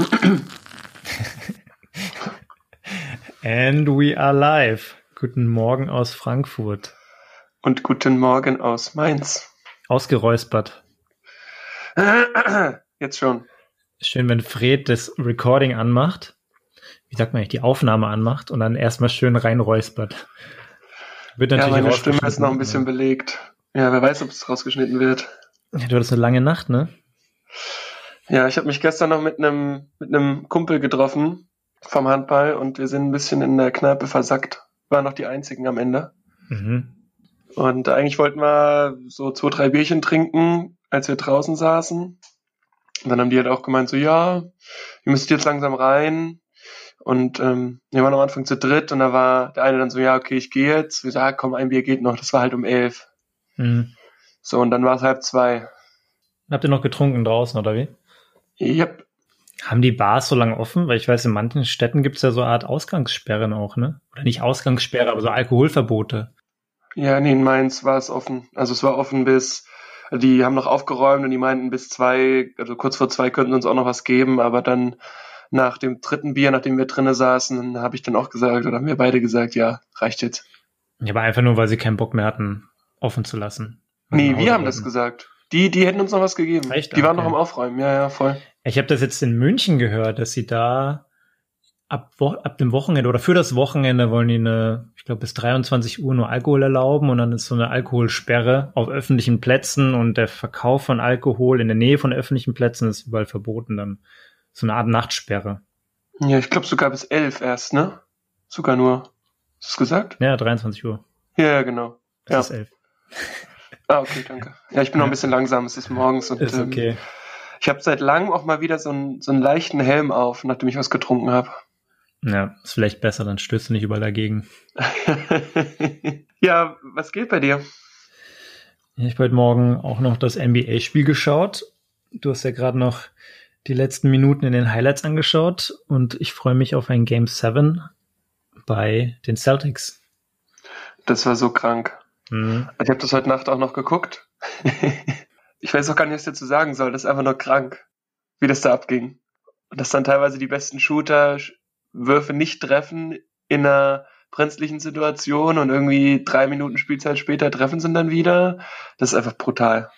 And 3.42 3.88
we 3.88 4.16
are 4.16 4.32
live. 4.32 4.96
Guten 5.14 5.46
Morgen 5.46 5.90
aus 5.90 6.14
Frankfurt. 6.14 6.94
Und 7.60 7.82
guten 7.82 8.18
Morgen 8.18 8.62
aus 8.62 8.94
Mainz. 8.94 9.52
Ausgeräuspert. 9.88 10.82
Jetzt 12.98 13.18
schon. 13.18 13.44
Schön, 14.00 14.30
wenn 14.30 14.40
Fred 14.40 14.88
das 14.88 15.12
Recording 15.18 15.74
anmacht. 15.74 16.34
Wie 17.10 17.16
sagt 17.16 17.34
man 17.34 17.40
eigentlich, 17.40 17.50
die 17.50 17.60
Aufnahme 17.60 18.06
anmacht 18.06 18.50
und 18.50 18.60
dann 18.60 18.76
erstmal 18.76 19.10
schön 19.10 19.36
reinräuspert. 19.36 20.28
Wird 21.36 21.50
natürlich 21.50 21.76
ja, 21.76 21.82
meine 21.82 21.92
Stimme 21.92 22.20
ist 22.26 22.40
noch 22.40 22.50
ein 22.50 22.58
bisschen 22.58 22.86
belegt. 22.86 23.38
Ja, 23.74 23.92
wer 23.92 24.00
weiß, 24.00 24.22
ob 24.22 24.30
es 24.30 24.48
rausgeschnitten 24.48 24.98
wird. 24.98 25.28
Ja, 25.72 25.88
du 25.88 25.96
hattest 25.96 26.12
eine 26.12 26.22
lange 26.22 26.40
Nacht, 26.40 26.70
ne? 26.70 26.88
Ja, 28.30 28.46
ich 28.46 28.56
habe 28.56 28.68
mich 28.68 28.80
gestern 28.80 29.10
noch 29.10 29.20
mit 29.20 29.38
einem 29.38 29.90
mit 29.98 30.14
einem 30.14 30.48
Kumpel 30.48 30.78
getroffen 30.78 31.48
vom 31.82 32.06
Handball 32.06 32.54
und 32.54 32.78
wir 32.78 32.86
sind 32.86 33.06
ein 33.06 33.12
bisschen 33.12 33.42
in 33.42 33.58
der 33.58 33.72
Kneipe 33.72 34.06
versackt. 34.06 34.62
Waren 34.88 35.04
noch 35.04 35.14
die 35.14 35.26
einzigen 35.26 35.66
am 35.66 35.78
Ende. 35.78 36.12
Mhm. 36.48 36.94
Und 37.56 37.88
eigentlich 37.88 38.20
wollten 38.20 38.40
wir 38.40 38.96
so 39.08 39.32
zwei, 39.32 39.50
drei 39.50 39.68
Bierchen 39.70 40.00
trinken, 40.00 40.78
als 40.90 41.08
wir 41.08 41.16
draußen 41.16 41.56
saßen. 41.56 42.20
Und 43.02 43.10
dann 43.10 43.20
haben 43.20 43.30
die 43.30 43.36
halt 43.36 43.48
auch 43.48 43.62
gemeint, 43.62 43.88
so 43.88 43.96
ja, 43.96 44.44
ihr 45.04 45.12
müsst 45.12 45.30
jetzt 45.30 45.44
langsam 45.44 45.74
rein. 45.74 46.40
Und 47.00 47.40
ähm, 47.40 47.80
wir 47.90 48.04
waren 48.04 48.14
am 48.14 48.20
Anfang 48.20 48.44
zu 48.44 48.56
dritt 48.56 48.92
und 48.92 49.00
da 49.00 49.12
war 49.12 49.52
der 49.54 49.64
eine 49.64 49.78
dann 49.78 49.90
so, 49.90 49.98
ja, 49.98 50.14
okay, 50.14 50.36
ich 50.36 50.50
gehe 50.50 50.76
jetzt. 50.76 51.02
Wir 51.02 51.10
sagen, 51.10 51.36
komm, 51.36 51.54
ein 51.54 51.70
Bier 51.70 51.82
geht 51.82 52.02
noch. 52.02 52.16
Das 52.16 52.32
war 52.32 52.42
halt 52.42 52.54
um 52.54 52.64
elf. 52.64 53.08
Mhm. 53.56 53.96
So, 54.40 54.60
und 54.60 54.70
dann 54.70 54.84
war 54.84 54.94
es 54.94 55.02
halb 55.02 55.24
zwei. 55.24 55.66
Habt 56.48 56.62
ihr 56.62 56.70
noch 56.70 56.82
getrunken 56.82 57.24
draußen, 57.24 57.58
oder 57.58 57.74
wie? 57.74 57.88
Yep. 58.60 59.06
Haben 59.64 59.82
die 59.82 59.92
Bars 59.92 60.28
so 60.28 60.36
lange 60.36 60.56
offen? 60.56 60.88
Weil 60.88 60.96
ich 60.96 61.08
weiß, 61.08 61.24
in 61.24 61.32
manchen 61.32 61.64
Städten 61.64 62.02
gibt 62.02 62.16
es 62.16 62.22
ja 62.22 62.30
so 62.30 62.42
eine 62.42 62.50
Art 62.50 62.64
Ausgangssperren 62.64 63.52
auch, 63.52 63.76
ne? 63.76 64.00
Oder 64.12 64.22
nicht 64.22 64.42
Ausgangssperre, 64.42 65.10
aber 65.10 65.20
so 65.20 65.28
Alkoholverbote. 65.28 66.32
Ja, 66.94 67.20
nee, 67.20 67.32
in 67.32 67.42
Mainz 67.42 67.84
war 67.84 67.98
es 67.98 68.10
offen. 68.10 68.48
Also 68.54 68.72
es 68.72 68.82
war 68.82 68.96
offen 68.96 69.24
bis, 69.24 69.66
die 70.12 70.44
haben 70.44 70.54
noch 70.54 70.66
aufgeräumt 70.66 71.24
und 71.24 71.30
die 71.30 71.38
meinten 71.38 71.70
bis 71.70 71.88
zwei, 71.88 72.50
also 72.58 72.74
kurz 72.74 72.96
vor 72.96 73.08
zwei 73.08 73.30
könnten 73.30 73.54
uns 73.54 73.66
auch 73.66 73.74
noch 73.74 73.84
was 73.84 74.04
geben, 74.04 74.40
aber 74.40 74.62
dann 74.62 74.96
nach 75.50 75.78
dem 75.78 76.00
dritten 76.00 76.34
Bier, 76.34 76.50
nachdem 76.50 76.78
wir 76.78 76.86
drinnen 76.86 77.14
saßen, 77.14 77.78
habe 77.78 77.96
ich 77.96 78.02
dann 78.02 78.16
auch 78.16 78.30
gesagt, 78.30 78.66
oder 78.66 78.76
haben 78.76 78.86
wir 78.86 78.96
beide 78.96 79.20
gesagt, 79.20 79.54
ja, 79.54 79.80
reicht 79.96 80.22
jetzt. 80.22 80.44
Ja, 81.00 81.12
aber 81.12 81.22
einfach 81.22 81.42
nur, 81.42 81.56
weil 81.56 81.68
sie 81.68 81.76
keinen 81.76 81.96
Bock 81.96 82.14
mehr 82.14 82.24
hatten, 82.24 82.68
offen 83.00 83.24
zu 83.24 83.36
lassen. 83.36 83.82
Nee, 84.10 84.36
wir 84.36 84.52
haben 84.52 84.64
das 84.64 84.82
gesagt. 84.82 85.30
Die, 85.52 85.70
die 85.70 85.86
hätten 85.86 86.00
uns 86.00 86.12
noch 86.12 86.20
was 86.20 86.36
gegeben. 86.36 86.70
Echt? 86.70 86.96
Die 86.96 87.02
waren 87.02 87.16
noch 87.16 87.24
am 87.24 87.34
Aufräumen, 87.34 87.78
ja, 87.78 87.92
ja, 87.92 88.08
voll. 88.08 88.36
Ich 88.62 88.78
habe 88.78 88.86
das 88.86 89.00
jetzt 89.00 89.22
in 89.22 89.36
München 89.36 89.78
gehört, 89.78 90.18
dass 90.18 90.32
sie 90.32 90.46
da 90.46 91.06
ab, 91.90 92.14
ab 92.20 92.56
dem 92.58 92.72
Wochenende 92.72 93.08
oder 93.08 93.18
für 93.18 93.34
das 93.34 93.54
Wochenende 93.54 94.10
wollen 94.10 94.28
die 94.28 94.36
eine, 94.36 94.90
ich 94.96 95.04
glaube, 95.04 95.20
bis 95.20 95.34
23 95.34 96.02
Uhr 96.02 96.14
nur 96.14 96.28
Alkohol 96.28 96.62
erlauben 96.62 97.10
und 97.10 97.18
dann 97.18 97.32
ist 97.32 97.46
so 97.46 97.54
eine 97.54 97.68
Alkoholsperre 97.68 98.70
auf 98.74 98.88
öffentlichen 98.88 99.40
Plätzen 99.40 99.94
und 99.94 100.16
der 100.16 100.28
Verkauf 100.28 100.84
von 100.84 101.00
Alkohol 101.00 101.60
in 101.60 101.68
der 101.68 101.76
Nähe 101.76 101.98
von 101.98 102.12
öffentlichen 102.12 102.54
Plätzen 102.54 102.88
ist 102.88 103.08
überall 103.08 103.26
verboten 103.26 103.76
dann. 103.76 103.98
So 104.52 104.66
eine 104.66 104.74
Art 104.74 104.88
Nachtsperre. 104.88 105.62
Ja, 106.20 106.38
ich 106.38 106.50
glaube 106.50 106.66
sogar 106.66 106.90
bis 106.90 107.04
11 107.04 107.40
erst, 107.40 107.72
ne? 107.72 108.00
Sogar 108.48 108.76
nur. 108.76 109.10
Hast 109.60 109.76
du 109.76 109.78
gesagt? 109.78 110.16
Ja, 110.20 110.36
23 110.36 110.84
Uhr. 110.84 111.04
Ja, 111.36 111.46
ja 111.46 111.62
genau. 111.62 111.98
Es 112.24 112.32
ja. 112.32 112.40
ist 112.40 112.50
11. 112.50 112.70
Ah, 113.90 114.02
okay, 114.02 114.24
danke. 114.26 114.54
Ja, 114.70 114.82
ich 114.82 114.92
bin 114.92 115.00
noch 115.00 115.06
ein 115.06 115.10
bisschen 115.10 115.30
langsam, 115.30 115.64
es 115.64 115.76
ist 115.76 115.90
morgens 115.90 116.30
und 116.30 116.40
ist 116.40 116.54
ähm, 116.54 116.68
okay. 116.68 116.88
Ähm, 116.90 116.96
ich 117.60 117.68
habe 117.68 117.80
seit 117.80 117.98
langem 117.98 118.32
auch 118.32 118.44
mal 118.44 118.60
wieder 118.60 118.78
so 118.78 118.90
einen, 118.90 119.20
so 119.20 119.32
einen 119.32 119.42
leichten 119.42 119.80
Helm 119.80 120.12
auf, 120.12 120.44
nachdem 120.44 120.68
ich 120.68 120.76
was 120.76 120.90
getrunken 120.90 121.32
habe. 121.32 121.50
Ja, 122.22 122.54
ist 122.62 122.74
vielleicht 122.74 123.00
besser, 123.00 123.24
dann 123.24 123.38
stößt 123.38 123.68
du 123.68 123.72
nicht 123.72 123.82
überall 123.82 124.00
dagegen. 124.00 124.46
ja, 126.40 126.76
was 126.94 127.10
geht 127.10 127.30
bei 127.30 127.40
dir? 127.40 127.64
Ich 128.94 129.14
habe 129.14 129.24
heute 129.24 129.34
Morgen 129.34 129.76
auch 129.78 129.98
noch 129.98 130.16
das 130.16 130.36
NBA-Spiel 130.36 131.04
geschaut. 131.04 131.64
Du 132.12 132.30
hast 132.30 132.44
ja 132.44 132.52
gerade 132.52 132.78
noch 132.78 133.08
die 133.66 133.74
letzten 133.74 134.08
Minuten 134.08 134.46
in 134.46 134.52
den 134.52 134.72
Highlights 134.72 135.04
angeschaut 135.04 135.74
und 135.88 136.14
ich 136.20 136.32
freue 136.32 136.54
mich 136.54 136.76
auf 136.76 136.90
ein 136.90 137.06
Game 137.06 137.26
7 137.26 137.82
bei 138.66 139.18
den 139.26 139.36
Celtics. 139.36 140.00
Das 141.06 141.26
war 141.26 141.34
so 141.34 141.50
krank. 141.50 141.99
Mhm. 142.30 142.68
Ich 142.82 142.88
habe 142.88 142.98
das 142.98 143.12
heute 143.12 143.28
Nacht 143.28 143.48
auch 143.48 143.58
noch 143.58 143.72
geguckt. 143.72 144.28
ich 145.60 145.74
weiß 145.74 145.90
auch 145.90 145.96
gar 145.96 146.06
nicht, 146.06 146.14
was 146.14 146.22
ich 146.22 146.26
dazu 146.26 146.46
sagen 146.46 146.74
soll. 146.74 146.92
Das 146.92 147.04
ist 147.04 147.10
einfach 147.10 147.22
nur 147.22 147.36
krank, 147.36 147.84
wie 148.40 148.46
das 148.46 148.62
da 148.62 148.72
abging. 148.72 149.20
Und 149.70 149.80
dass 149.80 149.90
dann 149.90 150.04
teilweise 150.04 150.38
die 150.38 150.46
besten 150.46 150.80
Shooter 150.80 151.38
Würfe 151.92 152.32
nicht 152.32 152.62
treffen 152.62 153.18
in 153.48 153.66
einer 153.66 154.06
brenzlichen 154.30 154.78
Situation 154.78 155.58
und 155.58 155.70
irgendwie 155.70 156.22
drei 156.24 156.46
Minuten 156.46 156.78
Spielzeit 156.78 157.18
später 157.18 157.50
treffen 157.50 157.80
sie 157.80 157.92
dann 157.92 158.10
wieder. 158.10 158.58
Das 158.98 159.12
ist 159.12 159.16
einfach 159.16 159.36
brutal. 159.36 159.90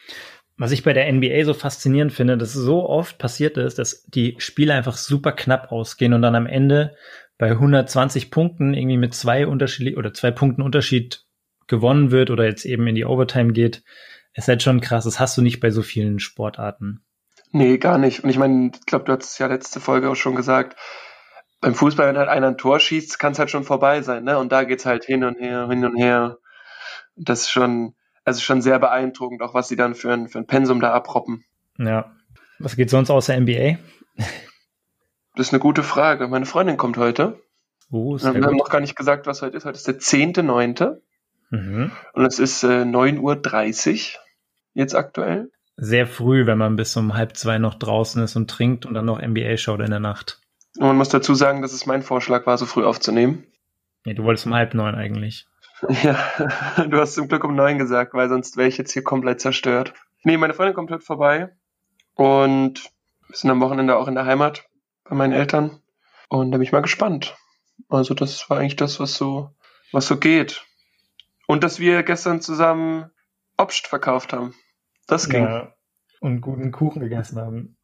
Was 0.57 0.73
ich 0.73 0.83
bei 0.83 0.93
der 0.93 1.11
NBA 1.13 1.45
so 1.45 1.55
faszinierend 1.55 2.13
finde, 2.13 2.39
dass 2.39 2.53
so 2.53 2.89
oft 2.89 3.19
passiert 3.19 3.57
ist, 3.57 3.79
dass 3.79 4.05
die 4.05 4.37
Spiele 4.39 4.75
einfach 4.75 4.97
super 4.97 5.33
knapp 5.33 5.73
ausgehen 5.73 6.13
und 6.13 6.23
dann 6.23 6.35
am 6.35 6.47
Ende 6.47 6.97
bei 7.39 7.51
120 7.51 8.31
Punkten 8.31 8.75
irgendwie 8.75 8.99
mit 8.99 9.15
zwei 9.15 9.47
Unterschied 9.47 9.97
oder 9.97 10.15
zwei 10.15 10.31
Punkten 10.31 10.63
Unterschied 10.63 11.22
gewonnen 11.73 12.11
wird 12.11 12.31
oder 12.31 12.45
jetzt 12.45 12.67
eben 12.67 12.87
in 12.87 12.95
die 12.95 13.07
Overtime 13.07 13.55
geht, 13.55 13.83
ist 14.35 14.47
halt 14.47 14.63
schon 14.63 14.83
krass. 14.83 15.05
Das 15.05 15.19
hast 15.19 15.39
du 15.39 15.43
nicht 15.43 15.59
bei 15.59 15.71
so 15.71 15.81
vielen 15.81 16.19
Sportarten. 16.19 17.03
Nee, 17.51 17.79
gar 17.79 17.97
nicht. 17.97 18.23
Und 18.23 18.29
ich 18.29 18.39
meine, 18.39 18.73
ich 18.75 18.85
glaube, 18.85 19.07
du 19.07 19.13
hast 19.13 19.25
es 19.25 19.39
ja 19.39 19.47
letzte 19.47 19.81
Folge 19.81 20.11
auch 20.11 20.15
schon 20.15 20.37
gesagt, 20.37 20.79
beim 21.63 21.75
Fußball, 21.75 22.09
wenn 22.09 22.19
halt 22.19 22.29
einer 22.29 22.49
ein 22.49 22.59
Tor 22.59 22.79
schießt, 22.79 23.19
kann 23.19 23.33
es 23.33 23.39
halt 23.39 23.51
schon 23.51 23.65
vorbei 23.65 24.03
sein, 24.03 24.25
ne? 24.25 24.39
Und 24.39 24.53
da 24.53 24.65
geht's 24.65 24.85
halt 24.85 25.05
hin 25.05 25.25
und 25.25 25.39
her, 25.41 25.67
hin 25.69 25.85
und 25.85 25.97
her. 25.97 26.39
Das 27.17 27.43
ist 27.43 27.51
schon, 27.51 27.95
also 28.25 28.41
schon 28.41 28.61
sehr 28.61 28.79
beeindruckend, 28.79 29.41
auch 29.41 29.55
was 29.55 29.69
sie 29.69 29.77
dann 29.77 29.95
für 29.95 30.13
ein, 30.13 30.29
für 30.29 30.39
ein 30.39 30.47
Pensum 30.47 30.81
da 30.81 30.93
abroppen. 30.93 31.45
Ja. 31.79 32.13
Was 32.59 32.77
geht 32.77 32.91
sonst 32.91 33.11
außer 33.11 33.39
NBA? 33.41 33.79
Das 35.35 35.47
ist 35.47 35.53
eine 35.53 35.61
gute 35.61 35.83
Frage. 35.83 36.29
Meine 36.29 36.45
Freundin 36.45 36.77
kommt 36.77 36.99
heute. 36.99 37.41
Oh, 37.91 38.19
Wir 38.19 38.29
haben 38.29 38.57
noch 38.57 38.69
gar 38.69 38.81
nicht 38.81 38.97
gesagt, 38.97 39.27
was 39.27 39.41
heute 39.41 39.57
ist. 39.57 39.65
Heute 39.65 39.77
ist 39.77 39.87
der 39.87 39.99
10.9. 39.99 41.01
Mhm. 41.53 41.93
Und 42.15 42.25
es 42.25 42.39
ist 42.39 42.65
äh, 42.65 42.83
9.30 42.83 44.17
Uhr 44.17 44.21
jetzt 44.73 44.95
aktuell. 44.95 45.51
Sehr 45.77 46.07
früh, 46.07 46.47
wenn 46.47 46.59
man 46.59 46.77
bis 46.77 46.97
um 46.97 47.15
halb 47.15 47.37
zwei 47.37 47.59
noch 47.59 47.75
draußen 47.75 48.23
ist 48.23 48.37
und 48.37 48.51
trinkt 48.51 48.87
und 48.87 48.95
dann 48.95 49.05
noch 49.05 49.21
NBA 49.21 49.59
schaut 49.59 49.81
in 49.81 49.91
der 49.91 50.01
Nacht. 50.01 50.41
Und 50.79 50.87
man 50.87 50.97
muss 50.97 51.11
dazu 51.11 51.35
sagen, 51.35 51.61
dass 51.61 51.75
es 51.75 51.85
mein 51.85 52.03
Vorschlag 52.03 52.47
war, 52.47 52.57
so 52.57 52.65
früh 52.65 52.85
aufzunehmen. 52.85 53.47
Nee, 54.05 54.15
du 54.15 54.25
wolltest 54.25 54.47
um 54.47 54.55
halb 54.55 54.75
neun 54.75 54.95
eigentlich. 54.95 55.47
Ja, 56.05 56.17
du 56.89 56.97
hast 56.99 57.15
zum 57.15 57.27
Glück 57.27 57.43
um 57.43 57.57
neun 57.57 57.77
gesagt, 57.77 58.15
weil 58.15 58.29
sonst 58.29 58.57
wäre 58.57 58.69
ich 58.69 58.79
jetzt 58.79 58.93
hier 58.93 59.03
komplett 59.03 59.41
zerstört. 59.41 59.95
Nee, 60.23 60.37
meine 60.37 60.55
Freundin 60.55 60.77
kommt 60.77 60.93
heute 60.93 61.05
vorbei 61.05 61.51
und 62.15 62.85
wir 63.27 63.37
sind 63.37 63.51
am 63.51 63.61
Wochenende 63.61 63.97
auch 63.97 64.07
in 64.07 64.15
der 64.15 64.25
Heimat 64.25 64.65
bei 65.03 65.17
meinen 65.17 65.33
Eltern 65.33 65.81
und 66.29 66.53
da 66.53 66.59
bin 66.59 66.65
ich 66.65 66.71
mal 66.71 66.83
gespannt. 66.83 67.37
Also 67.89 68.15
das 68.15 68.49
war 68.49 68.59
eigentlich 68.59 68.77
das, 68.77 69.01
was 69.01 69.15
so, 69.15 69.51
was 69.91 70.07
so 70.07 70.19
geht. 70.19 70.65
Und 71.53 71.63
dass 71.63 71.79
wir 71.79 72.03
gestern 72.03 72.41
zusammen 72.41 73.11
Obst 73.59 73.87
verkauft 73.87 74.33
haben. 74.33 74.55
Das 75.07 75.29
ging. 75.29 75.45
Ja, 75.45 75.75
und 76.21 76.41
guten 76.41 76.73
Kuchen 76.73 77.01
gegessen 77.01 77.39
haben. 77.39 77.77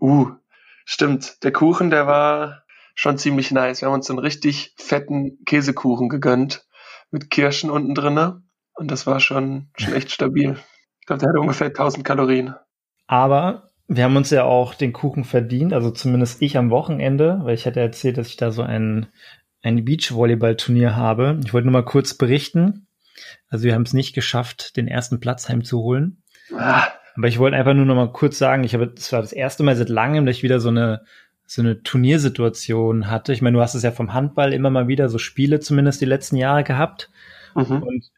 Uh, 0.00 0.32
stimmt. 0.84 1.42
Der 1.44 1.52
Kuchen, 1.52 1.90
der 1.90 2.06
war 2.06 2.64
schon 2.96 3.16
ziemlich 3.18 3.52
nice. 3.52 3.80
Wir 3.80 3.88
haben 3.88 3.94
uns 3.94 4.10
einen 4.10 4.18
richtig 4.18 4.74
fetten 4.76 5.38
Käsekuchen 5.44 6.08
gegönnt 6.08 6.66
mit 7.10 7.30
Kirschen 7.30 7.70
unten 7.70 7.94
drinne 7.94 8.42
und 8.74 8.90
das 8.90 9.06
war 9.06 9.20
schon, 9.20 9.70
schon 9.76 9.94
echt 9.94 10.10
stabil. 10.10 10.56
Ich 11.00 11.06
glaube, 11.06 11.20
der 11.20 11.28
hatte 11.28 11.40
ungefähr 11.40 11.68
1000 11.68 12.04
Kalorien. 12.04 12.56
Aber 13.06 13.70
wir 13.86 14.02
haben 14.02 14.16
uns 14.16 14.30
ja 14.30 14.44
auch 14.44 14.74
den 14.74 14.92
Kuchen 14.92 15.22
verdient, 15.22 15.72
also 15.72 15.90
zumindest 15.92 16.42
ich 16.42 16.58
am 16.58 16.70
Wochenende, 16.70 17.38
weil 17.42 17.54
ich 17.54 17.66
hatte 17.66 17.78
erzählt, 17.78 18.18
dass 18.18 18.28
ich 18.28 18.36
da 18.36 18.50
so 18.50 18.62
ein, 18.62 19.06
ein 19.62 19.84
Beachvolleyball-Turnier 19.84 20.96
habe. 20.96 21.38
Ich 21.44 21.54
wollte 21.54 21.66
nur 21.66 21.72
mal 21.72 21.84
kurz 21.84 22.14
berichten. 22.14 22.85
Also 23.48 23.64
wir 23.64 23.74
haben 23.74 23.82
es 23.82 23.92
nicht 23.92 24.14
geschafft, 24.14 24.76
den 24.76 24.88
ersten 24.88 25.20
Platz 25.20 25.48
heimzuholen. 25.48 26.22
Ah. 26.56 26.88
Aber 27.16 27.28
ich 27.28 27.38
wollte 27.38 27.56
einfach 27.56 27.74
nur 27.74 27.86
noch 27.86 27.94
mal 27.94 28.12
kurz 28.12 28.38
sagen, 28.38 28.64
ich 28.64 28.74
habe, 28.74 28.88
das 28.88 29.12
war 29.12 29.22
das 29.22 29.32
erste 29.32 29.62
Mal 29.62 29.76
seit 29.76 29.88
langem, 29.88 30.26
dass 30.26 30.36
ich 30.36 30.42
wieder 30.42 30.60
so 30.60 30.68
eine 30.68 31.04
so 31.46 31.62
eine 31.62 31.82
Turniersituation 31.82 33.08
hatte. 33.08 33.32
Ich 33.32 33.40
meine, 33.40 33.56
du 33.56 33.62
hast 33.62 33.74
es 33.74 33.84
ja 33.84 33.92
vom 33.92 34.12
Handball 34.12 34.52
immer 34.52 34.70
mal 34.70 34.88
wieder 34.88 35.08
so 35.08 35.18
Spiele 35.18 35.60
zumindest 35.60 36.00
die 36.00 36.06
letzten 36.06 36.36
Jahre 36.36 36.64
gehabt. 36.64 37.08
Mhm. 37.54 37.82
Und 37.82 38.10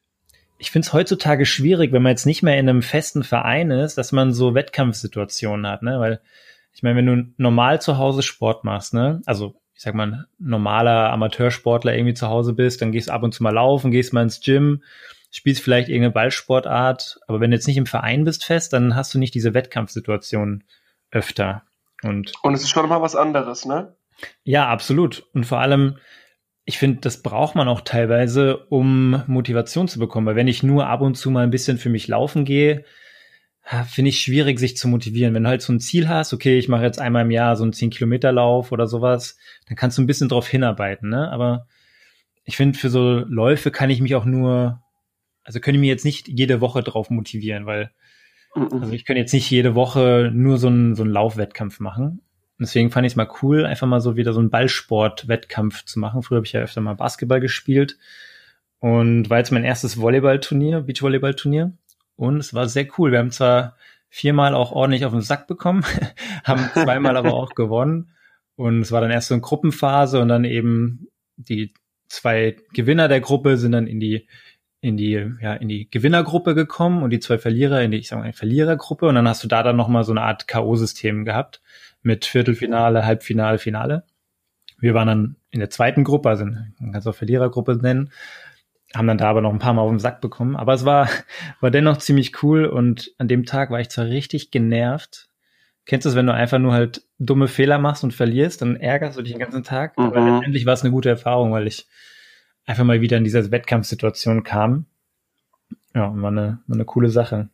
ich 0.57 0.71
finde 0.71 0.87
es 0.87 0.93
heutzutage 0.93 1.47
schwierig, 1.47 1.93
wenn 1.93 2.03
man 2.03 2.11
jetzt 2.11 2.27
nicht 2.27 2.43
mehr 2.43 2.59
in 2.59 2.69
einem 2.69 2.83
festen 2.83 3.23
Verein 3.23 3.71
ist, 3.71 3.99
dass 3.99 4.13
man 4.13 4.33
so 4.33 4.55
Wettkampfsituationen 4.55 5.67
hat, 5.67 5.83
ne? 5.83 6.01
Weil 6.01 6.21
ich 6.73 6.83
meine, 6.83 6.97
wenn 6.97 7.07
du 7.07 7.33
normal 7.37 7.81
zu 7.81 7.99
Hause 7.99 8.23
Sport 8.23 8.65
machst, 8.65 8.95
ne? 8.95 9.21
Also 9.27 9.61
ich 9.79 9.85
sag 9.85 9.95
mal, 9.95 10.27
normaler 10.41 11.13
Amateursportler 11.13 11.95
irgendwie 11.95 12.15
zu 12.15 12.27
Hause 12.27 12.53
bist, 12.53 12.83
dann 12.83 12.91
gehst 12.91 13.09
du 13.09 13.13
ab 13.13 13.23
und 13.23 13.33
zu 13.33 13.45
mal 13.45 13.55
laufen, 13.55 13.93
gehst 13.93 14.13
mal 14.13 14.25
ins 14.25 14.41
Gym, 14.41 14.83
spielst 15.31 15.63
vielleicht 15.63 15.89
irgendeine 15.89 16.13
Ballsportart, 16.13 17.21
aber 17.29 17.39
wenn 17.39 17.53
du 17.53 17.57
jetzt 17.57 17.69
nicht 17.69 17.77
im 17.77 17.87
Verein 17.87 18.25
bist 18.25 18.45
fest, 18.45 18.73
dann 18.73 18.97
hast 18.97 19.15
du 19.15 19.21
nicht 19.21 19.35
diese 19.35 19.55
Wettkampfsituation 19.55 20.65
öfter. 21.13 21.63
Und, 22.03 22.33
und 22.43 22.55
es 22.55 22.63
ist 22.63 22.71
schon 22.71 22.89
mal 22.89 23.03
was 23.03 23.15
anderes, 23.15 23.67
ne? 23.67 23.95
Ja, 24.43 24.67
absolut. 24.67 25.29
Und 25.33 25.47
vor 25.47 25.61
allem, 25.61 25.99
ich 26.65 26.79
finde, 26.79 26.99
das 27.01 27.23
braucht 27.23 27.55
man 27.55 27.69
auch 27.69 27.83
teilweise, 27.83 28.67
um 28.71 29.23
Motivation 29.29 29.87
zu 29.87 30.01
bekommen. 30.01 30.27
Weil 30.27 30.35
wenn 30.35 30.49
ich 30.49 30.65
nur 30.65 30.89
ab 30.89 31.03
und 31.03 31.15
zu 31.15 31.31
mal 31.31 31.45
ein 31.45 31.51
bisschen 31.51 31.79
für 31.79 31.89
mich 31.89 32.09
laufen 32.09 32.45
gehe, 32.45 32.85
finde 33.87 34.09
ich 34.09 34.21
schwierig, 34.21 34.59
sich 34.59 34.77
zu 34.77 34.89
motivieren. 34.89 35.35
Wenn 35.35 35.43
du 35.43 35.51
halt 35.51 35.63
so 35.63 35.73
ein 35.73 35.81
Ziel 35.81 36.09
hast, 36.09 36.33
okay, 36.33 36.59
ich 36.59 36.69
mache 36.69 36.85
jetzt 36.85 37.01
einmal 37.01 37.25
im 37.25 37.31
Jahr 37.31 37.57
so 37.57 37.65
einen 37.65 37.73
10-Kilometer-Lauf 37.73 38.73
oder 38.73 38.87
sowas, 38.87 39.37
dann 39.67 39.77
kannst 39.77 39.99
du 39.99 40.03
ein 40.03 40.07
bisschen 40.07 40.29
drauf 40.29 40.49
hinarbeiten, 40.49 41.11
ne? 41.11 41.31
Aber 41.31 41.67
ich 42.45 42.57
finde, 42.57 42.79
für 42.79 42.89
so 42.89 43.25
Läufe 43.29 43.71
kann 43.71 43.91
ich 43.91 44.01
mich 44.01 44.15
auch 44.15 44.25
nur, 44.25 44.83
also 45.45 45.61
können 45.61 45.75
ich 45.75 45.81
mich 45.81 45.89
jetzt 45.89 46.07
nicht 46.07 46.29
jede 46.29 46.63
Woche 46.63 46.83
drauf 46.83 47.11
motivieren, 47.11 47.67
weil 47.67 47.91
mhm. 48.55 48.69
also 48.81 48.93
ich 48.93 49.05
kann 49.05 49.19
jetzt 49.19 49.35
nicht 49.35 49.51
jede 49.51 49.75
Woche 49.75 50.31
nur 50.33 50.57
so 50.57 50.69
einen, 50.69 50.95
so 50.95 51.03
einen 51.03 51.13
Laufwettkampf 51.13 51.79
machen. 51.79 52.23
Deswegen 52.59 52.91
fand 52.91 53.07
ich 53.07 53.13
es 53.13 53.17
mal 53.17 53.29
cool, 53.43 53.67
einfach 53.67 53.87
mal 53.87 54.01
so 54.01 54.17
wieder 54.17 54.33
so 54.33 54.41
einen 54.41 54.51
Ballsport-Wettkampf 54.51 55.85
zu 55.85 56.01
machen. 56.01 56.23
Früher 56.23 56.37
habe 56.37 56.47
ich 56.47 56.53
ja 56.53 56.63
öfter 56.63 56.81
mal 56.81 56.95
Basketball 56.95 57.41
gespielt 57.41 57.99
und 58.81 59.29
war 59.29 59.39
jetzt 59.39 59.53
mein 59.53 59.65
erstes 59.65 60.01
Volleyballturnier, 60.01 60.81
Beachvolleyballturnier. 60.81 61.73
Und 62.19 62.39
es 62.39 62.53
war 62.53 62.69
sehr 62.69 62.89
cool. 62.99 63.13
Wir 63.13 63.21
haben 63.21 63.31
zwar 63.31 63.77
viermal 64.09 64.53
auch 64.55 64.73
ordentlich 64.73 65.05
auf 65.05 65.13
den 65.13 65.21
Sack 65.21 65.47
bekommen, 65.47 65.85
haben 66.45 66.69
zweimal 66.75 67.17
aber 67.17 67.33
auch 67.33 67.55
gewonnen. 67.55 68.11
Und 68.57 68.81
es 68.81 68.91
war 68.91 69.01
dann 69.01 69.13
erst 69.13 69.29
so 69.29 69.35
eine 69.35 69.41
Gruppenphase 69.41 70.21
und 70.21 70.27
dann 70.27 70.45
eben 70.45 71.07
die 71.37 71.73
zwei 72.09 72.57
Gewinner 72.73 73.07
der 73.07 73.21
Gruppe 73.21 73.57
sind 73.57 73.71
dann 73.71 73.87
in 73.87 74.01
die 74.01 74.27
in 74.81 74.97
die 74.97 75.13
ja 75.41 75.55
in 75.55 75.69
die 75.69 75.89
Gewinnergruppe 75.89 76.57
gekommen 76.57 77.05
und 77.05 77.11
die 77.11 77.21
zwei 77.21 77.39
Verlierer 77.39 77.83
in 77.83 77.93
die 77.93 77.99
ich 77.99 78.09
sag 78.09 78.19
mal 78.19 78.33
Verlierergruppe 78.33 79.07
und 79.07 79.15
dann 79.15 79.29
hast 79.29 79.45
du 79.45 79.49
da 79.49 79.63
dann 79.63 79.77
noch 79.77 79.89
mal 79.89 80.03
so 80.03 80.13
eine 80.13 80.23
Art 80.23 80.49
KO-System 80.49 81.25
gehabt 81.25 81.61
mit 82.03 82.25
Viertelfinale, 82.25 83.07
Halbfinale, 83.07 83.59
Finale. 83.59 84.03
Wir 84.81 84.95
waren 84.95 85.07
dann 85.07 85.37
in 85.51 85.61
der 85.61 85.71
zweiten 85.71 86.03
Gruppe, 86.03 86.31
also 86.31 86.45
man 86.45 86.75
kann 86.79 86.97
es 86.97 87.07
auch 87.07 87.15
Verlierergruppe 87.15 87.77
nennen, 87.77 88.11
haben 88.95 89.07
dann 89.07 89.19
da 89.19 89.29
aber 89.29 89.41
noch 89.41 89.53
ein 89.53 89.59
paar 89.59 89.75
Mal 89.75 89.83
auf 89.83 89.91
den 89.91 89.99
Sack 89.99 90.21
bekommen. 90.21 90.57
Aber 90.57 90.73
es 90.73 90.85
war, 90.85 91.09
war 91.61 91.71
dennoch 91.71 91.99
ziemlich 91.99 92.43
cool 92.43 92.65
und 92.65 93.13
an 93.19 93.29
dem 93.29 93.45
Tag 93.45 93.71
war 93.71 93.81
ich 93.81 93.91
zwar 93.91 94.07
richtig 94.07 94.51
genervt. 94.51 95.29
Kennst 95.85 96.05
du 96.05 96.11
es, 96.11 96.17
wenn 96.17 96.27
du 96.27 96.35
einfach 96.35 96.59
nur 96.59 96.73
halt 96.73 97.03
dumme 97.19 97.49
Fehler 97.49 97.79
machst 97.79 98.05
und 98.05 98.13
verlierst, 98.13 98.61
dann 98.61 98.77
ärgerst 98.77 99.19
du 99.19 99.23
dich 99.23 99.33
den 99.33 99.41
ganzen 99.41 99.65
Tag. 99.65 99.97
Mhm. 99.97 100.05
Aber 100.05 100.21
letztendlich 100.21 100.67
war 100.67 100.75
es 100.75 100.83
eine 100.83 100.91
gute 100.91 101.09
Erfahrung, 101.09 101.53
weil 101.53 101.67
ich 101.67 101.87
einfach 102.67 102.85
mal 102.85 103.01
wieder 103.01 103.17
in 103.17 103.25
dieser 103.25 103.51
Wettkampfsituation 103.51 104.43
kam. 104.43 104.87
Ja, 105.95 106.13
war 106.15 106.31
eine, 106.31 106.61
war 106.67 106.77
eine 106.77 106.85
coole 106.85 107.09
Sache. 107.09 107.49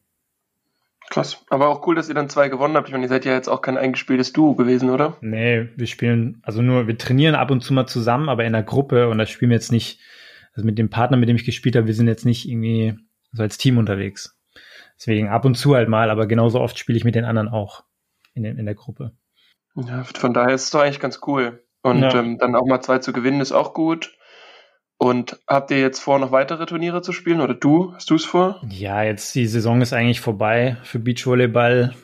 Krass. 1.10 1.44
Aber 1.50 1.68
auch 1.68 1.86
cool, 1.86 1.94
dass 1.94 2.08
ihr 2.08 2.14
dann 2.14 2.28
zwei 2.28 2.48
gewonnen 2.48 2.76
habt. 2.76 2.88
Ich 2.88 2.92
meine, 2.92 3.04
ihr 3.04 3.08
seid 3.08 3.24
ja 3.24 3.34
jetzt 3.34 3.48
auch 3.48 3.62
kein 3.62 3.76
eingespieltes 3.76 4.32
Duo 4.32 4.54
gewesen, 4.54 4.90
oder? 4.90 5.16
Nee, 5.20 5.68
wir 5.76 5.86
spielen, 5.86 6.40
also 6.42 6.62
nur, 6.62 6.86
wir 6.86 6.98
trainieren 6.98 7.34
ab 7.34 7.50
und 7.50 7.60
zu 7.60 7.74
mal 7.74 7.86
zusammen, 7.86 8.28
aber 8.28 8.44
in 8.44 8.52
der 8.52 8.62
Gruppe 8.62 9.08
und 9.08 9.18
da 9.18 9.26
spielen 9.26 9.50
wir 9.50 9.56
jetzt 9.56 9.70
nicht, 9.70 10.00
also 10.54 10.66
mit 10.66 10.78
dem 10.78 10.90
Partner, 10.90 11.16
mit 11.16 11.28
dem 11.28 11.36
ich 11.36 11.44
gespielt 11.44 11.76
habe, 11.76 11.86
wir 11.86 11.94
sind 11.94 12.08
jetzt 12.08 12.24
nicht 12.24 12.48
irgendwie 12.48 12.96
so 13.32 13.42
als 13.42 13.58
Team 13.58 13.78
unterwegs. 13.78 14.38
Deswegen 14.96 15.28
ab 15.28 15.44
und 15.44 15.56
zu 15.56 15.74
halt 15.74 15.88
mal, 15.88 16.10
aber 16.10 16.26
genauso 16.26 16.60
oft 16.60 16.78
spiele 16.78 16.96
ich 16.96 17.04
mit 17.04 17.14
den 17.14 17.24
anderen 17.24 17.48
auch 17.48 17.84
in, 18.34 18.44
den, 18.44 18.58
in 18.58 18.66
der 18.66 18.74
Gruppe. 18.74 19.12
Ja, 19.74 20.04
von 20.04 20.32
daher 20.32 20.54
ist 20.54 20.64
es 20.64 20.70
doch 20.70 20.80
eigentlich 20.80 21.00
ganz 21.00 21.20
cool. 21.26 21.64
Und 21.82 22.00
ja. 22.00 22.14
ähm, 22.14 22.38
dann 22.38 22.54
auch 22.54 22.66
mal 22.66 22.80
zwei 22.80 22.98
zu 22.98 23.12
gewinnen 23.12 23.40
ist 23.40 23.52
auch 23.52 23.74
gut. 23.74 24.16
Und 24.96 25.40
habt 25.48 25.70
ihr 25.72 25.80
jetzt 25.80 25.98
vor, 25.98 26.18
noch 26.18 26.30
weitere 26.30 26.66
Turniere 26.66 27.02
zu 27.02 27.12
spielen 27.12 27.40
oder 27.40 27.54
du? 27.54 27.92
Hast 27.94 28.08
du 28.10 28.14
es 28.14 28.24
vor? 28.24 28.62
Ja, 28.70 29.02
jetzt 29.02 29.34
die 29.34 29.46
Saison 29.46 29.82
ist 29.82 29.92
eigentlich 29.92 30.20
vorbei 30.20 30.76
für 30.84 31.00
Beachvolleyball. 31.00 31.94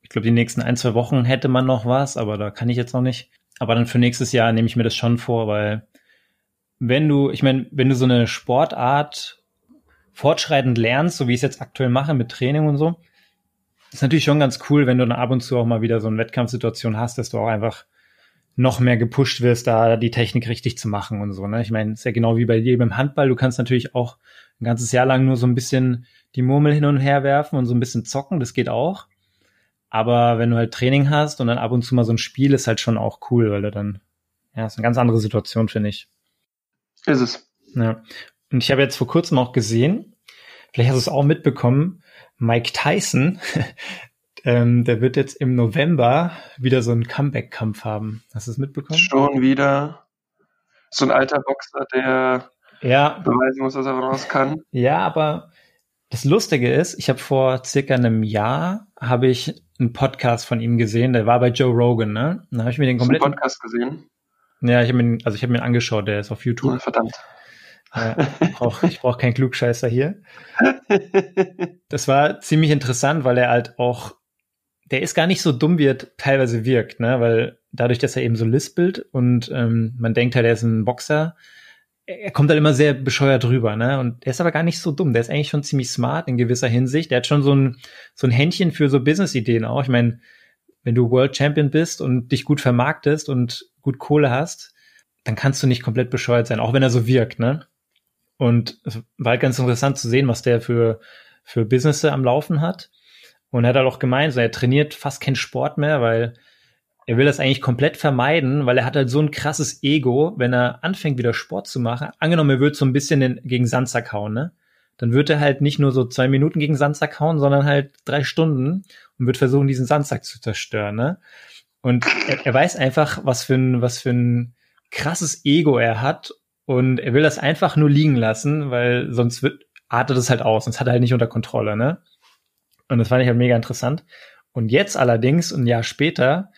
Ich 0.00 0.08
glaube, 0.08 0.24
die 0.24 0.32
nächsten 0.32 0.62
ein, 0.62 0.76
zwei 0.76 0.94
Wochen 0.94 1.24
hätte 1.24 1.48
man 1.48 1.66
noch 1.66 1.84
was, 1.84 2.16
aber 2.16 2.38
da 2.38 2.50
kann 2.50 2.70
ich 2.70 2.76
jetzt 2.76 2.94
noch 2.94 3.02
nicht. 3.02 3.30
Aber 3.60 3.74
dann 3.74 3.86
für 3.86 3.98
nächstes 3.98 4.32
Jahr 4.32 4.52
nehme 4.52 4.66
ich 4.66 4.76
mir 4.76 4.82
das 4.82 4.96
schon 4.96 5.18
vor, 5.18 5.46
weil 5.46 5.86
wenn 6.78 7.08
du, 7.08 7.30
ich 7.30 7.42
meine, 7.42 7.66
wenn 7.70 7.88
du 7.88 7.94
so 7.94 8.04
eine 8.04 8.26
Sportart 8.26 9.42
fortschreitend 10.12 10.78
lernst, 10.78 11.16
so 11.16 11.28
wie 11.28 11.32
ich 11.32 11.38
es 11.38 11.42
jetzt 11.42 11.60
aktuell 11.60 11.90
mache 11.90 12.14
mit 12.14 12.30
Training 12.30 12.66
und 12.66 12.76
so, 12.76 12.96
ist 13.92 14.02
natürlich 14.02 14.24
schon 14.24 14.40
ganz 14.40 14.58
cool, 14.68 14.86
wenn 14.86 14.98
du 14.98 15.06
dann 15.06 15.18
ab 15.18 15.30
und 15.30 15.40
zu 15.40 15.56
auch 15.56 15.66
mal 15.66 15.80
wieder 15.80 16.00
so 16.00 16.08
eine 16.08 16.18
Wettkampfsituation 16.18 16.96
hast, 16.96 17.18
dass 17.18 17.30
du 17.30 17.38
auch 17.38 17.48
einfach 17.48 17.86
noch 18.56 18.80
mehr 18.80 18.96
gepusht 18.96 19.40
wirst, 19.40 19.68
da 19.68 19.96
die 19.96 20.10
Technik 20.10 20.48
richtig 20.48 20.76
zu 20.78 20.88
machen 20.88 21.20
und 21.20 21.32
so. 21.32 21.46
Ne? 21.46 21.62
Ich 21.62 21.70
meine, 21.70 21.92
ist 21.92 22.04
ja 22.04 22.10
genau 22.10 22.36
wie 22.36 22.44
bei 22.44 22.60
dir 22.60 22.76
beim 22.76 22.96
Handball. 22.96 23.28
Du 23.28 23.36
kannst 23.36 23.58
natürlich 23.58 23.94
auch 23.94 24.18
ein 24.60 24.64
ganzes 24.64 24.90
Jahr 24.90 25.06
lang 25.06 25.24
nur 25.24 25.36
so 25.36 25.46
ein 25.46 25.54
bisschen 25.54 26.06
die 26.34 26.42
Murmel 26.42 26.74
hin 26.74 26.84
und 26.84 26.98
her 26.98 27.22
werfen 27.22 27.56
und 27.56 27.66
so 27.66 27.74
ein 27.74 27.80
bisschen 27.80 28.04
zocken. 28.04 28.40
Das 28.40 28.54
geht 28.54 28.68
auch. 28.68 29.06
Aber 29.90 30.38
wenn 30.38 30.50
du 30.50 30.56
halt 30.56 30.74
Training 30.74 31.08
hast 31.08 31.40
und 31.40 31.46
dann 31.46 31.58
ab 31.58 31.70
und 31.70 31.82
zu 31.82 31.94
mal 31.94 32.04
so 32.04 32.12
ein 32.12 32.18
Spiel, 32.18 32.52
ist 32.52 32.66
halt 32.66 32.80
schon 32.80 32.98
auch 32.98 33.20
cool, 33.30 33.50
weil 33.50 33.62
du 33.62 33.70
dann, 33.70 34.00
ja, 34.54 34.66
ist 34.66 34.76
eine 34.76 34.82
ganz 34.82 34.98
andere 34.98 35.18
Situation, 35.18 35.68
finde 35.68 35.90
ich. 35.90 36.08
Ist 37.06 37.20
es. 37.20 37.50
Ja. 37.74 38.02
Und 38.50 38.62
ich 38.62 38.70
habe 38.70 38.82
jetzt 38.82 38.96
vor 38.96 39.06
kurzem 39.06 39.38
auch 39.38 39.52
gesehen, 39.52 40.16
vielleicht 40.72 40.90
hast 40.90 40.96
du 40.96 41.10
es 41.10 41.14
auch 41.14 41.24
mitbekommen, 41.24 42.02
Mike 42.38 42.72
Tyson, 42.72 43.40
ähm, 44.44 44.84
der 44.84 45.00
wird 45.00 45.16
jetzt 45.16 45.34
im 45.34 45.54
November 45.54 46.32
wieder 46.56 46.82
so 46.82 46.92
einen 46.92 47.06
Comeback-Kampf 47.06 47.84
haben. 47.84 48.22
Hast 48.34 48.46
du 48.46 48.52
es 48.52 48.58
mitbekommen? 48.58 48.98
Schon 48.98 49.40
wieder. 49.40 50.06
So 50.90 51.04
ein 51.04 51.10
alter 51.10 51.40
Boxer, 51.40 51.84
der 51.92 52.50
ja. 52.80 53.18
beweisen 53.18 53.62
muss, 53.62 53.74
dass 53.74 53.86
er 53.86 54.00
was 54.00 54.28
kann. 54.28 54.62
Ja, 54.70 54.98
aber 54.98 55.50
das 56.10 56.24
Lustige 56.24 56.72
ist, 56.72 56.98
ich 56.98 57.10
habe 57.10 57.18
vor 57.18 57.62
circa 57.64 57.94
einem 57.94 58.22
Jahr 58.22 58.86
habe 58.98 59.26
ich 59.26 59.62
einen 59.78 59.92
Podcast 59.92 60.46
von 60.46 60.60
ihm 60.60 60.78
gesehen, 60.78 61.12
der 61.12 61.26
war 61.26 61.38
bei 61.40 61.48
Joe 61.48 61.72
Rogan, 61.72 62.12
ne? 62.12 62.46
Dann 62.50 62.60
habe 62.60 62.70
ich 62.70 62.78
mir 62.78 62.86
den 62.86 62.98
kompletten 62.98 63.32
Podcast 63.32 63.60
gesehen. 63.60 64.08
Ja, 64.60 64.82
ich 64.82 64.88
habe 64.88 65.00
ihn, 65.00 65.18
also 65.24 65.36
ich 65.36 65.42
habe 65.42 65.52
mir 65.52 65.62
angeschaut, 65.62 66.08
der 66.08 66.20
ist 66.20 66.30
auf 66.30 66.44
YouTube. 66.44 66.74
Oh, 66.74 66.78
verdammt. 66.78 67.14
Ja, 67.94 68.16
ich 68.40 68.52
brauche 68.52 68.88
brauch 69.00 69.18
keinen 69.18 69.34
Klugscheißer 69.34 69.88
hier. 69.88 70.20
Das 71.90 72.06
war 72.06 72.40
ziemlich 72.40 72.70
interessant, 72.70 73.24
weil 73.24 73.38
er 73.38 73.48
halt 73.48 73.78
auch, 73.78 74.14
der 74.90 75.00
ist 75.00 75.14
gar 75.14 75.26
nicht 75.26 75.40
so 75.40 75.52
dumm, 75.52 75.78
wie 75.78 75.86
er 75.86 75.96
teilweise 76.18 76.66
wirkt, 76.66 77.00
ne? 77.00 77.18
Weil 77.18 77.60
dadurch, 77.72 77.98
dass 77.98 78.14
er 78.14 78.22
eben 78.22 78.36
so 78.36 78.44
lispelt 78.44 79.06
und 79.10 79.50
ähm, 79.54 79.94
man 79.98 80.12
denkt 80.12 80.36
halt, 80.36 80.44
er 80.44 80.52
ist 80.52 80.64
ein 80.64 80.84
Boxer, 80.84 81.34
er 82.08 82.30
kommt 82.30 82.50
halt 82.50 82.58
immer 82.58 82.74
sehr 82.74 82.94
bescheuert 82.94 83.44
rüber, 83.44 83.76
ne? 83.76 84.00
Und 84.00 84.26
er 84.26 84.30
ist 84.30 84.40
aber 84.40 84.52
gar 84.52 84.62
nicht 84.62 84.80
so 84.80 84.92
dumm. 84.92 85.12
Der 85.12 85.20
ist 85.20 85.30
eigentlich 85.30 85.48
schon 85.48 85.62
ziemlich 85.62 85.90
smart 85.90 86.28
in 86.28 86.38
gewisser 86.38 86.68
Hinsicht. 86.68 87.10
Der 87.10 87.18
hat 87.18 87.26
schon 87.26 87.42
so 87.42 87.54
ein, 87.54 87.76
so 88.14 88.26
ein 88.26 88.30
Händchen 88.30 88.72
für 88.72 88.88
so 88.88 89.00
Business-Ideen 89.02 89.64
auch. 89.64 89.82
Ich 89.82 89.88
meine, 89.88 90.20
wenn 90.82 90.94
du 90.94 91.10
World 91.10 91.36
Champion 91.36 91.70
bist 91.70 92.00
und 92.00 92.28
dich 92.28 92.44
gut 92.44 92.60
vermarktest 92.60 93.28
und 93.28 93.66
gut 93.82 93.98
Kohle 93.98 94.30
hast, 94.30 94.74
dann 95.24 95.34
kannst 95.34 95.62
du 95.62 95.66
nicht 95.66 95.82
komplett 95.82 96.10
bescheuert 96.10 96.46
sein, 96.46 96.60
auch 96.60 96.72
wenn 96.72 96.82
er 96.82 96.90
so 96.90 97.06
wirkt, 97.06 97.38
ne? 97.38 97.66
Und 98.36 98.78
es 98.84 99.02
war 99.18 99.30
halt 99.30 99.40
ganz 99.40 99.58
interessant 99.58 99.98
zu 99.98 100.08
sehen, 100.08 100.28
was 100.28 100.42
der 100.42 100.60
für, 100.60 101.00
für 101.42 101.64
Business 101.64 102.04
am 102.04 102.24
Laufen 102.24 102.60
hat. 102.60 102.90
Und 103.50 103.64
er 103.64 103.70
hat 103.70 103.76
halt 103.76 103.86
auch 103.86 103.98
gemeint, 103.98 104.32
so, 104.32 104.40
er 104.40 104.52
trainiert 104.52 104.94
fast 104.94 105.20
keinen 105.20 105.34
Sport 105.34 105.76
mehr, 105.76 106.00
weil 106.00 106.34
er 107.06 107.16
will 107.16 107.24
das 107.24 107.40
eigentlich 107.40 107.62
komplett 107.62 107.96
vermeiden, 107.96 108.66
weil 108.66 108.78
er 108.78 108.84
hat 108.84 108.94
halt 108.94 109.10
so 109.10 109.20
ein 109.20 109.30
krasses 109.30 109.82
Ego, 109.82 110.34
wenn 110.36 110.52
er 110.52 110.84
anfängt, 110.84 111.18
wieder 111.18 111.32
Sport 111.32 111.66
zu 111.66 111.80
machen. 111.80 112.10
Angenommen, 112.18 112.50
er 112.50 112.60
würde 112.60 112.76
so 112.76 112.84
ein 112.84 112.92
bisschen 112.92 113.20
den, 113.20 113.40
gegen 113.44 113.66
Sandsack 113.66 114.12
hauen, 114.12 114.34
ne? 114.34 114.52
Dann 114.98 115.12
wird 115.12 115.30
er 115.30 115.40
halt 115.40 115.60
nicht 115.60 115.78
nur 115.78 115.92
so 115.92 116.04
zwei 116.04 116.28
Minuten 116.28 116.58
gegen 116.58 116.76
Sandsack 116.76 117.18
hauen, 117.20 117.38
sondern 117.38 117.64
halt 117.64 117.94
drei 118.04 118.24
Stunden 118.24 118.84
und 119.18 119.26
wird 119.26 119.36
versuchen, 119.36 119.68
diesen 119.68 119.86
Sandsack 119.86 120.24
zu 120.24 120.40
zerstören, 120.40 120.96
ne? 120.96 121.20
Und 121.80 122.04
er, 122.26 122.44
er 122.44 122.54
weiß 122.54 122.76
einfach, 122.76 123.20
was 123.24 123.44
für 123.44 123.54
ein, 123.54 123.80
was 123.80 123.98
für 123.98 124.10
ein 124.10 124.54
krasses 124.90 125.44
Ego 125.44 125.78
er 125.78 126.02
hat 126.02 126.32
und 126.66 126.98
er 126.98 127.14
will 127.14 127.22
das 127.22 127.38
einfach 127.38 127.76
nur 127.76 127.88
liegen 127.88 128.16
lassen, 128.16 128.70
weil 128.70 129.12
sonst 129.12 129.42
wird, 129.42 129.62
artet 129.88 130.16
es 130.16 130.28
halt 130.28 130.42
aus, 130.42 130.64
sonst 130.64 130.80
hat 130.80 130.88
er 130.88 130.92
halt 130.92 131.00
nicht 131.00 131.14
unter 131.14 131.28
Kontrolle, 131.28 131.76
ne? 131.76 132.02
Und 132.88 132.98
das 132.98 133.08
fand 133.08 133.22
ich 133.22 133.28
halt 133.28 133.38
mega 133.38 133.54
interessant. 133.54 134.04
Und 134.52 134.70
jetzt 134.70 134.96
allerdings, 134.96 135.52
ein 135.52 135.66
Jahr 135.66 135.82
später, 135.82 136.50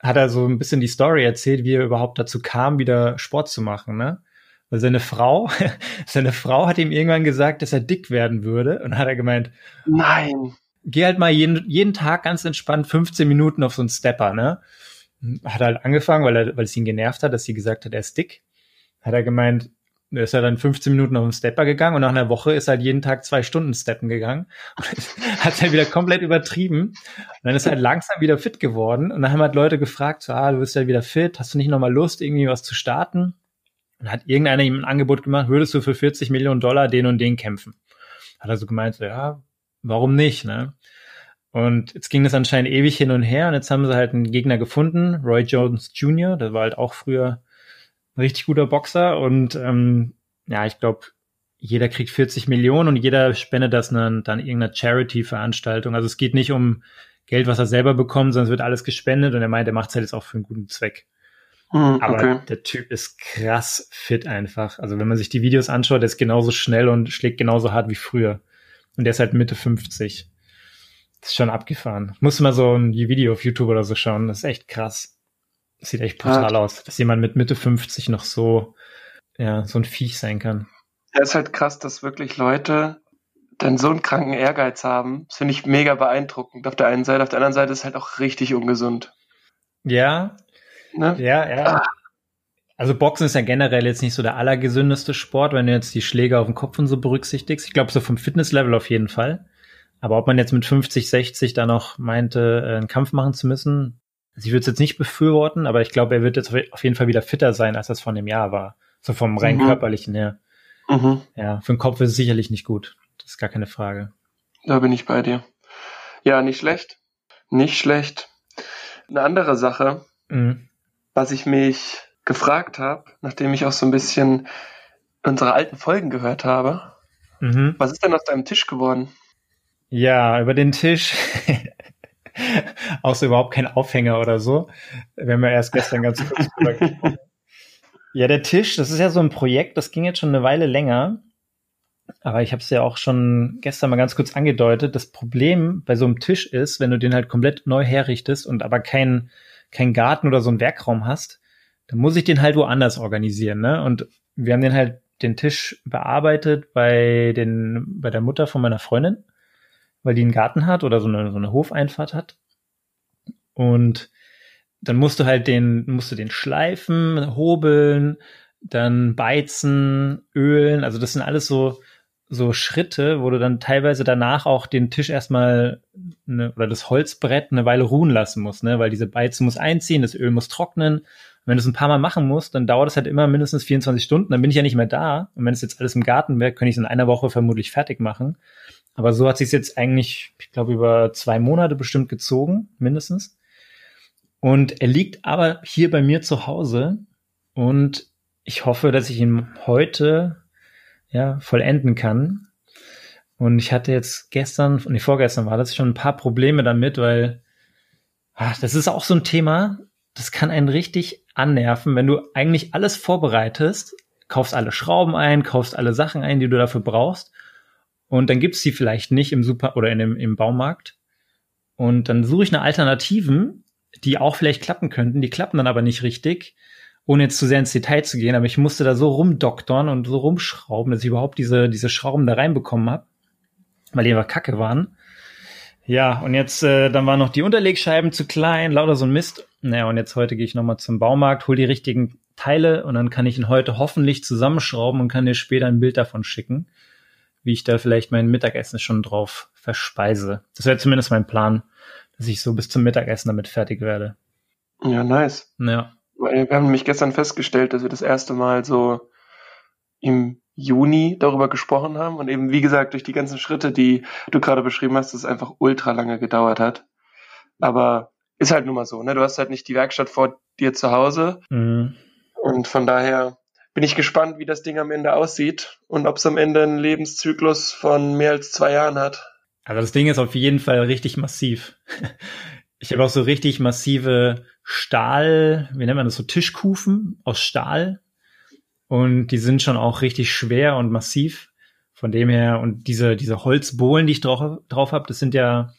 hat 0.00 0.16
er 0.16 0.30
so 0.30 0.46
ein 0.46 0.58
bisschen 0.58 0.80
die 0.80 0.88
Story 0.88 1.24
erzählt, 1.24 1.64
wie 1.64 1.74
er 1.74 1.84
überhaupt 1.84 2.18
dazu 2.18 2.40
kam, 2.40 2.78
wieder 2.78 3.18
Sport 3.18 3.48
zu 3.48 3.60
machen, 3.60 3.98
ne? 3.98 4.22
Weil 4.70 4.80
seine 4.80 5.00
Frau, 5.00 5.50
seine 6.06 6.32
Frau 6.32 6.66
hat 6.66 6.78
ihm 6.78 6.92
irgendwann 6.92 7.24
gesagt, 7.24 7.62
dass 7.62 7.72
er 7.72 7.80
dick 7.80 8.10
werden 8.10 8.44
würde 8.44 8.82
und 8.82 8.96
hat 8.96 9.08
er 9.08 9.16
gemeint, 9.16 9.50
nein, 9.84 10.52
geh 10.84 11.04
halt 11.04 11.18
mal 11.18 11.30
jeden, 11.30 11.68
jeden 11.68 11.92
Tag 11.92 12.22
ganz 12.22 12.44
entspannt 12.44 12.86
15 12.86 13.28
Minuten 13.28 13.62
auf 13.62 13.74
so 13.74 13.82
einen 13.82 13.88
Stepper, 13.88 14.32
ne? 14.32 14.60
Hat 15.44 15.60
halt 15.60 15.84
angefangen, 15.84 16.24
weil 16.24 16.36
er, 16.36 16.56
weil 16.56 16.64
es 16.64 16.76
ihn 16.76 16.84
genervt 16.84 17.22
hat, 17.22 17.32
dass 17.32 17.44
sie 17.44 17.52
gesagt 17.52 17.84
hat, 17.84 17.92
er 17.92 18.00
ist 18.00 18.16
dick 18.16 18.42
hat 19.00 19.14
er 19.14 19.22
gemeint, 19.22 19.70
er 20.12 20.24
ist 20.24 20.34
ja 20.34 20.40
dann 20.40 20.58
15 20.58 20.92
Minuten 20.92 21.16
auf 21.16 21.24
den 21.24 21.32
Stepper 21.32 21.64
gegangen 21.64 21.94
und 21.94 22.02
nach 22.02 22.08
einer 22.08 22.28
Woche 22.28 22.52
ist 22.52 22.68
er 22.68 22.72
halt 22.72 22.82
jeden 22.82 23.00
Tag 23.00 23.24
zwei 23.24 23.42
Stunden 23.42 23.74
steppen 23.74 24.08
gegangen. 24.08 24.46
hat 24.76 25.54
es 25.54 25.62
halt 25.62 25.72
wieder 25.72 25.84
komplett 25.84 26.20
übertrieben. 26.20 26.80
Und 26.80 26.96
dann 27.44 27.54
ist 27.54 27.66
er 27.66 27.72
halt 27.72 27.80
langsam 27.80 28.20
wieder 28.20 28.36
fit 28.36 28.58
geworden. 28.58 29.12
Und 29.12 29.22
dann 29.22 29.32
haben 29.32 29.40
halt 29.40 29.54
Leute 29.54 29.78
gefragt, 29.78 30.22
so, 30.22 30.32
ah, 30.32 30.50
du 30.50 30.58
bist 30.58 30.74
ja 30.74 30.86
wieder 30.86 31.02
fit, 31.02 31.38
hast 31.38 31.54
du 31.54 31.58
nicht 31.58 31.68
nochmal 31.68 31.92
Lust, 31.92 32.20
irgendwie 32.22 32.48
was 32.48 32.62
zu 32.62 32.74
starten? 32.74 33.34
Und 34.00 34.10
hat 34.10 34.22
irgendeiner 34.26 34.62
ihm 34.62 34.78
ein 34.78 34.84
Angebot 34.84 35.22
gemacht, 35.22 35.48
würdest 35.48 35.74
du 35.74 35.82
für 35.82 35.94
40 35.94 36.30
Millionen 36.30 36.60
Dollar 36.60 36.88
den 36.88 37.06
und 37.06 37.18
den 37.18 37.36
kämpfen? 37.36 37.74
Hat 38.38 38.48
er 38.48 38.56
so 38.56 38.66
gemeint, 38.66 38.94
so, 38.94 39.04
ja, 39.04 39.42
warum 39.82 40.14
nicht, 40.14 40.44
ne? 40.44 40.74
Und 41.52 41.94
jetzt 41.94 42.08
ging 42.08 42.24
das 42.24 42.34
anscheinend 42.34 42.70
ewig 42.70 42.96
hin 42.96 43.10
und 43.10 43.22
her 43.22 43.48
und 43.48 43.54
jetzt 43.54 43.70
haben 43.70 43.84
sie 43.84 43.94
halt 43.94 44.14
einen 44.14 44.30
Gegner 44.30 44.56
gefunden, 44.56 45.16
Roy 45.16 45.42
Jones 45.42 45.90
Jr., 45.94 46.36
der 46.36 46.52
war 46.52 46.62
halt 46.62 46.78
auch 46.78 46.94
früher 46.94 47.42
ein 48.14 48.22
richtig 48.22 48.46
guter 48.46 48.66
Boxer 48.66 49.18
und 49.18 49.56
ähm, 49.56 50.14
ja, 50.46 50.64
ich 50.66 50.78
glaube, 50.78 51.06
jeder 51.58 51.88
kriegt 51.88 52.10
40 52.10 52.48
Millionen 52.48 52.88
und 52.88 52.96
jeder 52.96 53.34
spendet 53.34 53.72
das 53.72 53.90
dann, 53.90 54.22
dann 54.22 54.40
irgendeiner 54.40 54.74
Charity-Veranstaltung. 54.74 55.94
Also 55.94 56.06
es 56.06 56.16
geht 56.16 56.34
nicht 56.34 56.52
um 56.52 56.82
Geld, 57.26 57.46
was 57.46 57.58
er 57.58 57.66
selber 57.66 57.94
bekommt, 57.94 58.32
sondern 58.32 58.46
es 58.46 58.50
wird 58.50 58.62
alles 58.62 58.82
gespendet 58.82 59.34
und 59.34 59.42
er 59.42 59.48
meint, 59.48 59.68
er 59.68 59.74
macht 59.74 59.90
es 59.90 59.94
halt 59.94 60.04
jetzt 60.04 60.14
auch 60.14 60.24
für 60.24 60.38
einen 60.38 60.44
guten 60.44 60.68
Zweck. 60.68 61.06
Mm, 61.72 61.98
Aber 62.00 62.14
okay. 62.14 62.40
der 62.48 62.62
Typ 62.62 62.90
ist 62.90 63.18
krass 63.18 63.88
fit 63.92 64.26
einfach. 64.26 64.78
Also 64.78 64.98
wenn 64.98 65.08
man 65.08 65.16
sich 65.16 65.28
die 65.28 65.42
Videos 65.42 65.68
anschaut, 65.68 66.02
der 66.02 66.06
ist 66.06 66.16
genauso 66.16 66.50
schnell 66.50 66.88
und 66.88 67.10
schlägt 67.10 67.38
genauso 67.38 67.72
hart 67.72 67.88
wie 67.88 67.94
früher. 67.94 68.40
Und 68.96 69.04
der 69.04 69.12
ist 69.12 69.20
halt 69.20 69.34
Mitte 69.34 69.54
50. 69.54 70.28
Das 71.20 71.30
ist 71.30 71.36
schon 71.36 71.50
abgefahren. 71.50 72.16
Muss 72.20 72.40
mal 72.40 72.52
so 72.52 72.74
ein 72.74 72.92
Video 72.92 73.32
auf 73.32 73.44
YouTube 73.44 73.68
oder 73.68 73.84
so 73.84 73.94
schauen. 73.94 74.26
Das 74.26 74.38
ist 74.38 74.44
echt 74.44 74.68
krass. 74.68 75.18
Das 75.78 75.90
sieht 75.90 76.00
echt 76.00 76.18
brutal 76.18 76.52
ja. 76.52 76.58
aus, 76.58 76.84
dass 76.84 76.98
jemand 76.98 77.22
mit 77.22 77.36
Mitte 77.36 77.54
50 77.54 78.08
noch 78.08 78.24
so, 78.24 78.74
ja, 79.38 79.64
so 79.64 79.78
ein 79.78 79.84
Viech 79.84 80.18
sein 80.18 80.38
kann. 80.38 80.66
Ja, 81.14 81.22
ist 81.22 81.34
halt 81.34 81.52
krass, 81.52 81.78
dass 81.78 82.02
wirklich 82.02 82.36
Leute 82.36 83.00
dann 83.58 83.78
so 83.78 83.90
einen 83.90 84.02
kranken 84.02 84.32
Ehrgeiz 84.32 84.84
haben. 84.84 85.26
Das 85.28 85.38
finde 85.38 85.52
ich 85.52 85.66
mega 85.66 85.94
beeindruckend 85.94 86.66
auf 86.66 86.76
der 86.76 86.86
einen 86.86 87.04
Seite. 87.04 87.22
Auf 87.22 87.28
der 87.28 87.38
anderen 87.38 87.52
Seite 87.52 87.72
ist 87.72 87.80
es 87.80 87.84
halt 87.84 87.96
auch 87.96 88.18
richtig 88.18 88.54
ungesund. 88.54 89.12
Ja. 89.84 90.36
Ne? 90.94 91.16
Ja, 91.18 91.48
ja. 91.48 91.82
Also 92.76 92.94
Boxen 92.94 93.26
ist 93.26 93.34
ja 93.34 93.42
generell 93.42 93.84
jetzt 93.84 94.00
nicht 94.00 94.14
so 94.14 94.22
der 94.22 94.36
allergesündeste 94.36 95.12
Sport, 95.12 95.52
wenn 95.52 95.66
du 95.66 95.72
jetzt 95.72 95.94
die 95.94 96.00
Schläge 96.00 96.38
auf 96.38 96.46
den 96.46 96.54
Kopf 96.54 96.78
und 96.78 96.86
so 96.86 96.96
berücksichtigst. 96.96 97.66
Ich 97.66 97.74
glaube, 97.74 97.92
so 97.92 98.00
vom 98.00 98.16
Fitnesslevel 98.16 98.74
auf 98.74 98.88
jeden 98.88 99.08
Fall. 99.08 99.44
Aber 100.00 100.16
ob 100.16 100.26
man 100.26 100.38
jetzt 100.38 100.52
mit 100.52 100.64
50, 100.64 101.10
60 101.10 101.52
da 101.52 101.66
noch 101.66 101.98
meinte, 101.98 102.64
äh, 102.66 102.76
einen 102.76 102.88
Kampf 102.88 103.12
machen 103.12 103.34
zu 103.34 103.46
müssen, 103.46 104.00
also 104.34 104.46
ich 104.46 104.52
würde 104.52 104.60
es 104.60 104.66
jetzt 104.66 104.80
nicht 104.80 104.96
befürworten, 104.96 105.66
aber 105.66 105.82
ich 105.82 105.90
glaube, 105.90 106.14
er 106.14 106.22
wird 106.22 106.36
jetzt 106.36 106.54
auf 106.72 106.82
jeden 106.82 106.96
Fall 106.96 107.06
wieder 107.06 107.20
fitter 107.20 107.52
sein, 107.52 107.76
als 107.76 107.88
das 107.88 108.00
vor 108.00 108.12
einem 108.12 108.26
Jahr 108.26 108.52
war. 108.52 108.76
So 109.02 109.12
vom 109.12 109.36
rein 109.36 109.58
mhm. 109.58 109.66
körperlichen 109.66 110.14
her. 110.14 110.38
Mhm. 110.88 111.20
Ja, 111.36 111.60
für 111.60 111.74
den 111.74 111.78
Kopf 111.78 112.00
ist 112.00 112.10
es 112.10 112.16
sicherlich 112.16 112.50
nicht 112.50 112.64
gut. 112.64 112.96
Das 113.18 113.32
ist 113.32 113.38
gar 113.38 113.50
keine 113.50 113.66
Frage. 113.66 114.12
Da 114.64 114.78
bin 114.78 114.92
ich 114.92 115.04
bei 115.04 115.20
dir. 115.20 115.44
Ja, 116.24 116.40
nicht 116.40 116.58
schlecht. 116.58 116.98
Nicht 117.50 117.78
schlecht. 117.78 118.30
Eine 119.08 119.20
andere 119.22 119.56
Sache, 119.56 120.06
mhm. 120.28 120.69
Was 121.20 121.32
ich 121.32 121.44
mich 121.44 121.98
gefragt 122.24 122.78
habe, 122.78 123.04
nachdem 123.20 123.52
ich 123.52 123.66
auch 123.66 123.72
so 123.72 123.84
ein 123.84 123.90
bisschen 123.90 124.48
unsere 125.22 125.52
alten 125.52 125.76
Folgen 125.76 126.08
gehört 126.08 126.46
habe. 126.46 126.94
Mhm. 127.40 127.74
Was 127.76 127.92
ist 127.92 128.02
denn 128.02 128.14
aus 128.14 128.24
deinem 128.24 128.46
Tisch 128.46 128.66
geworden? 128.66 129.08
Ja, 129.90 130.40
über 130.40 130.54
den 130.54 130.72
Tisch. 130.72 131.14
auch 133.02 133.14
so 133.14 133.26
überhaupt 133.26 133.52
kein 133.52 133.66
Aufhänger 133.66 134.18
oder 134.18 134.38
so. 134.38 134.70
Wir 135.14 135.34
haben 135.34 135.44
ja 135.44 135.50
erst 135.50 135.72
gestern 135.72 136.00
ganz 136.00 136.26
kurz 136.26 136.48
drüber 136.56 136.72
gesprochen. 136.72 137.18
Ja, 138.14 138.26
der 138.26 138.42
Tisch, 138.42 138.76
das 138.76 138.90
ist 138.90 138.98
ja 138.98 139.10
so 139.10 139.20
ein 139.20 139.28
Projekt, 139.28 139.76
das 139.76 139.90
ging 139.90 140.04
jetzt 140.04 140.20
schon 140.20 140.30
eine 140.30 140.42
Weile 140.42 140.64
länger. 140.64 141.22
Aber 142.22 142.40
ich 142.40 142.52
habe 142.52 142.62
es 142.62 142.70
ja 142.70 142.80
auch 142.80 142.96
schon 142.96 143.58
gestern 143.60 143.90
mal 143.90 143.96
ganz 143.96 144.16
kurz 144.16 144.34
angedeutet. 144.34 144.94
Das 144.94 145.12
Problem 145.12 145.82
bei 145.84 145.96
so 145.96 146.06
einem 146.06 146.18
Tisch 146.18 146.46
ist, 146.46 146.80
wenn 146.80 146.90
du 146.90 146.98
den 146.98 147.12
halt 147.12 147.28
komplett 147.28 147.66
neu 147.66 147.84
herrichtest 147.84 148.46
und 148.46 148.62
aber 148.62 148.80
keinen 148.80 149.30
kein 149.70 149.92
Garten 149.92 150.26
oder 150.26 150.40
so 150.40 150.50
einen 150.50 150.60
Werkraum 150.60 151.06
hast, 151.06 151.40
dann 151.86 151.98
muss 151.98 152.16
ich 152.16 152.24
den 152.24 152.42
halt 152.42 152.56
woanders 152.56 152.98
organisieren. 152.98 153.60
Ne? 153.60 153.82
Und 153.82 154.06
wir 154.36 154.52
haben 154.52 154.60
den 154.60 154.74
halt 154.74 155.00
den 155.22 155.36
Tisch 155.36 155.82
bearbeitet 155.84 156.72
bei 156.72 157.32
den 157.34 157.84
bei 158.00 158.10
der 158.10 158.20
Mutter 158.20 158.46
von 158.46 158.62
meiner 158.62 158.78
Freundin, 158.78 159.24
weil 160.02 160.14
die 160.14 160.22
einen 160.22 160.32
Garten 160.32 160.66
hat 160.66 160.84
oder 160.84 161.00
so 161.00 161.08
eine, 161.08 161.30
so 161.30 161.36
eine 161.36 161.52
Hofeinfahrt 161.52 162.14
hat. 162.14 162.38
Und 163.52 164.10
dann 164.80 164.96
musst 164.96 165.20
du 165.20 165.24
halt 165.24 165.46
den, 165.46 165.84
musst 165.86 166.10
du 166.10 166.16
den 166.16 166.30
schleifen, 166.30 167.36
hobeln, 167.36 168.16
dann 168.60 169.14
beizen, 169.14 170.26
ölen. 170.34 170.84
Also 170.84 170.98
das 170.98 171.12
sind 171.12 171.22
alles 171.22 171.46
so, 171.46 171.80
so 172.32 172.52
Schritte, 172.52 173.20
wo 173.20 173.28
du 173.30 173.40
dann 173.40 173.58
teilweise 173.58 174.04
danach 174.04 174.46
auch 174.46 174.68
den 174.68 174.88
Tisch 174.88 175.10
erstmal 175.10 175.82
ne, 176.26 176.52
oder 176.54 176.68
das 176.68 176.88
Holzbrett 176.88 177.50
eine 177.50 177.64
Weile 177.64 177.82
ruhen 177.82 178.10
lassen 178.10 178.40
musst, 178.40 178.62
ne? 178.62 178.78
Weil 178.78 178.88
diese 178.88 179.08
Beize 179.08 179.42
muss 179.42 179.56
einziehen, 179.56 180.00
das 180.00 180.14
Öl 180.14 180.30
muss 180.30 180.46
trocknen. 180.46 180.98
Und 180.98 181.06
wenn 181.46 181.56
du 181.56 181.60
es 181.60 181.66
ein 181.66 181.72
paar 181.72 181.88
Mal 181.88 181.98
machen 181.98 182.28
musst, 182.28 182.54
dann 182.54 182.68
dauert 182.68 182.88
es 182.88 182.96
halt 182.96 183.08
immer 183.08 183.26
mindestens 183.26 183.64
24 183.64 184.04
Stunden, 184.04 184.30
dann 184.30 184.40
bin 184.40 184.50
ich 184.50 184.56
ja 184.56 184.62
nicht 184.62 184.76
mehr 184.76 184.86
da. 184.86 185.30
Und 185.34 185.44
wenn 185.44 185.52
es 185.52 185.60
jetzt 185.60 185.80
alles 185.80 185.96
im 185.96 186.04
Garten 186.04 186.38
wäre, 186.38 186.52
könnte 186.52 186.70
ich 186.70 186.76
es 186.76 186.78
in 186.78 186.86
einer 186.86 187.08
Woche 187.08 187.30
vermutlich 187.30 187.72
fertig 187.72 187.98
machen. 187.98 188.36
Aber 188.94 189.12
so 189.12 189.28
hat 189.28 189.38
sich 189.38 189.50
jetzt 189.50 189.76
eigentlich, 189.76 190.34
ich 190.40 190.52
glaube, 190.52 190.72
über 190.72 191.12
zwei 191.12 191.40
Monate 191.40 191.74
bestimmt 191.74 192.08
gezogen, 192.08 192.68
mindestens. 192.78 193.38
Und 194.38 194.80
er 194.80 194.88
liegt 194.88 195.24
aber 195.24 195.60
hier 195.64 195.90
bei 195.90 196.00
mir 196.00 196.22
zu 196.22 196.46
Hause 196.46 196.98
und 197.54 198.06
ich 198.44 198.66
hoffe, 198.66 198.92
dass 198.92 199.10
ich 199.10 199.20
ihn 199.20 199.48
heute 199.66 200.39
ja 201.10 201.38
vollenden 201.40 201.94
kann. 201.94 202.48
Und 203.36 203.58
ich 203.58 203.72
hatte 203.72 203.92
jetzt 203.92 204.30
gestern, 204.30 204.82
nee, 204.88 204.98
vorgestern 204.98 205.46
war 205.46 205.56
das 205.56 205.74
schon 205.74 205.90
ein 205.90 205.94
paar 205.94 206.16
Probleme 206.16 206.62
damit, 206.62 206.98
weil 206.98 207.42
ach, 208.34 208.58
das 208.58 208.74
ist 208.74 208.88
auch 208.88 209.04
so 209.04 209.14
ein 209.14 209.24
Thema, 209.24 209.78
das 210.14 210.32
kann 210.32 210.50
einen 210.50 210.68
richtig 210.68 211.24
annerven, 211.34 211.96
wenn 211.96 212.06
du 212.06 212.20
eigentlich 212.34 212.74
alles 212.74 212.96
vorbereitest, 212.96 213.94
kaufst 214.28 214.54
alle 214.54 214.72
Schrauben 214.72 215.14
ein, 215.16 215.42
kaufst 215.42 215.76
alle 215.76 215.94
Sachen 215.94 216.22
ein, 216.22 216.40
die 216.40 216.48
du 216.48 216.56
dafür 216.56 216.80
brauchst. 216.80 217.32
Und 218.08 218.28
dann 218.28 218.40
gibt's 218.40 218.62
die 218.62 218.72
vielleicht 218.72 219.12
nicht 219.12 219.32
im 219.32 219.44
Super 219.44 219.76
oder 219.76 219.90
in 219.90 219.98
dem, 219.98 220.16
im 220.16 220.36
Baumarkt. 220.36 220.98
Und 221.76 222.08
dann 222.08 222.24
suche 222.24 222.42
ich 222.42 222.52
eine 222.52 222.62
Alternativen 222.62 223.64
die 224.04 224.18
auch 224.18 224.36
vielleicht 224.36 224.62
klappen 224.62 224.88
könnten, 224.88 225.20
die 225.20 225.30
klappen 225.30 225.56
dann 225.56 225.66
aber 225.66 225.82
nicht 225.82 226.02
richtig, 226.02 226.54
ohne 227.06 227.24
jetzt 227.24 227.38
zu 227.38 227.46
sehr 227.46 227.58
ins 227.58 227.72
Detail 227.72 228.02
zu 228.02 228.18
gehen, 228.18 228.34
aber 228.34 228.46
ich 228.46 228.58
musste 228.58 228.84
da 228.84 228.94
so 228.94 229.08
rumdoktern 229.08 229.88
und 229.88 230.06
so 230.06 230.18
rumschrauben, 230.18 230.90
dass 230.90 231.00
ich 231.00 231.06
überhaupt 231.06 231.38
diese, 231.38 231.68
diese 231.68 231.88
Schrauben 231.88 232.26
da 232.26 232.34
reinbekommen 232.34 232.90
habe, 232.90 233.06
weil 233.92 234.04
die 234.04 234.10
einfach 234.10 234.28
kacke 234.28 234.58
waren. 234.58 234.96
Ja, 235.86 236.20
und 236.20 236.34
jetzt, 236.34 236.62
äh, 236.62 236.88
dann 236.90 237.06
waren 237.06 237.18
noch 237.18 237.30
die 237.30 237.42
Unterlegscheiben 237.42 238.12
zu 238.12 238.26
klein, 238.26 238.72
lauter 238.72 238.94
so 238.94 239.06
ein 239.06 239.12
Mist. 239.12 239.48
Naja, 239.60 239.86
und 239.86 239.96
jetzt 239.96 240.14
heute 240.14 240.36
gehe 240.36 240.44
ich 240.44 240.54
nochmal 240.54 240.76
zum 240.76 240.98
Baumarkt, 240.98 241.48
hol 241.48 241.56
die 241.56 241.64
richtigen 241.64 242.18
Teile 242.36 242.84
und 242.84 242.94
dann 242.94 243.10
kann 243.10 243.26
ich 243.26 243.38
ihn 243.38 243.48
heute 243.48 243.78
hoffentlich 243.78 244.22
zusammenschrauben 244.22 245.00
und 245.00 245.08
kann 245.08 245.26
dir 245.26 245.34
später 245.34 245.66
ein 245.66 245.80
Bild 245.80 245.96
davon 245.96 246.22
schicken, 246.22 246.68
wie 247.42 247.52
ich 247.52 247.64
da 247.64 247.78
vielleicht 247.78 248.12
mein 248.12 248.28
Mittagessen 248.28 248.78
schon 248.78 249.02
drauf 249.02 249.50
verspeise. 249.54 250.44
Das 250.56 250.66
wäre 250.66 250.78
zumindest 250.78 251.10
mein 251.10 251.26
Plan 251.26 251.64
dass 252.20 252.28
ich 252.28 252.42
so 252.42 252.52
bis 252.52 252.68
zum 252.68 252.82
Mittagessen 252.82 253.30
damit 253.30 253.48
fertig 253.48 253.80
werde. 253.80 254.14
Ja, 254.84 255.02
nice. 255.02 255.54
Ja. 255.58 255.94
Wir 256.20 256.48
haben 256.50 256.64
nämlich 256.64 256.84
gestern 256.84 257.12
festgestellt, 257.12 257.72
dass 257.72 257.82
wir 257.82 257.88
das 257.88 258.02
erste 258.02 258.34
Mal 258.34 258.64
so 258.64 259.10
im 260.00 260.40
Juni 260.54 261.16
darüber 261.18 261.48
gesprochen 261.48 261.96
haben 261.96 262.16
und 262.16 262.28
eben, 262.28 262.50
wie 262.50 262.60
gesagt, 262.60 262.92
durch 262.92 263.02
die 263.02 263.12
ganzen 263.12 263.38
Schritte, 263.38 263.72
die 263.72 264.04
du 264.30 264.40
gerade 264.40 264.62
beschrieben 264.62 264.96
hast, 264.96 265.14
dass 265.14 265.20
es 265.20 265.24
einfach 265.24 265.52
ultra 265.58 265.92
lange 265.92 266.18
gedauert 266.18 266.60
hat. 266.60 266.84
Aber 267.58 268.12
ist 268.38 268.52
halt 268.52 268.66
nun 268.66 268.74
mal 268.74 268.86
so, 268.86 269.02
ne? 269.02 269.14
Du 269.14 269.22
hast 269.22 269.38
halt 269.38 269.50
nicht 269.50 269.68
die 269.68 269.74
Werkstatt 269.74 270.10
vor 270.10 270.40
dir 270.58 270.72
zu 270.72 270.90
Hause. 270.90 271.40
Mhm. 271.50 271.96
Und 272.34 272.68
von 272.68 272.86
daher 272.86 273.38
bin 273.74 273.84
ich 273.84 273.94
gespannt, 273.94 274.38
wie 274.38 274.46
das 274.46 274.62
Ding 274.62 274.78
am 274.78 274.90
Ende 274.90 275.14
aussieht 275.14 275.78
und 275.86 276.06
ob 276.06 276.16
es 276.16 276.26
am 276.26 276.36
Ende 276.36 276.62
einen 276.62 276.78
Lebenszyklus 276.78 277.72
von 277.72 278.16
mehr 278.16 278.32
als 278.32 278.50
zwei 278.52 278.72
Jahren 278.72 278.98
hat. 278.98 279.30
Also 279.64 279.80
das 279.80 279.92
Ding 279.92 280.08
ist 280.08 280.18
auf 280.18 280.34
jeden 280.34 280.58
Fall 280.58 280.80
richtig 280.80 281.16
massiv. 281.16 281.76
Ich 282.82 282.92
habe 282.92 283.04
auch 283.04 283.10
so 283.10 283.20
richtig 283.20 283.60
massive 283.60 284.46
Stahl, 284.62 285.68
wie 285.74 285.86
nennt 285.86 285.96
man 285.96 286.06
das 286.06 286.16
so, 286.16 286.22
Tischkufen 286.22 287.20
aus 287.24 287.40
Stahl. 287.40 288.00
Und 288.88 289.28
die 289.28 289.38
sind 289.38 289.62
schon 289.62 289.76
auch 289.76 290.02
richtig 290.02 290.32
schwer 290.32 290.76
und 290.76 290.90
massiv. 290.90 291.48
Von 291.92 292.12
dem 292.12 292.28
her, 292.28 292.60
und 292.60 292.86
diese, 292.86 293.14
diese 293.14 293.44
Holzbohlen, 293.44 294.06
die 294.06 294.12
ich 294.12 294.20
drauf, 294.20 294.60
drauf 294.68 294.92
habe, 294.92 295.04
das 295.06 295.18
sind 295.18 295.34
ja, 295.34 295.74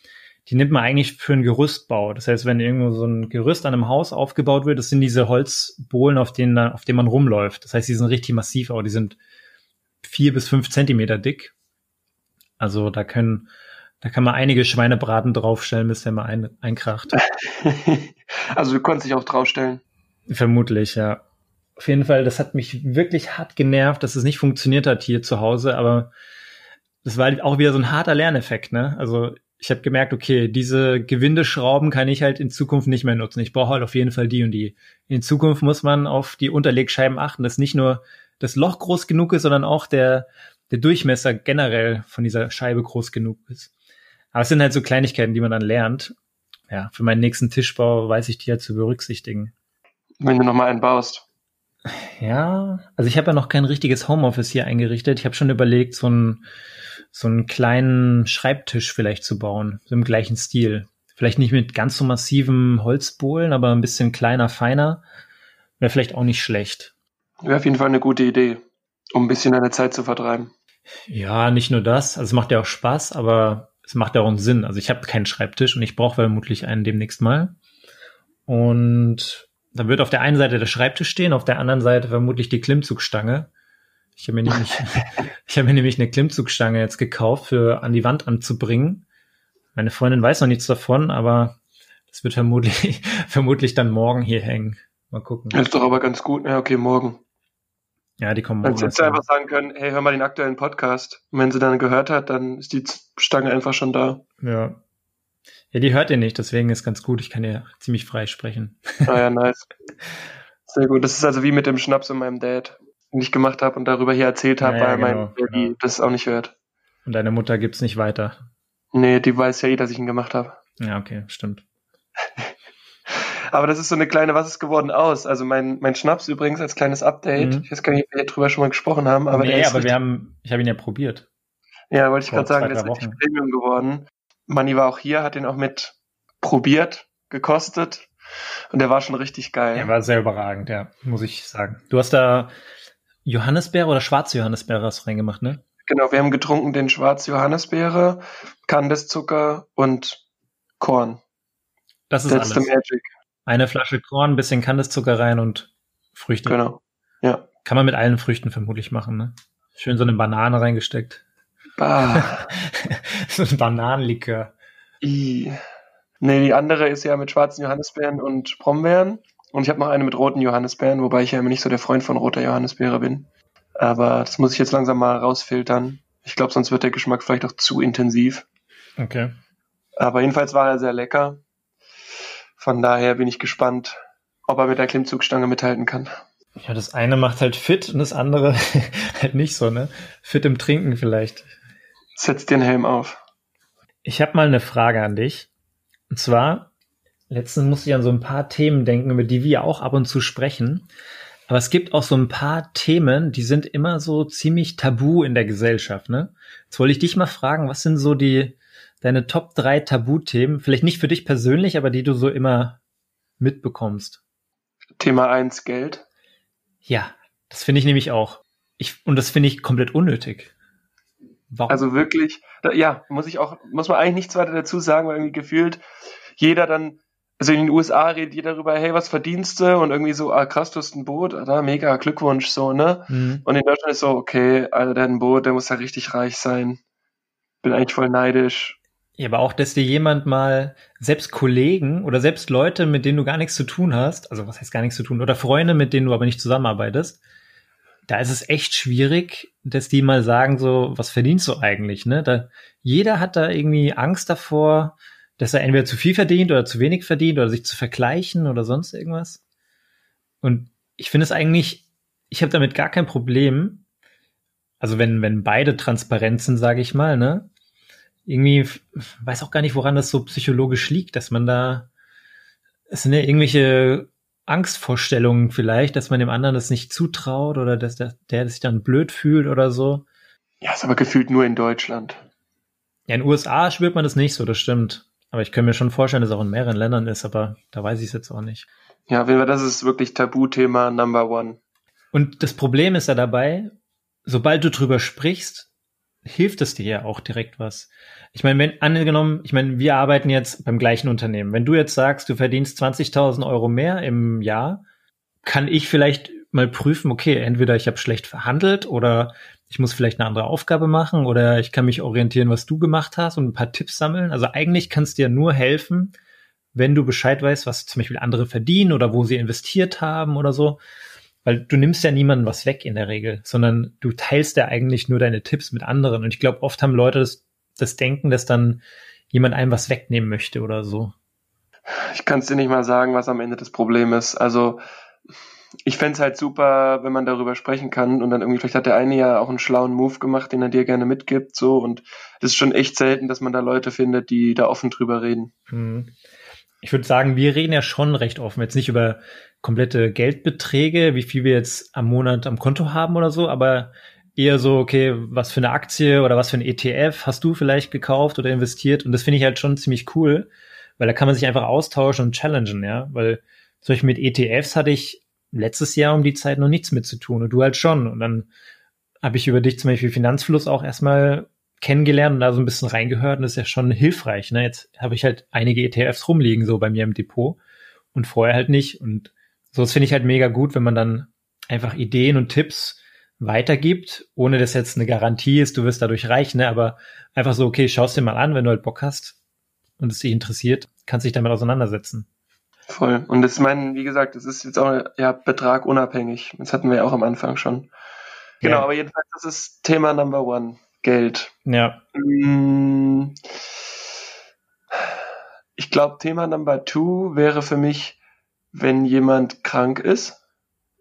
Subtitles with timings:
[0.48, 2.14] die nimmt man eigentlich für einen Gerüstbau.
[2.14, 5.28] Das heißt, wenn irgendwo so ein Gerüst an einem Haus aufgebaut wird, das sind diese
[5.28, 7.64] Holzbohlen, auf denen, auf denen man rumläuft.
[7.64, 9.18] Das heißt, die sind richtig massiv, aber die sind
[10.04, 11.56] vier bis fünf Zentimeter dick.
[12.58, 13.48] Also da können
[14.02, 17.12] da kann man einige Schweinebraten draufstellen, bis der mal ein, einkracht.
[18.56, 19.80] also du konntest dich auch draufstellen.
[20.28, 21.22] Vermutlich, ja.
[21.76, 25.22] Auf jeden Fall, das hat mich wirklich hart genervt, dass es nicht funktioniert hat hier
[25.22, 26.12] zu Hause, aber
[27.04, 28.96] das war halt auch wieder so ein harter Lerneffekt, ne?
[28.98, 33.42] Also ich habe gemerkt, okay, diese Gewindeschrauben kann ich halt in Zukunft nicht mehr nutzen.
[33.42, 34.76] Ich brauche halt auf jeden Fall die und die.
[35.08, 38.02] In Zukunft muss man auf die Unterlegscheiben achten, dass nicht nur
[38.40, 40.26] das Loch groß genug ist, sondern auch der,
[40.72, 43.72] der Durchmesser generell von dieser Scheibe groß genug ist.
[44.32, 46.16] Aber es sind halt so Kleinigkeiten, die man dann lernt.
[46.70, 49.54] Ja, für meinen nächsten Tischbau weiß ich die ja zu berücksichtigen.
[50.20, 51.28] Wenn du nochmal einen baust.
[52.20, 55.20] Ja, also ich habe ja noch kein richtiges Homeoffice hier eingerichtet.
[55.20, 56.46] Ich habe schon überlegt, so einen
[57.12, 60.88] so einen kleinen Schreibtisch vielleicht zu bauen, so im gleichen Stil.
[61.16, 65.04] Vielleicht nicht mit ganz so massiven Holzbohlen, aber ein bisschen kleiner, feiner.
[65.80, 66.96] Wäre vielleicht auch nicht schlecht.
[67.42, 68.58] Wäre auf jeden Fall eine gute Idee,
[69.14, 70.52] um ein bisschen deine Zeit zu vertreiben.
[71.06, 72.18] Ja, nicht nur das.
[72.18, 74.64] Also es macht ja auch Spaß, aber es macht einen Sinn.
[74.64, 77.56] Also ich habe keinen Schreibtisch und ich brauche vermutlich einen demnächst mal.
[78.46, 82.48] Und da wird auf der einen Seite der Schreibtisch stehen, auf der anderen Seite vermutlich
[82.48, 83.52] die Klimmzugstange.
[84.16, 84.72] Ich habe mir nämlich,
[85.46, 89.08] ich habe mir nämlich eine Klimmzugstange jetzt gekauft, für an die Wand anzubringen.
[89.76, 91.60] Meine Freundin weiß noch nichts davon, aber
[92.10, 94.78] das wird vermutlich, vermutlich dann morgen hier hängen.
[95.10, 95.50] Mal gucken.
[95.50, 96.46] Das ist doch aber ganz gut.
[96.46, 97.20] Ja, okay, morgen.
[98.22, 98.62] Ja, die kommen.
[98.62, 101.26] Dann hättest du einfach sagen können, hey, hör mal den aktuellen Podcast.
[101.32, 102.84] Und wenn sie dann gehört hat, dann ist die
[103.18, 104.22] Stange einfach schon da.
[104.44, 104.76] Ja.
[105.72, 107.20] Ja, die hört ihr nicht, deswegen ist ganz gut.
[107.20, 108.80] Ich kann ja ziemlich frei sprechen.
[109.08, 109.68] Ah ja, nice.
[110.68, 111.04] Sehr gut.
[111.04, 112.78] Das ist also wie mit dem Schnaps und meinem Dad,
[113.12, 115.78] den ich gemacht habe und darüber hier erzählt habe, ja, weil genau, mein Daddy genau.
[115.80, 116.60] das auch nicht hört.
[117.08, 118.52] Und deine Mutter gibt's nicht weiter.
[118.94, 120.54] Nee, die weiß ja eh, dass ich ihn gemacht habe.
[120.80, 121.66] Ja, okay, stimmt.
[123.52, 125.26] Aber das ist so eine kleine, was ist geworden aus?
[125.26, 127.56] Also mein, mein Schnaps übrigens als kleines Update.
[127.56, 127.62] Mhm.
[127.64, 129.94] Ich weiß gar nicht, ob wir drüber schon mal gesprochen haben, aber nee, aber wir
[129.94, 131.30] haben, ich habe ihn ja probiert.
[131.90, 134.08] Ja, wollte ich gerade sagen, der ist richtig Premium geworden.
[134.48, 135.96] Manni war auch hier, hat ihn auch mit
[136.40, 138.08] probiert, gekostet
[138.72, 139.78] und der war schon richtig geil.
[139.78, 141.82] Er war sehr überragend, ja, muss ich sagen.
[141.90, 142.50] Du hast da
[143.24, 145.64] Johannisbeere oder schwarze Johannisbeere hast reingemacht, ne?
[145.88, 148.22] Genau, wir haben getrunken den schwarze Johannisbeere,
[148.68, 150.26] Kandiszucker und
[150.80, 151.22] Korn.
[152.10, 152.66] Das ist That's alles.
[152.66, 153.02] The magic.
[153.52, 155.76] Eine Flasche Korn, bisschen Kandiszucker rein und
[156.14, 156.48] Früchte.
[156.48, 156.82] Genau.
[157.22, 157.50] Ja.
[157.66, 159.34] Kann man mit allen Früchten vermutlich machen, ne?
[159.76, 161.26] Schön so eine Banane reingesteckt.
[161.76, 162.48] Bah.
[163.28, 164.54] so ein Bananenlikör.
[165.04, 165.52] I.
[166.22, 169.20] Nee, die andere ist ja mit schwarzen Johannisbeeren und Brombeeren.
[169.52, 171.78] Und ich habe noch eine mit roten Johannisbeeren, wobei ich ja immer nicht so der
[171.78, 173.28] Freund von roter Johannisbeere bin.
[173.74, 176.00] Aber das muss ich jetzt langsam mal rausfiltern.
[176.24, 178.48] Ich glaube, sonst wird der Geschmack vielleicht auch zu intensiv.
[178.98, 179.32] Okay.
[179.98, 181.40] Aber jedenfalls war er sehr lecker.
[182.62, 183.98] Von daher bin ich gespannt,
[184.46, 186.08] ob er mit der Klimmzugstange mithalten kann.
[186.68, 188.56] Ja, das eine macht halt fit und das andere
[189.22, 189.88] halt nicht so, ne?
[190.22, 191.44] Fit im Trinken vielleicht.
[192.16, 193.18] Setz den Helm auf.
[194.04, 195.50] Ich habe mal eine Frage an dich.
[196.12, 196.70] Und zwar,
[197.30, 200.06] letztens musste ich an so ein paar Themen denken, über die wir auch ab und
[200.06, 200.88] zu sprechen.
[201.48, 205.34] Aber es gibt auch so ein paar Themen, die sind immer so ziemlich tabu in
[205.34, 206.36] der Gesellschaft, ne?
[206.66, 208.56] Jetzt wollte ich dich mal fragen, was sind so die,
[209.02, 210.62] deine Top 3 Tabuthemen?
[210.62, 212.80] Vielleicht nicht für dich persönlich, aber die du so immer
[213.38, 214.24] mitbekommst.
[214.98, 216.06] Thema 1, Geld.
[216.80, 217.14] Ja,
[217.50, 218.42] das finde ich nämlich auch.
[218.78, 220.56] Ich, und das finde ich komplett unnötig.
[221.50, 221.72] Warum?
[221.72, 222.42] Also wirklich,
[222.74, 225.80] ja, muss ich auch, muss man eigentlich nichts weiter dazu sagen, weil irgendwie gefühlt
[226.38, 227.00] jeder dann,
[227.40, 229.78] also in den USA redet jeder darüber, hey, was verdienst du?
[229.78, 231.62] Und irgendwie so, ah krass, du hast ein Boot, oder?
[231.62, 233.06] Mega, Glückwunsch, so, ne?
[233.10, 233.42] Mhm.
[233.44, 236.14] Und in Deutschland ist so, okay, Alter, der hat ein Boot, der muss ja richtig
[236.14, 236.80] reich sein.
[237.62, 238.80] Bin eigentlich voll neidisch.
[239.18, 243.26] Ja, aber auch, dass dir jemand mal, selbst Kollegen oder selbst Leute, mit denen du
[243.26, 245.94] gar nichts zu tun hast, also was heißt gar nichts zu tun, oder Freunde, mit
[245.94, 247.22] denen du aber nicht zusammenarbeitest,
[248.08, 252.24] da ist es echt schwierig, dass die mal sagen so, was verdienst du eigentlich, ne?
[252.24, 252.50] Da,
[252.82, 254.98] jeder hat da irgendwie Angst davor,
[255.38, 258.64] dass er entweder zu viel verdient oder zu wenig verdient oder sich zu vergleichen oder
[258.64, 259.44] sonst irgendwas.
[260.42, 261.86] Und ich finde es eigentlich,
[262.30, 263.86] ich habe damit gar kein Problem.
[264.80, 267.50] Also wenn, wenn beide transparent sind, sage ich mal, ne?
[268.26, 268.68] Irgendwie
[269.24, 271.90] weiß auch gar nicht, woran das so psychologisch liegt, dass man da,
[272.90, 274.10] es sind ja irgendwelche
[274.46, 278.84] Angstvorstellungen vielleicht, dass man dem anderen das nicht zutraut oder dass der, der sich dann
[278.84, 280.06] blöd fühlt oder so.
[280.62, 282.16] Ja, ist aber gefühlt nur in Deutschland.
[283.08, 285.08] Ja, in den USA spürt man das nicht so, das stimmt.
[285.32, 287.84] Aber ich kann mir schon vorstellen, dass es auch in mehreren Ländern ist, aber da
[287.84, 288.68] weiß ich es jetzt auch nicht.
[289.08, 291.58] Ja, wenn wir, das ist wirklich Tabuthema Number One.
[292.12, 293.72] Und das Problem ist ja dabei,
[294.26, 295.71] sobald du drüber sprichst,
[296.24, 297.90] hilft es dir ja auch direkt was.
[298.32, 301.52] Ich meine, wenn angenommen, ich meine, wir arbeiten jetzt beim gleichen Unternehmen.
[301.52, 304.84] Wenn du jetzt sagst, du verdienst 20.000 Euro mehr im Jahr,
[305.44, 309.34] kann ich vielleicht mal prüfen, okay, entweder ich habe schlecht verhandelt oder
[309.70, 313.18] ich muss vielleicht eine andere Aufgabe machen oder ich kann mich orientieren, was du gemacht
[313.18, 314.32] hast und ein paar Tipps sammeln.
[314.32, 316.12] Also eigentlich kannst dir nur helfen,
[316.74, 320.52] wenn du Bescheid weißt, was zum Beispiel andere verdienen oder wo sie investiert haben oder
[320.54, 320.80] so.
[321.44, 325.10] Weil du nimmst ja niemandem was weg in der Regel, sondern du teilst ja eigentlich
[325.10, 326.24] nur deine Tipps mit anderen.
[326.24, 327.46] Und ich glaube, oft haben Leute das
[327.78, 328.82] das Denken, dass dann
[329.30, 331.14] jemand einem was wegnehmen möchte oder so?
[332.14, 334.36] Ich kann es dir nicht mal sagen, was am Ende das Problem ist.
[334.36, 334.80] Also
[335.86, 338.86] ich fände es halt super, wenn man darüber sprechen kann und dann irgendwie, vielleicht hat
[338.86, 342.04] der eine ja auch einen schlauen Move gemacht, den er dir gerne mitgibt, so und
[342.42, 345.54] das ist schon echt selten, dass man da Leute findet, die da offen drüber reden.
[345.70, 346.10] Hm.
[346.82, 349.22] Ich würde sagen, wir reden ja schon recht offen, jetzt nicht über
[349.62, 353.92] komplette Geldbeträge, wie viel wir jetzt am Monat am Konto haben oder so, aber
[354.36, 357.92] eher so, okay, was für eine Aktie oder was für ein ETF hast du vielleicht
[357.92, 359.06] gekauft oder investiert?
[359.06, 360.50] Und das finde ich halt schon ziemlich cool,
[360.98, 363.42] weil da kann man sich einfach austauschen und challengen, ja, weil
[363.82, 365.22] zum Beispiel mit ETFs hatte ich
[365.52, 368.08] letztes Jahr um die Zeit noch nichts mit zu tun und du halt schon.
[368.08, 368.52] Und dann
[369.22, 371.48] habe ich über dich zum Beispiel Finanzfluss auch erstmal
[371.82, 374.52] kennengelernt und da so ein bisschen reingehört und das ist ja schon hilfreich.
[374.52, 374.64] Ne?
[374.64, 377.58] Jetzt habe ich halt einige ETFs rumliegen so bei mir im Depot
[378.14, 379.02] und vorher halt nicht.
[379.02, 379.34] Und
[379.72, 381.28] so das finde ich halt mega gut, wenn man dann
[381.68, 383.02] einfach Ideen und Tipps
[383.40, 386.68] weitergibt, ohne dass jetzt eine Garantie ist, du wirst dadurch reich, ne?
[386.68, 386.98] Aber
[387.34, 389.42] einfach so, okay, schaust dir mal an, wenn du halt Bock hast
[389.98, 392.28] und es dich interessiert, kannst dich damit auseinandersetzen.
[392.88, 393.26] Voll.
[393.28, 396.56] Und das meinen, wie gesagt, das ist jetzt auch ja Betrag unabhängig.
[396.58, 397.90] Das hatten wir ja auch am Anfang schon.
[398.60, 398.84] Genau, ja.
[398.84, 400.78] aber jedenfalls, das ist Thema Number One.
[401.02, 401.52] Geld.
[401.64, 402.02] Ja.
[402.14, 403.34] Mm.
[405.76, 408.21] Ich glaube, Thema Number Two wäre für mich,
[408.72, 410.42] wenn jemand krank ist.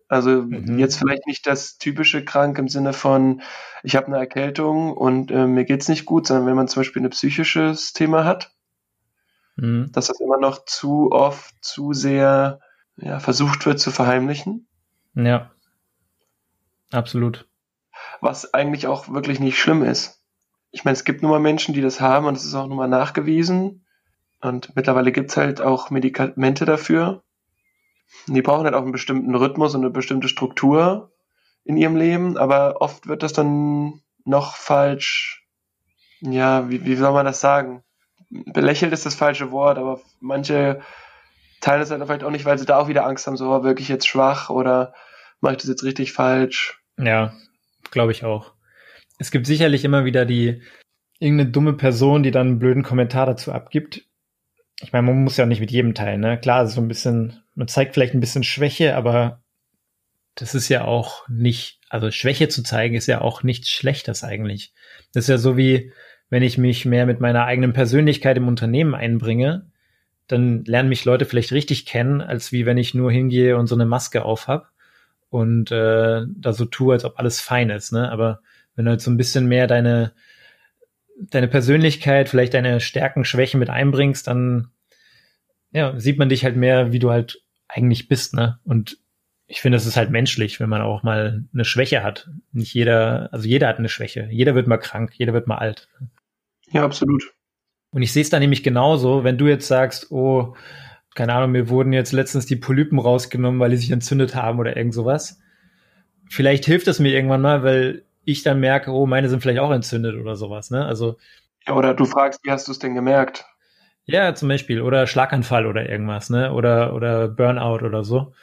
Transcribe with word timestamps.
Also 0.08 0.42
mhm. 0.42 0.78
jetzt 0.78 0.98
vielleicht 0.98 1.26
nicht 1.26 1.46
das 1.46 1.78
typische 1.78 2.24
krank 2.24 2.58
im 2.58 2.68
Sinne 2.68 2.92
von, 2.92 3.42
ich 3.84 3.94
habe 3.94 4.08
eine 4.08 4.18
Erkältung 4.18 4.92
und 4.92 5.30
äh, 5.30 5.46
mir 5.46 5.64
geht's 5.64 5.88
nicht 5.88 6.04
gut, 6.04 6.26
sondern 6.26 6.46
wenn 6.46 6.56
man 6.56 6.66
zum 6.66 6.80
Beispiel 6.80 7.02
ein 7.02 7.10
psychisches 7.10 7.92
Thema 7.92 8.24
hat, 8.24 8.52
mhm. 9.54 9.90
dass 9.92 10.08
das 10.08 10.20
immer 10.20 10.38
noch 10.38 10.64
zu 10.64 11.12
oft, 11.12 11.54
zu 11.60 11.92
sehr 11.92 12.60
ja, 12.96 13.20
versucht 13.20 13.66
wird 13.66 13.78
zu 13.78 13.92
verheimlichen. 13.92 14.66
Ja, 15.14 15.52
absolut. 16.90 17.48
Was 18.20 18.52
eigentlich 18.52 18.88
auch 18.88 19.08
wirklich 19.08 19.38
nicht 19.38 19.58
schlimm 19.60 19.84
ist. 19.84 20.22
Ich 20.72 20.84
meine, 20.84 20.94
es 20.94 21.04
gibt 21.04 21.22
nun 21.22 21.30
mal 21.30 21.40
Menschen, 21.40 21.74
die 21.74 21.80
das 21.80 22.00
haben 22.00 22.26
und 22.26 22.36
es 22.36 22.44
ist 22.44 22.54
auch 22.54 22.66
nun 22.66 22.76
mal 22.76 22.88
nachgewiesen. 22.88 23.86
Und 24.40 24.74
mittlerweile 24.74 25.12
gibt's 25.12 25.36
halt 25.36 25.60
auch 25.60 25.90
Medikamente 25.90 26.64
dafür. 26.64 27.22
Die 28.26 28.42
brauchen 28.42 28.64
halt 28.64 28.74
auch 28.74 28.82
einen 28.82 28.92
bestimmten 28.92 29.34
Rhythmus 29.34 29.74
und 29.74 29.82
eine 29.82 29.90
bestimmte 29.90 30.28
Struktur 30.28 31.12
in 31.64 31.76
ihrem 31.76 31.96
Leben, 31.96 32.36
aber 32.36 32.80
oft 32.80 33.06
wird 33.06 33.22
das 33.22 33.32
dann 33.32 34.00
noch 34.24 34.56
falsch, 34.56 35.46
ja, 36.20 36.68
wie, 36.70 36.84
wie 36.84 36.96
soll 36.96 37.12
man 37.12 37.26
das 37.26 37.40
sagen? 37.40 37.82
Belächelt 38.30 38.92
ist 38.92 39.06
das 39.06 39.14
falsche 39.14 39.50
Wort, 39.50 39.78
aber 39.78 40.00
manche 40.20 40.80
teilen 41.60 41.82
es 41.82 41.90
halt 41.90 42.02
vielleicht 42.04 42.24
auch 42.24 42.30
nicht, 42.30 42.44
weil 42.44 42.58
sie 42.58 42.66
da 42.66 42.78
auch 42.78 42.88
wieder 42.88 43.06
Angst 43.06 43.26
haben, 43.26 43.36
so 43.36 43.64
wirklich 43.64 43.88
jetzt 43.88 44.06
schwach 44.06 44.50
oder 44.50 44.94
mache 45.40 45.54
ich 45.54 45.58
das 45.58 45.68
jetzt 45.68 45.84
richtig 45.84 46.12
falsch. 46.12 46.80
Ja, 46.98 47.32
glaube 47.90 48.12
ich 48.12 48.24
auch. 48.24 48.52
Es 49.18 49.30
gibt 49.30 49.46
sicherlich 49.46 49.84
immer 49.84 50.04
wieder 50.04 50.24
die 50.24 50.62
irgendeine 51.18 51.50
dumme 51.50 51.74
Person, 51.74 52.22
die 52.22 52.30
dann 52.30 52.46
einen 52.46 52.58
blöden 52.58 52.82
Kommentar 52.82 53.26
dazu 53.26 53.52
abgibt. 53.52 54.06
Ich 54.80 54.92
meine, 54.92 55.06
man 55.06 55.22
muss 55.22 55.36
ja 55.36 55.44
nicht 55.44 55.60
mit 55.60 55.70
jedem 55.70 55.94
teilen, 55.94 56.20
ne? 56.20 56.40
Klar, 56.40 56.66
so 56.66 56.80
ein 56.80 56.88
bisschen 56.88 57.42
man 57.60 57.68
zeigt 57.68 57.92
vielleicht 57.92 58.14
ein 58.14 58.20
bisschen 58.20 58.42
Schwäche, 58.42 58.96
aber 58.96 59.42
das 60.34 60.54
ist 60.54 60.70
ja 60.70 60.86
auch 60.86 61.28
nicht, 61.28 61.78
also 61.90 62.10
Schwäche 62.10 62.48
zu 62.48 62.62
zeigen 62.62 62.94
ist 62.94 63.06
ja 63.06 63.20
auch 63.20 63.42
nichts 63.42 63.68
Schlechtes 63.68 64.24
eigentlich. 64.24 64.72
Das 65.12 65.24
ist 65.24 65.28
ja 65.28 65.36
so 65.36 65.58
wie, 65.58 65.92
wenn 66.30 66.42
ich 66.42 66.56
mich 66.56 66.86
mehr 66.86 67.04
mit 67.04 67.20
meiner 67.20 67.44
eigenen 67.44 67.74
Persönlichkeit 67.74 68.38
im 68.38 68.48
Unternehmen 68.48 68.94
einbringe, 68.94 69.70
dann 70.26 70.64
lernen 70.64 70.88
mich 70.88 71.04
Leute 71.04 71.26
vielleicht 71.26 71.52
richtig 71.52 71.84
kennen, 71.84 72.22
als 72.22 72.50
wie 72.50 72.64
wenn 72.64 72.78
ich 72.78 72.94
nur 72.94 73.12
hingehe 73.12 73.58
und 73.58 73.66
so 73.66 73.74
eine 73.74 73.84
Maske 73.84 74.24
aufhab 74.24 74.70
und 75.28 75.70
äh, 75.70 76.22
da 76.26 76.52
so 76.54 76.64
tue, 76.64 76.94
als 76.94 77.04
ob 77.04 77.18
alles 77.18 77.42
fein 77.42 77.68
ist. 77.68 77.92
Ne? 77.92 78.10
Aber 78.10 78.40
wenn 78.74 78.86
du 78.86 78.92
halt 78.92 79.02
so 79.02 79.10
ein 79.10 79.18
bisschen 79.18 79.46
mehr 79.48 79.66
deine, 79.66 80.12
deine 81.18 81.48
Persönlichkeit, 81.48 82.30
vielleicht 82.30 82.54
deine 82.54 82.80
Stärken, 82.80 83.26
Schwächen 83.26 83.60
mit 83.60 83.68
einbringst, 83.68 84.28
dann 84.28 84.70
ja, 85.72 85.98
sieht 85.98 86.18
man 86.18 86.30
dich 86.30 86.44
halt 86.44 86.56
mehr, 86.56 86.92
wie 86.92 86.98
du 86.98 87.10
halt 87.10 87.42
eigentlich 87.72 88.08
bist, 88.08 88.34
ne? 88.34 88.58
Und 88.64 88.98
ich 89.46 89.60
finde, 89.60 89.76
es 89.76 89.86
ist 89.86 89.96
halt 89.96 90.10
menschlich, 90.10 90.60
wenn 90.60 90.68
man 90.68 90.80
auch 90.80 91.02
mal 91.02 91.44
eine 91.52 91.64
Schwäche 91.64 92.04
hat. 92.04 92.30
Nicht 92.52 92.72
jeder, 92.72 93.28
also 93.32 93.48
jeder 93.48 93.66
hat 93.66 93.78
eine 93.78 93.88
Schwäche. 93.88 94.28
Jeder 94.30 94.54
wird 94.54 94.68
mal 94.68 94.78
krank, 94.78 95.12
jeder 95.14 95.32
wird 95.32 95.48
mal 95.48 95.58
alt. 95.58 95.88
Ja, 96.68 96.84
absolut. 96.84 97.34
Und 97.90 98.02
ich 98.02 98.12
sehe 98.12 98.22
es 98.22 98.30
da 98.30 98.38
nämlich 98.38 98.62
genauso, 98.62 99.24
wenn 99.24 99.38
du 99.38 99.48
jetzt 99.48 99.66
sagst, 99.66 100.12
oh, 100.12 100.54
keine 101.16 101.34
Ahnung, 101.34 101.50
mir 101.50 101.68
wurden 101.68 101.92
jetzt 101.92 102.12
letztens 102.12 102.46
die 102.46 102.56
Polypen 102.56 103.00
rausgenommen, 103.00 103.58
weil 103.58 103.70
die 103.70 103.76
sich 103.76 103.90
entzündet 103.90 104.36
haben 104.36 104.60
oder 104.60 104.76
irgend 104.76 104.94
sowas. 104.94 105.40
Vielleicht 106.28 106.64
hilft 106.64 106.86
es 106.86 107.00
mir 107.00 107.12
irgendwann 107.12 107.40
mal, 107.40 107.64
weil 107.64 108.04
ich 108.24 108.44
dann 108.44 108.60
merke, 108.60 108.92
oh, 108.92 109.06
meine 109.06 109.28
sind 109.28 109.40
vielleicht 109.40 109.58
auch 109.58 109.72
entzündet 109.72 110.14
oder 110.14 110.36
sowas, 110.36 110.70
ne? 110.70 110.86
Also. 110.86 111.18
Ja, 111.66 111.74
oder 111.74 111.94
du 111.94 112.04
fragst, 112.04 112.40
wie 112.44 112.52
hast 112.52 112.68
du 112.68 112.72
es 112.72 112.78
denn 112.78 112.94
gemerkt? 112.94 113.44
Ja, 114.10 114.34
zum 114.34 114.48
Beispiel. 114.48 114.80
Oder 114.80 115.06
Schlaganfall 115.06 115.66
oder 115.66 115.88
irgendwas, 115.88 116.30
ne? 116.30 116.52
Oder, 116.52 116.94
oder 116.94 117.28
Burnout 117.28 117.84
oder 117.84 118.02
so. 118.02 118.34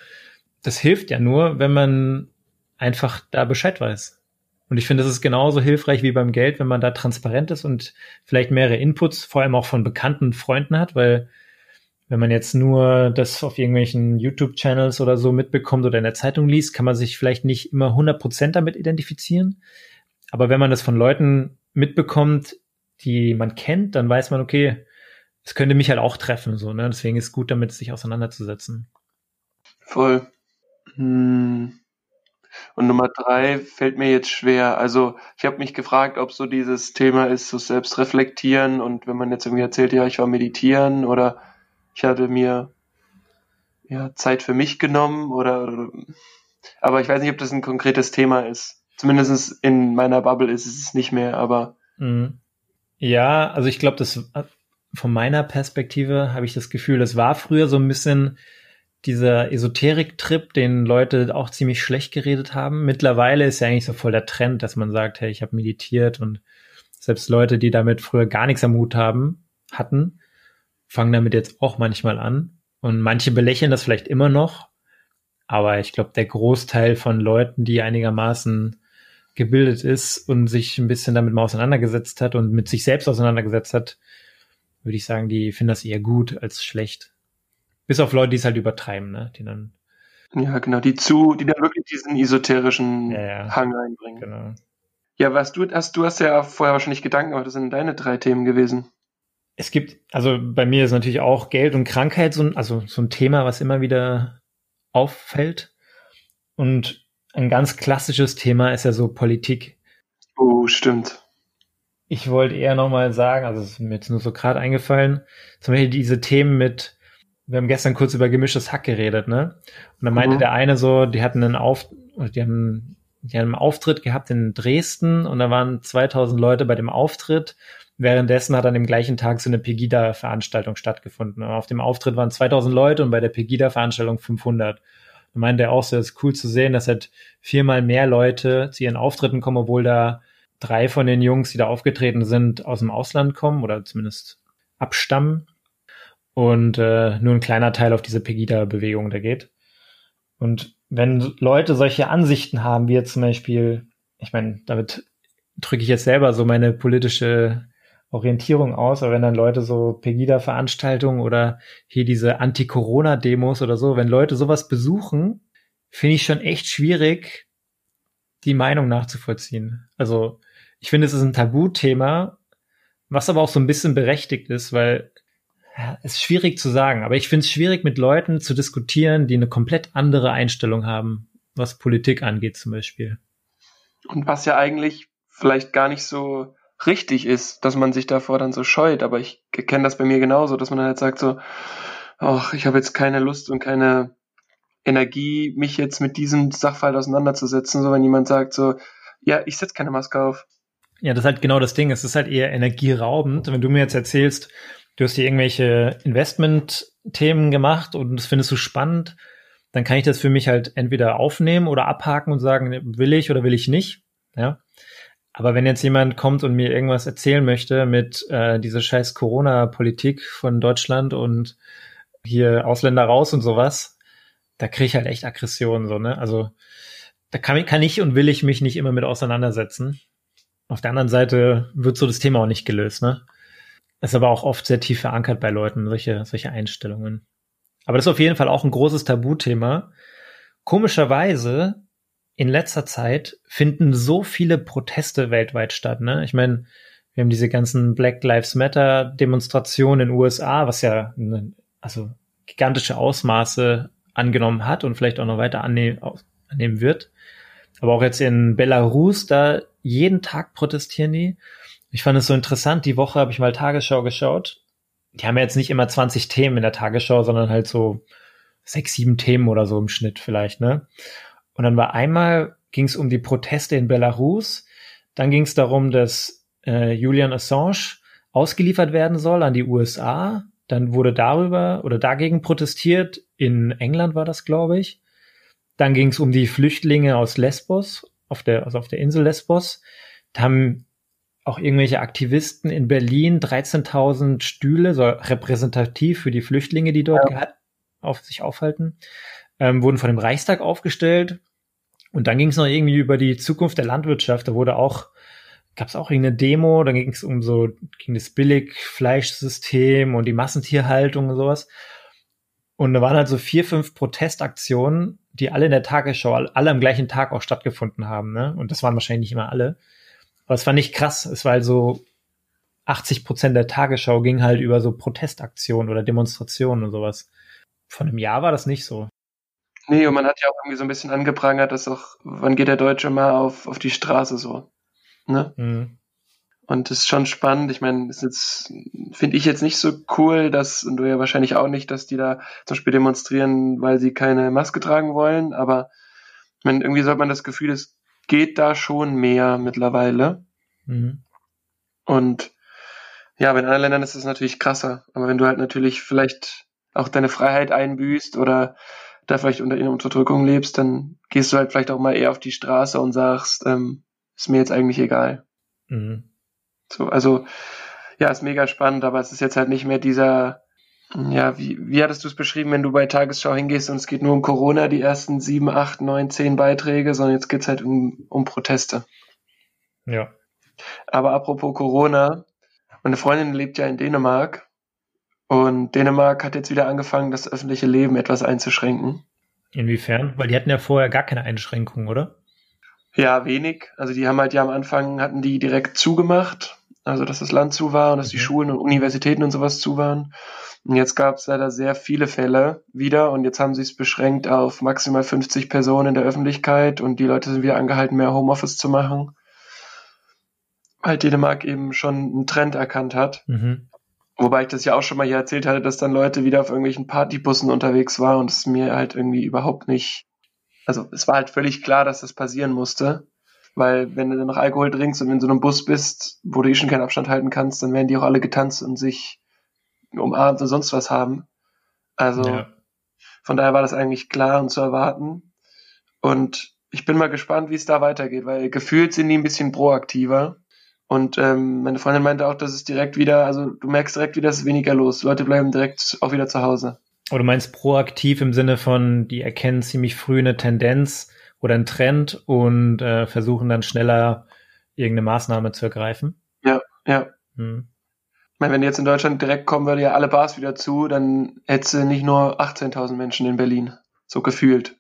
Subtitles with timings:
[0.64, 2.30] Das hilft ja nur, wenn man
[2.78, 4.22] einfach da Bescheid weiß.
[4.70, 7.66] Und ich finde, das ist genauso hilfreich wie beim Geld, wenn man da transparent ist
[7.66, 11.30] und vielleicht mehrere Inputs, vor allem auch von bekannten Freunden hat, weil
[12.08, 16.48] wenn man jetzt nur das auf irgendwelchen YouTube-Channels oder so mitbekommt oder in der Zeitung
[16.48, 19.62] liest, kann man sich vielleicht nicht immer 100% damit identifizieren.
[20.32, 22.56] Aber wenn man das von Leuten mitbekommt,
[23.02, 24.86] die man kennt, dann weiß man, okay,
[25.48, 26.90] es könnte mich halt auch treffen, so, ne?
[26.90, 28.90] Deswegen ist es gut, damit sich auseinanderzusetzen.
[29.80, 30.28] Voll.
[30.96, 31.80] Hm.
[32.76, 34.78] Und Nummer drei fällt mir jetzt schwer.
[34.78, 39.16] Also ich habe mich gefragt, ob so dieses Thema ist, so selbst reflektieren und wenn
[39.16, 41.42] man jetzt irgendwie erzählt, ja, ich war meditieren oder
[41.96, 42.74] ich hatte mir
[43.88, 45.90] ja Zeit für mich genommen oder,
[46.82, 48.84] aber ich weiß nicht, ob das ein konkretes Thema ist.
[48.98, 51.78] Zumindest in meiner Bubble ist es nicht mehr, aber.
[51.98, 52.40] Mhm.
[52.98, 54.30] Ja, also ich glaube, das
[54.98, 58.38] von meiner Perspektive habe ich das Gefühl, es war früher so ein bisschen
[59.06, 62.84] dieser Esoterik-Trip, den Leute auch ziemlich schlecht geredet haben.
[62.84, 66.20] Mittlerweile ist ja eigentlich so voll der Trend, dass man sagt, hey, ich habe meditiert
[66.20, 66.42] und
[67.00, 70.20] selbst Leute, die damit früher gar nichts am Hut haben, hatten,
[70.88, 72.58] fangen damit jetzt auch manchmal an.
[72.82, 74.68] Und manche belächeln das vielleicht immer noch.
[75.46, 78.82] Aber ich glaube, der Großteil von Leuten, die einigermaßen
[79.36, 83.76] gebildet ist und sich ein bisschen damit mal auseinandergesetzt hat und mit sich selbst auseinandergesetzt
[83.76, 84.00] hat,
[84.88, 87.14] würde ich sagen, die finden das eher gut als schlecht.
[87.86, 89.32] Bis auf Leute, die es halt übertreiben, ne?
[89.38, 89.74] Die dann.
[90.34, 93.56] Ja, genau, die zu, die dann wirklich diesen esoterischen ja, ja.
[93.56, 94.20] Hang einbringen.
[94.20, 94.56] Genau.
[95.18, 98.18] Ja, was du hast, du hast ja vorher wahrscheinlich Gedanken gemacht, das sind deine drei
[98.18, 98.92] Themen gewesen.
[99.56, 103.02] Es gibt, also bei mir ist natürlich auch Geld und Krankheit so ein, also so
[103.02, 104.42] ein Thema, was immer wieder
[104.92, 105.74] auffällt.
[106.56, 109.78] Und ein ganz klassisches Thema ist ja so Politik.
[110.38, 111.27] Oh, stimmt.
[112.10, 115.22] Ich wollte eher nochmal sagen, also es ist mir jetzt nur so gerade eingefallen,
[115.60, 116.98] zum Beispiel diese Themen mit,
[117.48, 119.56] wir haben gestern kurz über gemischtes Hack geredet, ne?
[120.00, 120.40] Und dann meinte mhm.
[120.40, 124.54] der eine so, die hatten einen Auf, die haben, die haben einen Auftritt gehabt in
[124.54, 127.56] Dresden und da waren 2000 Leute bei dem Auftritt.
[127.98, 131.42] Währenddessen hat an dem gleichen Tag so eine Pegida-Veranstaltung stattgefunden.
[131.42, 134.82] Und auf dem Auftritt waren 2000 Leute und bei der Pegida-Veranstaltung 500.
[135.34, 137.10] Und meinte er auch so, es ist cool zu sehen, dass halt
[137.42, 140.22] viermal mehr Leute zu ihren Auftritten kommen, obwohl da
[140.60, 144.40] drei von den Jungs, die da aufgetreten sind, aus dem Ausland kommen oder zumindest
[144.78, 145.48] abstammen
[146.34, 149.50] und äh, nur ein kleiner Teil auf diese Pegida-Bewegung da geht.
[150.40, 153.88] Und wenn Leute solche Ansichten haben, wie jetzt zum Beispiel,
[154.20, 155.04] ich meine, damit
[155.58, 157.68] drücke ich jetzt selber so meine politische
[158.10, 164.08] Orientierung aus, aber wenn dann Leute so Pegida-Veranstaltungen oder hier diese Anti-Corona-Demos oder so, wenn
[164.08, 165.42] Leute sowas besuchen,
[165.90, 167.48] finde ich schon echt schwierig,
[168.44, 169.90] die Meinung nachzuvollziehen.
[169.98, 170.40] Also
[170.80, 172.38] ich finde, es ist ein Tabuthema,
[173.10, 175.12] was aber auch so ein bisschen berechtigt ist, weil
[175.78, 179.28] ja, es ist schwierig zu sagen, aber ich finde es schwierig, mit Leuten zu diskutieren,
[179.28, 183.20] die eine komplett andere Einstellung haben, was Politik angeht zum Beispiel.
[184.08, 188.54] Und was ja eigentlich vielleicht gar nicht so richtig ist, dass man sich davor dann
[188.54, 191.40] so scheut, aber ich kenne das bei mir genauso, dass man halt sagt so,
[192.18, 194.16] ach, ich habe jetzt keine Lust und keine
[194.86, 198.76] Energie, mich jetzt mit diesem Sachverhalt auseinanderzusetzen, so wenn jemand sagt so,
[199.22, 200.46] ja, ich setze keine Maske auf.
[201.02, 201.92] Ja, das ist halt genau das Ding.
[201.92, 203.48] Es ist halt eher energieraubend.
[203.48, 204.50] Wenn du mir jetzt erzählst,
[204.96, 209.16] du hast hier irgendwelche Investment-Themen gemacht und das findest du spannend,
[209.72, 213.30] dann kann ich das für mich halt entweder aufnehmen oder abhaken und sagen, will ich
[213.30, 214.02] oder will ich nicht.
[214.36, 214.60] Ja.
[215.34, 220.24] Aber wenn jetzt jemand kommt und mir irgendwas erzählen möchte mit äh, dieser scheiß Corona-Politik
[220.24, 221.58] von Deutschland und
[222.26, 224.00] hier Ausländer raus und sowas,
[224.58, 226.18] da kriege ich halt echt Aggression, so, ne?
[226.18, 226.50] Also
[227.30, 230.00] da kann, kann ich und will ich mich nicht immer mit auseinandersetzen.
[230.68, 233.22] Auf der anderen Seite wird so das Thema auch nicht gelöst, ne?
[234.02, 237.26] Ist aber auch oft sehr tief verankert bei Leuten, solche, solche Einstellungen.
[237.86, 239.92] Aber das ist auf jeden Fall auch ein großes Tabuthema.
[240.64, 241.82] Komischerweise,
[242.36, 246.24] in letzter Zeit finden so viele Proteste weltweit statt, ne?
[246.24, 246.66] Ich meine,
[247.14, 252.12] wir haben diese ganzen Black Lives Matter Demonstrationen in den USA, was ja, ne, also
[252.46, 256.00] gigantische Ausmaße angenommen hat und vielleicht auch noch weiter annehmen,
[256.48, 257.10] annehmen wird.
[257.82, 261.38] Aber auch jetzt in Belarus, da jeden Tag protestieren die.
[261.90, 264.62] Ich fand es so interessant, die Woche habe ich mal Tagesschau geschaut.
[265.14, 268.06] Die haben ja jetzt nicht immer 20 Themen in der Tagesschau, sondern halt so
[268.64, 270.88] sechs, sieben Themen oder so im Schnitt vielleicht, ne?
[271.54, 274.66] Und dann war einmal, ging es um die Proteste in Belarus,
[275.16, 277.98] dann ging es darum, dass äh, Julian Assange
[278.32, 280.44] ausgeliefert werden soll an die USA.
[280.68, 283.22] Dann wurde darüber oder dagegen protestiert.
[283.36, 285.02] In England war das, glaube ich.
[285.78, 289.82] Dann ging es um die Flüchtlinge aus Lesbos, auf der, also auf der Insel Lesbos.
[290.34, 290.86] Da haben
[291.48, 297.48] auch irgendwelche Aktivisten in Berlin 13.000 Stühle, so repräsentativ für die Flüchtlinge, die dort ja.
[298.02, 298.98] auf sich aufhalten,
[299.60, 301.40] ähm, wurden von dem Reichstag aufgestellt.
[302.12, 304.48] Und dann ging es noch irgendwie über die Zukunft der Landwirtschaft.
[304.48, 305.08] Da wurde auch,
[305.76, 310.34] gab es auch irgendeine Demo, da ging es um so, ging das Billigfleischsystem und die
[310.34, 311.70] Massentierhaltung und sowas.
[312.78, 316.80] Und da waren halt so vier, fünf Protestaktionen, die alle in der Tagesschau, alle am
[316.80, 318.34] gleichen Tag auch stattgefunden haben.
[318.34, 318.56] Ne?
[318.56, 319.78] Und das waren wahrscheinlich nicht immer alle.
[320.46, 321.26] Aber es war nicht krass.
[321.26, 322.06] Es war halt so
[322.86, 327.30] 80 Prozent der Tagesschau ging halt über so Protestaktionen oder Demonstrationen und sowas.
[327.88, 329.10] Von einem Jahr war das nicht so.
[329.88, 332.68] Nee, und man hat ja auch irgendwie so ein bisschen angeprangert, dass auch, wann geht
[332.68, 334.70] der Deutsche mal auf, auf die Straße so.
[335.26, 335.54] Ne?
[335.58, 335.97] Mhm.
[336.68, 337.72] Und das ist schon spannend.
[337.72, 338.72] Ich meine, das ist
[339.14, 342.18] finde ich jetzt nicht so cool, dass, und du ja wahrscheinlich auch nicht, dass die
[342.18, 345.90] da zum Beispiel demonstrieren, weil sie keine Maske tragen wollen, aber
[346.60, 347.96] ich meine, irgendwie sollte man das Gefühl, es
[348.28, 350.46] geht da schon mehr mittlerweile.
[350.86, 351.24] Mhm.
[352.06, 352.52] Und
[353.38, 355.06] ja, bei anderen Ländern ist es natürlich krasser.
[355.14, 358.76] Aber wenn du halt natürlich vielleicht auch deine Freiheit einbüßt oder
[359.28, 362.40] da vielleicht unter ihrer Unterdrückung lebst, dann gehst du halt vielleicht auch mal eher auf
[362.40, 364.04] die Straße und sagst, ähm,
[364.36, 365.46] ist mir jetzt eigentlich egal.
[365.88, 366.32] Mhm.
[366.92, 367.46] So, also
[368.20, 370.64] ja, ist mega spannend, aber es ist jetzt halt nicht mehr dieser,
[371.14, 374.22] ja, wie, wie hattest du es beschrieben, wenn du bei Tagesschau hingehst und es geht
[374.22, 378.26] nur um Corona, die ersten sieben, acht, neun, zehn Beiträge, sondern jetzt geht's halt um,
[378.30, 379.06] um Proteste.
[380.06, 380.30] Ja.
[381.08, 382.46] Aber apropos Corona,
[383.04, 384.68] meine Freundin lebt ja in Dänemark
[385.48, 389.24] und Dänemark hat jetzt wieder angefangen, das öffentliche Leben etwas einzuschränken.
[389.72, 390.34] Inwiefern?
[390.38, 392.36] Weil die hatten ja vorher gar keine Einschränkungen, oder?
[393.16, 393.86] Ja, wenig.
[393.98, 396.77] Also die haben halt ja am Anfang hatten die direkt zugemacht
[397.08, 398.42] Also, dass das Land zu war und dass die mhm.
[398.42, 400.34] Schulen und Universitäten und sowas zu waren.
[400.84, 404.48] Und jetzt gab es leider sehr viele Fälle wieder und jetzt haben sie es beschränkt
[404.48, 408.76] auf maximal 50 Personen in der Öffentlichkeit und die Leute sind wieder angehalten, mehr Homeoffice
[408.76, 409.32] zu machen.
[411.02, 413.44] Weil Dänemark eben schon einen Trend erkannt hat.
[413.48, 413.88] Mhm.
[414.38, 416.70] Wobei ich das ja auch schon mal hier erzählt hatte, dass dann Leute wieder auf
[416.70, 420.28] irgendwelchen Partybussen unterwegs waren und es mir halt irgendwie überhaupt nicht,
[420.86, 423.28] also es war halt völlig klar, dass das passieren musste.
[423.78, 426.70] Weil wenn du dann noch Alkohol trinkst und in so einem Bus bist, wo du
[426.70, 429.40] eh schon keinen Abstand halten kannst, dann werden die auch alle getanzt und sich
[430.12, 431.44] umarmt und sonst was haben.
[432.16, 432.74] Also ja.
[433.44, 435.54] von daher war das eigentlich klar und zu erwarten.
[436.22, 439.72] Und ich bin mal gespannt, wie es da weitergeht, weil gefühlt sind die ein bisschen
[439.72, 440.58] proaktiver.
[441.06, 444.50] Und ähm, meine Freundin meinte auch, dass es direkt wieder, also du merkst direkt wieder,
[444.50, 445.22] es ist weniger los.
[445.22, 446.98] Leute bleiben direkt auch wieder zu Hause.
[447.30, 451.30] Oder du meinst proaktiv im Sinne von, die erkennen ziemlich früh eine Tendenz
[451.60, 454.48] oder einen Trend und äh, versuchen dann schneller
[454.96, 456.42] irgendeine Maßnahme zu ergreifen.
[456.64, 457.28] Ja, ja.
[457.56, 457.88] Hm.
[458.54, 461.58] Ich meine, wenn jetzt in Deutschland direkt kommen würde, ja alle Bars wieder zu, dann
[461.68, 463.94] hättest du nicht nur 18.000 Menschen in Berlin.
[464.26, 464.98] So gefühlt.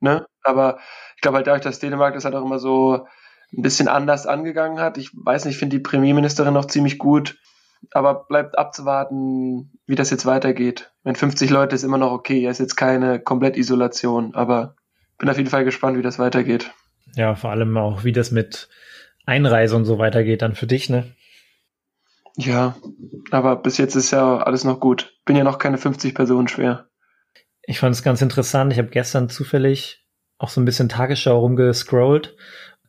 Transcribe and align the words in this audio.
Ne? 0.00 0.26
Aber 0.42 0.78
ich 1.16 1.22
glaube 1.22 1.38
halt 1.38 1.46
dadurch, 1.46 1.62
dass 1.62 1.78
Dänemark 1.78 2.14
das 2.14 2.24
halt 2.24 2.34
auch 2.34 2.44
immer 2.44 2.58
so 2.58 3.06
ein 3.52 3.62
bisschen 3.62 3.88
anders 3.88 4.26
angegangen 4.26 4.80
hat. 4.80 4.98
Ich 4.98 5.10
weiß 5.14 5.44
nicht, 5.44 5.54
ich 5.54 5.58
finde 5.58 5.76
die 5.76 5.82
Premierministerin 5.82 6.54
noch 6.54 6.66
ziemlich 6.66 6.98
gut, 6.98 7.38
aber 7.92 8.26
bleibt 8.26 8.58
abzuwarten, 8.58 9.72
wie 9.86 9.96
das 9.96 10.10
jetzt 10.10 10.26
weitergeht. 10.26 10.92
Wenn 11.02 11.16
50 11.16 11.50
Leute 11.50 11.74
ist 11.74 11.82
immer 11.82 11.98
noch 11.98 12.12
okay, 12.12 12.46
ist 12.46 12.60
jetzt 12.60 12.76
keine 12.76 13.18
Komplettisolation, 13.18 14.34
aber 14.34 14.76
bin 15.20 15.28
auf 15.28 15.36
jeden 15.36 15.50
Fall 15.50 15.64
gespannt, 15.64 15.96
wie 15.96 16.02
das 16.02 16.18
weitergeht. 16.18 16.72
Ja, 17.14 17.36
vor 17.36 17.50
allem 17.50 17.76
auch, 17.76 18.02
wie 18.02 18.12
das 18.12 18.32
mit 18.32 18.68
Einreise 19.26 19.76
und 19.76 19.84
so 19.84 19.98
weitergeht 19.98 20.42
dann 20.42 20.54
für 20.54 20.66
dich, 20.66 20.90
ne? 20.90 21.14
Ja, 22.36 22.76
aber 23.30 23.56
bis 23.56 23.76
jetzt 23.78 23.94
ist 23.94 24.10
ja 24.10 24.38
alles 24.38 24.64
noch 24.64 24.80
gut. 24.80 25.14
Bin 25.24 25.36
ja 25.36 25.44
noch 25.44 25.58
keine 25.58 25.78
50 25.78 26.14
Personen 26.14 26.48
schwer. 26.48 26.88
Ich 27.62 27.78
fand 27.78 27.94
es 27.94 28.02
ganz 28.02 28.22
interessant. 28.22 28.72
Ich 28.72 28.78
habe 28.78 28.88
gestern 28.88 29.28
zufällig 29.28 30.06
auch 30.38 30.48
so 30.48 30.60
ein 30.60 30.64
bisschen 30.64 30.88
Tagesschau 30.88 31.38
rumgescrollt. 31.38 32.34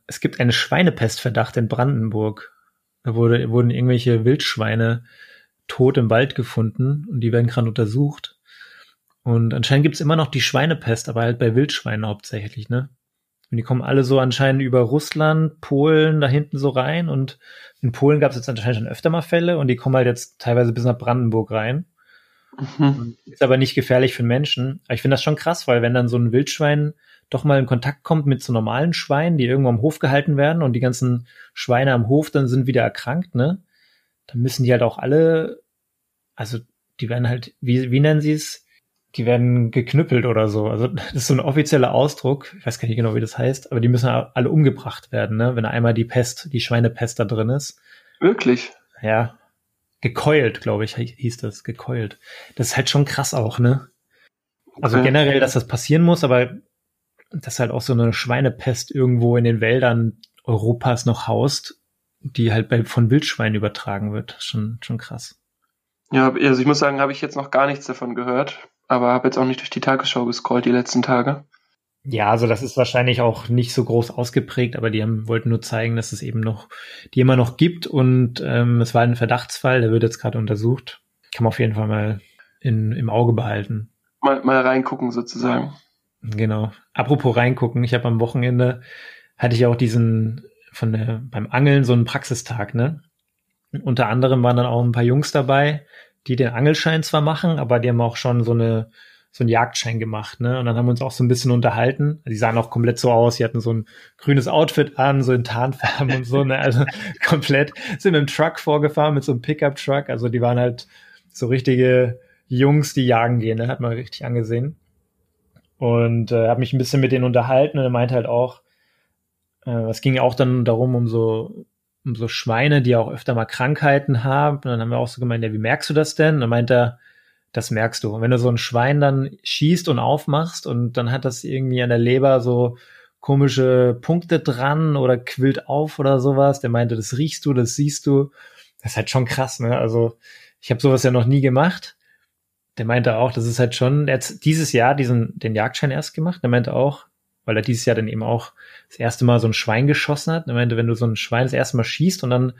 Es 0.06 0.20
gibt 0.20 0.40
einen 0.40 0.52
Schweinepestverdacht 0.52 1.56
in 1.58 1.68
Brandenburg. 1.68 2.52
Da 3.02 3.14
wurde, 3.14 3.50
wurden 3.50 3.70
irgendwelche 3.70 4.24
Wildschweine 4.24 5.04
tot 5.68 5.98
im 5.98 6.08
Wald 6.08 6.34
gefunden 6.34 7.06
und 7.10 7.20
die 7.20 7.32
werden 7.32 7.48
gerade 7.48 7.68
untersucht. 7.68 8.31
Und 9.24 9.54
anscheinend 9.54 9.84
gibt's 9.84 10.00
immer 10.00 10.16
noch 10.16 10.28
die 10.28 10.40
Schweinepest, 10.40 11.08
aber 11.08 11.22
halt 11.22 11.38
bei 11.38 11.54
Wildschweinen 11.54 12.06
hauptsächlich, 12.06 12.68
ne? 12.68 12.88
Und 13.50 13.58
die 13.58 13.62
kommen 13.62 13.82
alle 13.82 14.02
so 14.02 14.18
anscheinend 14.18 14.62
über 14.62 14.80
Russland, 14.80 15.60
Polen 15.60 16.22
da 16.22 16.26
hinten 16.26 16.56
so 16.56 16.70
rein. 16.70 17.10
Und 17.10 17.38
in 17.82 17.92
Polen 17.92 18.18
gab's 18.18 18.34
jetzt 18.34 18.48
anscheinend 18.48 18.78
schon 18.78 18.88
öfter 18.88 19.10
mal 19.10 19.20
Fälle 19.20 19.58
und 19.58 19.68
die 19.68 19.76
kommen 19.76 19.94
halt 19.94 20.06
jetzt 20.06 20.40
teilweise 20.40 20.72
bis 20.72 20.84
nach 20.84 20.96
Brandenburg 20.96 21.50
rein. 21.50 21.84
Mhm. 22.78 23.16
Ist 23.26 23.42
aber 23.42 23.58
nicht 23.58 23.74
gefährlich 23.74 24.14
für 24.14 24.22
Menschen. 24.22 24.80
Aber 24.86 24.94
ich 24.94 25.02
finde 25.02 25.14
das 25.14 25.22
schon 25.22 25.36
krass, 25.36 25.68
weil 25.68 25.82
wenn 25.82 25.92
dann 25.92 26.08
so 26.08 26.16
ein 26.16 26.32
Wildschwein 26.32 26.94
doch 27.28 27.44
mal 27.44 27.58
in 27.58 27.66
Kontakt 27.66 28.02
kommt 28.02 28.26
mit 28.26 28.42
so 28.42 28.52
normalen 28.52 28.92
Schweinen, 28.92 29.38
die 29.38 29.46
irgendwo 29.46 29.70
am 29.70 29.82
Hof 29.82 29.98
gehalten 29.98 30.36
werden 30.36 30.62
und 30.62 30.72
die 30.72 30.80
ganzen 30.80 31.26
Schweine 31.54 31.92
am 31.92 32.08
Hof 32.08 32.30
dann 32.30 32.48
sind 32.48 32.66
wieder 32.66 32.82
erkrankt, 32.82 33.34
ne? 33.34 33.62
Dann 34.26 34.40
müssen 34.40 34.64
die 34.64 34.72
halt 34.72 34.82
auch 34.82 34.98
alle, 34.98 35.62
also 36.34 36.58
die 37.00 37.08
werden 37.08 37.28
halt, 37.28 37.54
wie, 37.60 37.90
wie 37.90 38.00
nennen 38.00 38.20
sie 38.20 38.32
es? 38.32 38.64
Die 39.16 39.26
werden 39.26 39.70
geknüppelt 39.70 40.24
oder 40.24 40.48
so. 40.48 40.68
Also 40.68 40.88
das 40.88 41.12
ist 41.14 41.26
so 41.26 41.34
ein 41.34 41.40
offizieller 41.40 41.92
Ausdruck. 41.92 42.54
Ich 42.58 42.66
weiß 42.66 42.78
gar 42.78 42.88
nicht 42.88 42.96
genau, 42.96 43.14
wie 43.14 43.20
das 43.20 43.36
heißt, 43.36 43.70
aber 43.70 43.80
die 43.80 43.88
müssen 43.88 44.08
alle 44.08 44.50
umgebracht 44.50 45.12
werden, 45.12 45.36
ne? 45.36 45.54
Wenn 45.54 45.66
einmal 45.66 45.94
die 45.94 46.04
Pest, 46.04 46.52
die 46.52 46.60
Schweinepest 46.60 47.18
da 47.18 47.24
drin 47.24 47.50
ist. 47.50 47.78
Wirklich? 48.20 48.72
Ja. 49.02 49.38
Gekeult, 50.00 50.60
glaube 50.62 50.84
ich, 50.84 50.96
hieß 50.96 51.36
das. 51.36 51.62
Gekeult. 51.62 52.18
Das 52.56 52.68
ist 52.68 52.76
halt 52.76 52.90
schon 52.90 53.04
krass 53.04 53.34
auch, 53.34 53.58
ne? 53.58 53.88
Also 54.80 54.96
okay. 54.96 55.06
generell, 55.06 55.40
dass 55.40 55.52
das 55.52 55.66
passieren 55.66 56.02
muss, 56.02 56.24
aber 56.24 56.50
dass 57.30 57.60
halt 57.60 57.70
auch 57.70 57.82
so 57.82 57.92
eine 57.92 58.12
Schweinepest 58.12 58.90
irgendwo 58.90 59.36
in 59.36 59.44
den 59.44 59.60
Wäldern 59.60 60.18
Europas 60.44 61.04
noch 61.04 61.28
haust, 61.28 61.78
die 62.20 62.52
halt 62.52 62.68
bei, 62.68 62.84
von 62.84 63.10
Wildschweinen 63.10 63.54
übertragen 63.54 64.12
wird. 64.12 64.36
Schon, 64.40 64.78
schon 64.82 64.98
krass. 64.98 65.38
Ja, 66.10 66.32
also 66.32 66.60
ich 66.60 66.66
muss 66.66 66.78
sagen, 66.78 67.00
habe 67.00 67.12
ich 67.12 67.20
jetzt 67.20 67.36
noch 67.36 67.50
gar 67.50 67.66
nichts 67.66 67.86
davon 67.86 68.14
gehört 68.14 68.68
aber 68.88 69.12
habe 69.12 69.28
jetzt 69.28 69.38
auch 69.38 69.44
nicht 69.44 69.60
durch 69.60 69.70
die 69.70 69.80
Tagesschau 69.80 70.24
gescrollt 70.26 70.64
die 70.64 70.70
letzten 70.70 71.02
Tage. 71.02 71.44
Ja, 72.04 72.30
also 72.30 72.48
das 72.48 72.62
ist 72.62 72.76
wahrscheinlich 72.76 73.20
auch 73.20 73.48
nicht 73.48 73.72
so 73.72 73.84
groß 73.84 74.10
ausgeprägt, 74.10 74.76
aber 74.76 74.90
die 74.90 75.02
haben, 75.02 75.28
wollten 75.28 75.50
nur 75.50 75.62
zeigen, 75.62 75.94
dass 75.94 76.12
es 76.12 76.22
eben 76.22 76.40
noch, 76.40 76.68
die 77.14 77.20
immer 77.20 77.36
noch 77.36 77.56
gibt 77.56 77.86
und 77.86 78.42
ähm, 78.44 78.80
es 78.80 78.92
war 78.92 79.02
ein 79.02 79.14
Verdachtsfall, 79.14 79.80
der 79.80 79.90
wird 79.92 80.02
jetzt 80.02 80.18
gerade 80.18 80.38
untersucht. 80.38 81.00
Kann 81.32 81.44
man 81.44 81.48
auf 81.48 81.60
jeden 81.60 81.74
Fall 81.74 81.86
mal 81.86 82.20
in, 82.60 82.92
im 82.92 83.08
Auge 83.08 83.32
behalten. 83.32 83.90
Mal, 84.20 84.42
mal 84.42 84.60
reingucken 84.60 85.12
sozusagen. 85.12 85.72
Genau. 86.22 86.72
Apropos 86.92 87.36
reingucken, 87.36 87.84
ich 87.84 87.94
habe 87.94 88.08
am 88.08 88.20
Wochenende 88.20 88.82
hatte 89.36 89.56
ich 89.56 89.66
auch 89.66 89.76
diesen 89.76 90.44
von 90.72 90.92
der 90.92 91.20
beim 91.24 91.48
Angeln 91.50 91.84
so 91.84 91.92
einen 91.92 92.04
Praxistag, 92.04 92.74
ne? 92.74 93.02
Unter 93.82 94.08
anderem 94.08 94.42
waren 94.42 94.56
dann 94.56 94.66
auch 94.66 94.82
ein 94.82 94.92
paar 94.92 95.02
Jungs 95.02 95.32
dabei, 95.32 95.86
die 96.26 96.36
den 96.36 96.48
Angelschein 96.48 97.02
zwar 97.02 97.20
machen, 97.20 97.58
aber 97.58 97.78
die 97.78 97.88
haben 97.88 98.00
auch 98.00 98.16
schon 98.16 98.44
so 98.44 98.52
eine 98.52 98.90
so 99.34 99.44
einen 99.44 99.48
Jagdschein 99.48 99.98
gemacht, 99.98 100.40
ne? 100.40 100.58
Und 100.58 100.66
dann 100.66 100.76
haben 100.76 100.84
wir 100.84 100.90
uns 100.90 101.00
auch 101.00 101.10
so 101.10 101.24
ein 101.24 101.28
bisschen 101.28 101.50
unterhalten. 101.52 102.22
Die 102.28 102.36
sahen 102.36 102.58
auch 102.58 102.68
komplett 102.68 102.98
so 102.98 103.10
aus, 103.10 103.36
die 103.36 103.44
hatten 103.44 103.60
so 103.60 103.72
ein 103.72 103.86
grünes 104.18 104.46
Outfit 104.46 104.98
an, 104.98 105.22
so 105.22 105.32
in 105.32 105.42
Tarnfarben 105.42 106.14
und 106.14 106.24
so, 106.24 106.44
ne? 106.44 106.58
Also 106.58 106.84
komplett 107.26 107.72
sind 107.98 108.12
mit 108.12 108.20
dem 108.20 108.26
Truck 108.26 108.60
vorgefahren, 108.60 109.14
mit 109.14 109.24
so 109.24 109.32
einem 109.32 109.40
Pickup-Truck. 109.40 110.10
Also 110.10 110.28
die 110.28 110.42
waren 110.42 110.58
halt 110.58 110.86
so 111.30 111.46
richtige 111.46 112.20
Jungs, 112.46 112.92
die 112.92 113.06
jagen 113.06 113.38
gehen, 113.38 113.56
ne? 113.56 113.68
Hat 113.68 113.80
man 113.80 113.92
richtig 113.92 114.26
angesehen. 114.26 114.76
Und 115.78 116.30
äh, 116.30 116.48
habe 116.48 116.60
mich 116.60 116.74
ein 116.74 116.78
bisschen 116.78 117.00
mit 117.00 117.10
denen 117.10 117.24
unterhalten 117.24 117.78
und 117.78 117.84
er 117.84 117.90
meinte 117.90 118.14
halt 118.14 118.26
auch, 118.26 118.60
äh, 119.64 119.88
es 119.88 120.02
ging 120.02 120.18
auch 120.18 120.34
dann 120.34 120.66
darum, 120.66 120.94
um 120.94 121.08
so 121.08 121.64
so 122.04 122.28
Schweine, 122.28 122.82
die 122.82 122.96
auch 122.96 123.10
öfter 123.10 123.34
mal 123.34 123.44
Krankheiten 123.44 124.24
haben. 124.24 124.56
Und 124.56 124.66
dann 124.66 124.80
haben 124.80 124.90
wir 124.90 124.98
auch 124.98 125.08
so 125.08 125.20
gemeint, 125.20 125.44
ja, 125.44 125.52
wie 125.52 125.58
merkst 125.58 125.90
du 125.90 125.94
das 125.94 126.14
denn? 126.14 126.36
Und 126.36 126.40
dann 126.42 126.50
meint 126.50 126.70
er, 126.70 126.98
das 127.52 127.70
merkst 127.70 128.02
du. 128.04 128.14
Und 128.14 128.22
wenn 128.22 128.30
du 128.30 128.38
so 128.38 128.48
ein 128.48 128.58
Schwein 128.58 129.00
dann 129.00 129.30
schießt 129.42 129.88
und 129.88 129.98
aufmachst 129.98 130.66
und 130.66 130.94
dann 130.94 131.10
hat 131.10 131.24
das 131.24 131.44
irgendwie 131.44 131.82
an 131.82 131.90
der 131.90 131.98
Leber 131.98 132.40
so 132.40 132.78
komische 133.20 133.96
Punkte 134.00 134.40
dran 134.40 134.96
oder 134.96 135.16
quillt 135.16 135.68
auf 135.68 135.98
oder 135.98 136.18
sowas, 136.18 136.60
der 136.60 136.70
meinte, 136.70 136.96
das 136.96 137.18
riechst 137.18 137.46
du, 137.46 137.52
das 137.52 137.76
siehst 137.76 138.06
du. 138.06 138.32
Das 138.80 138.92
ist 138.92 138.96
halt 138.96 139.10
schon 139.10 139.26
krass, 139.26 139.60
ne? 139.60 139.78
Also 139.78 140.18
ich 140.60 140.70
habe 140.70 140.80
sowas 140.80 141.02
ja 141.04 141.10
noch 141.10 141.26
nie 141.26 141.40
gemacht. 141.40 141.96
Der 142.78 142.86
meinte 142.86 143.16
auch, 143.16 143.32
das 143.32 143.46
ist 143.46 143.58
halt 143.58 143.74
schon, 143.74 144.08
er 144.08 144.14
hat 144.14 144.44
dieses 144.44 144.72
Jahr 144.72 144.94
diesen, 144.94 145.38
den 145.38 145.54
Jagdschein 145.54 145.90
erst 145.90 146.14
gemacht. 146.14 146.42
Der 146.42 146.50
meinte 146.50 146.72
auch, 146.74 147.06
weil 147.44 147.56
er 147.56 147.62
dieses 147.62 147.84
Jahr 147.84 147.96
dann 147.96 148.08
eben 148.08 148.22
auch 148.22 148.52
das 148.88 148.98
erste 148.98 149.24
Mal 149.24 149.40
so 149.40 149.48
ein 149.48 149.52
Schwein 149.52 149.86
geschossen 149.86 150.32
hat. 150.32 150.46
Er 150.46 150.54
meinte, 150.54 150.76
wenn 150.76 150.86
du 150.86 150.94
so 150.94 151.06
ein 151.06 151.16
Schwein 151.16 151.44
das 151.44 151.52
erste 151.52 151.76
Mal 151.76 151.84
schießt 151.84 152.22
und 152.24 152.30
dann 152.30 152.52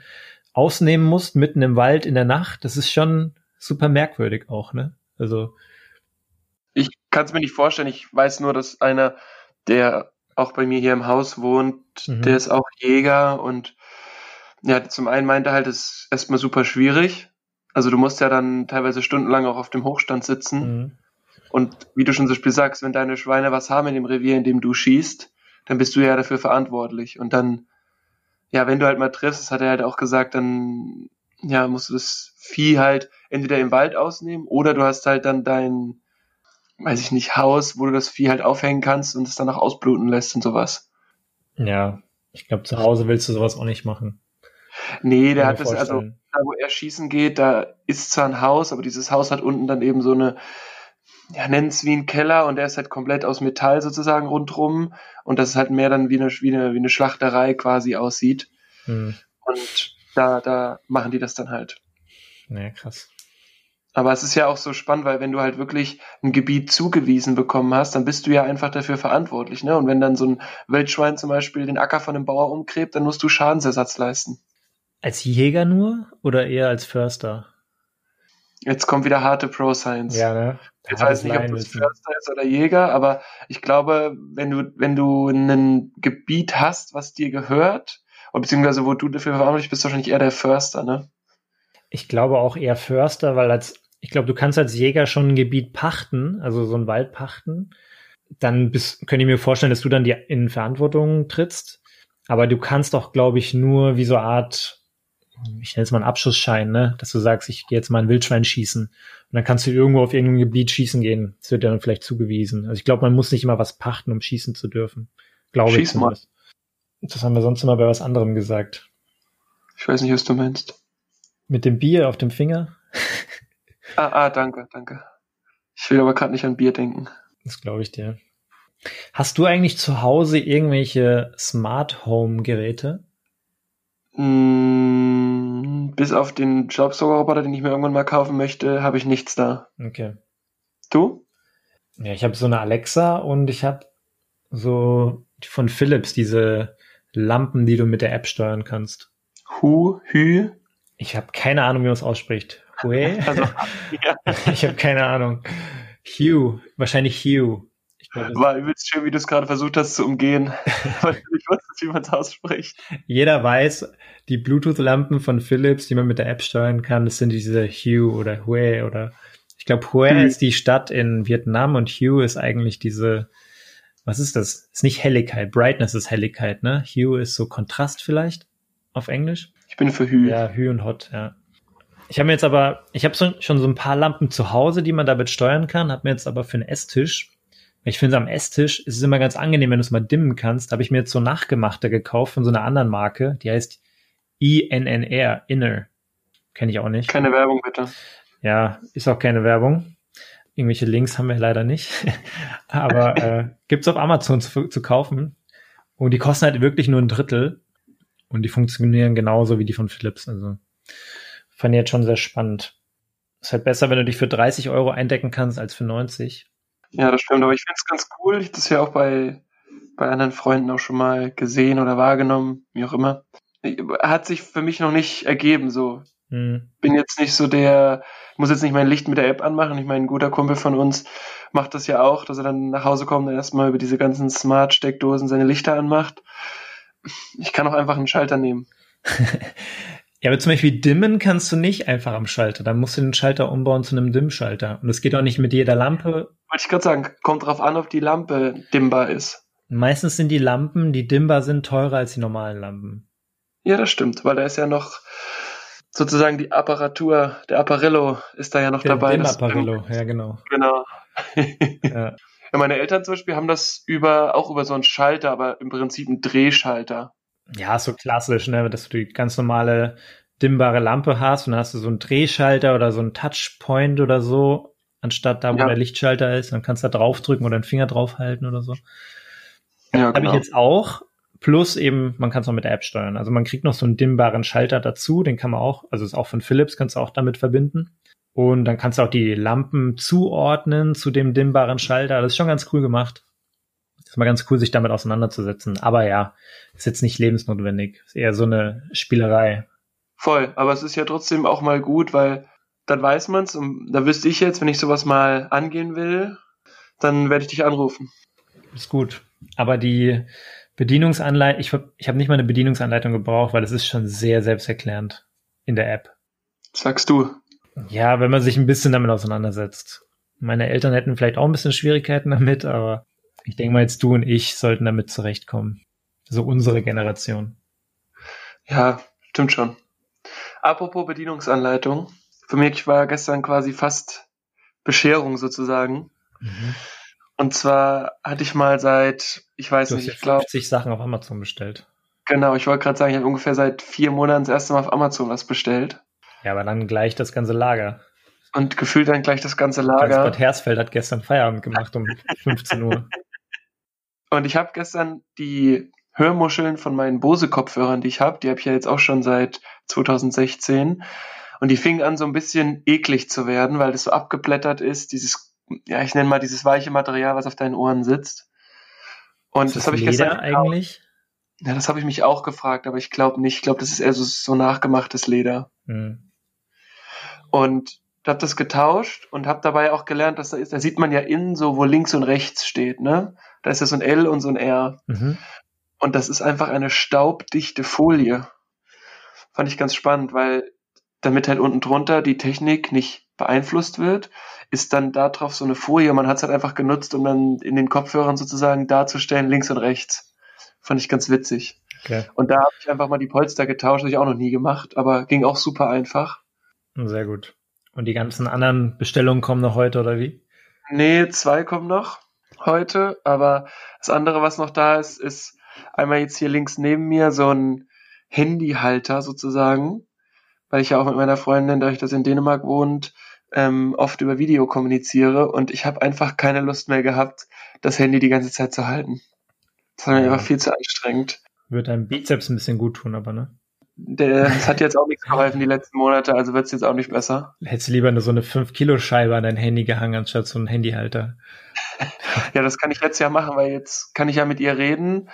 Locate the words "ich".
6.73-6.89, 7.87-8.13, 36.99-37.11, 42.31-42.47, 80.89-80.99, 83.47-83.61, 91.89-92.07, 94.01-94.09, 99.23-99.27, 103.37-103.53, 105.61-105.75, 107.49-107.67, 112.77-112.85, 115.91-115.95, 119.77-119.87, 125.75-125.89, 127.81-127.91, 137.53-137.61, 138.97-139.05, 142.11-142.25, 143.49-143.63, 150.97-151.15, 154.51-154.65, 169.57-169.65, 179.69-179.77, 182.09-182.19, 182.91-183.05, 187.85-187.99, 190.83-190.91, 196.71-196.79, 211.75-211.79, 217.53-217.61, 218.37-218.47, 229.77-229.85, 237.37-237.53, 246.61-246.69, 280.27-280.33, 304.29-304.39, 304.67-304.77, 307.45-307.49, 311.59-311.73, 311.97-312.07, 323.45-323.55, 324.23-324.55, 338.43-338.53, 339.55-339.71, 340.07-340.21, 342.55-342.67, 343.11-343.17, 354.45-354.55, 358.07-358.19, 358.59-358.65, 366.01-366.15, 369.97-370.03, 371.99-372.05, 372.97-373.11, 373.57-373.61, 389.69-389.77, 400.99-401.07, 402.81-402.91, 404.09-404.17, 420.81-420.91, 425.71-425.85, 442.91-443.01, 444.29-444.37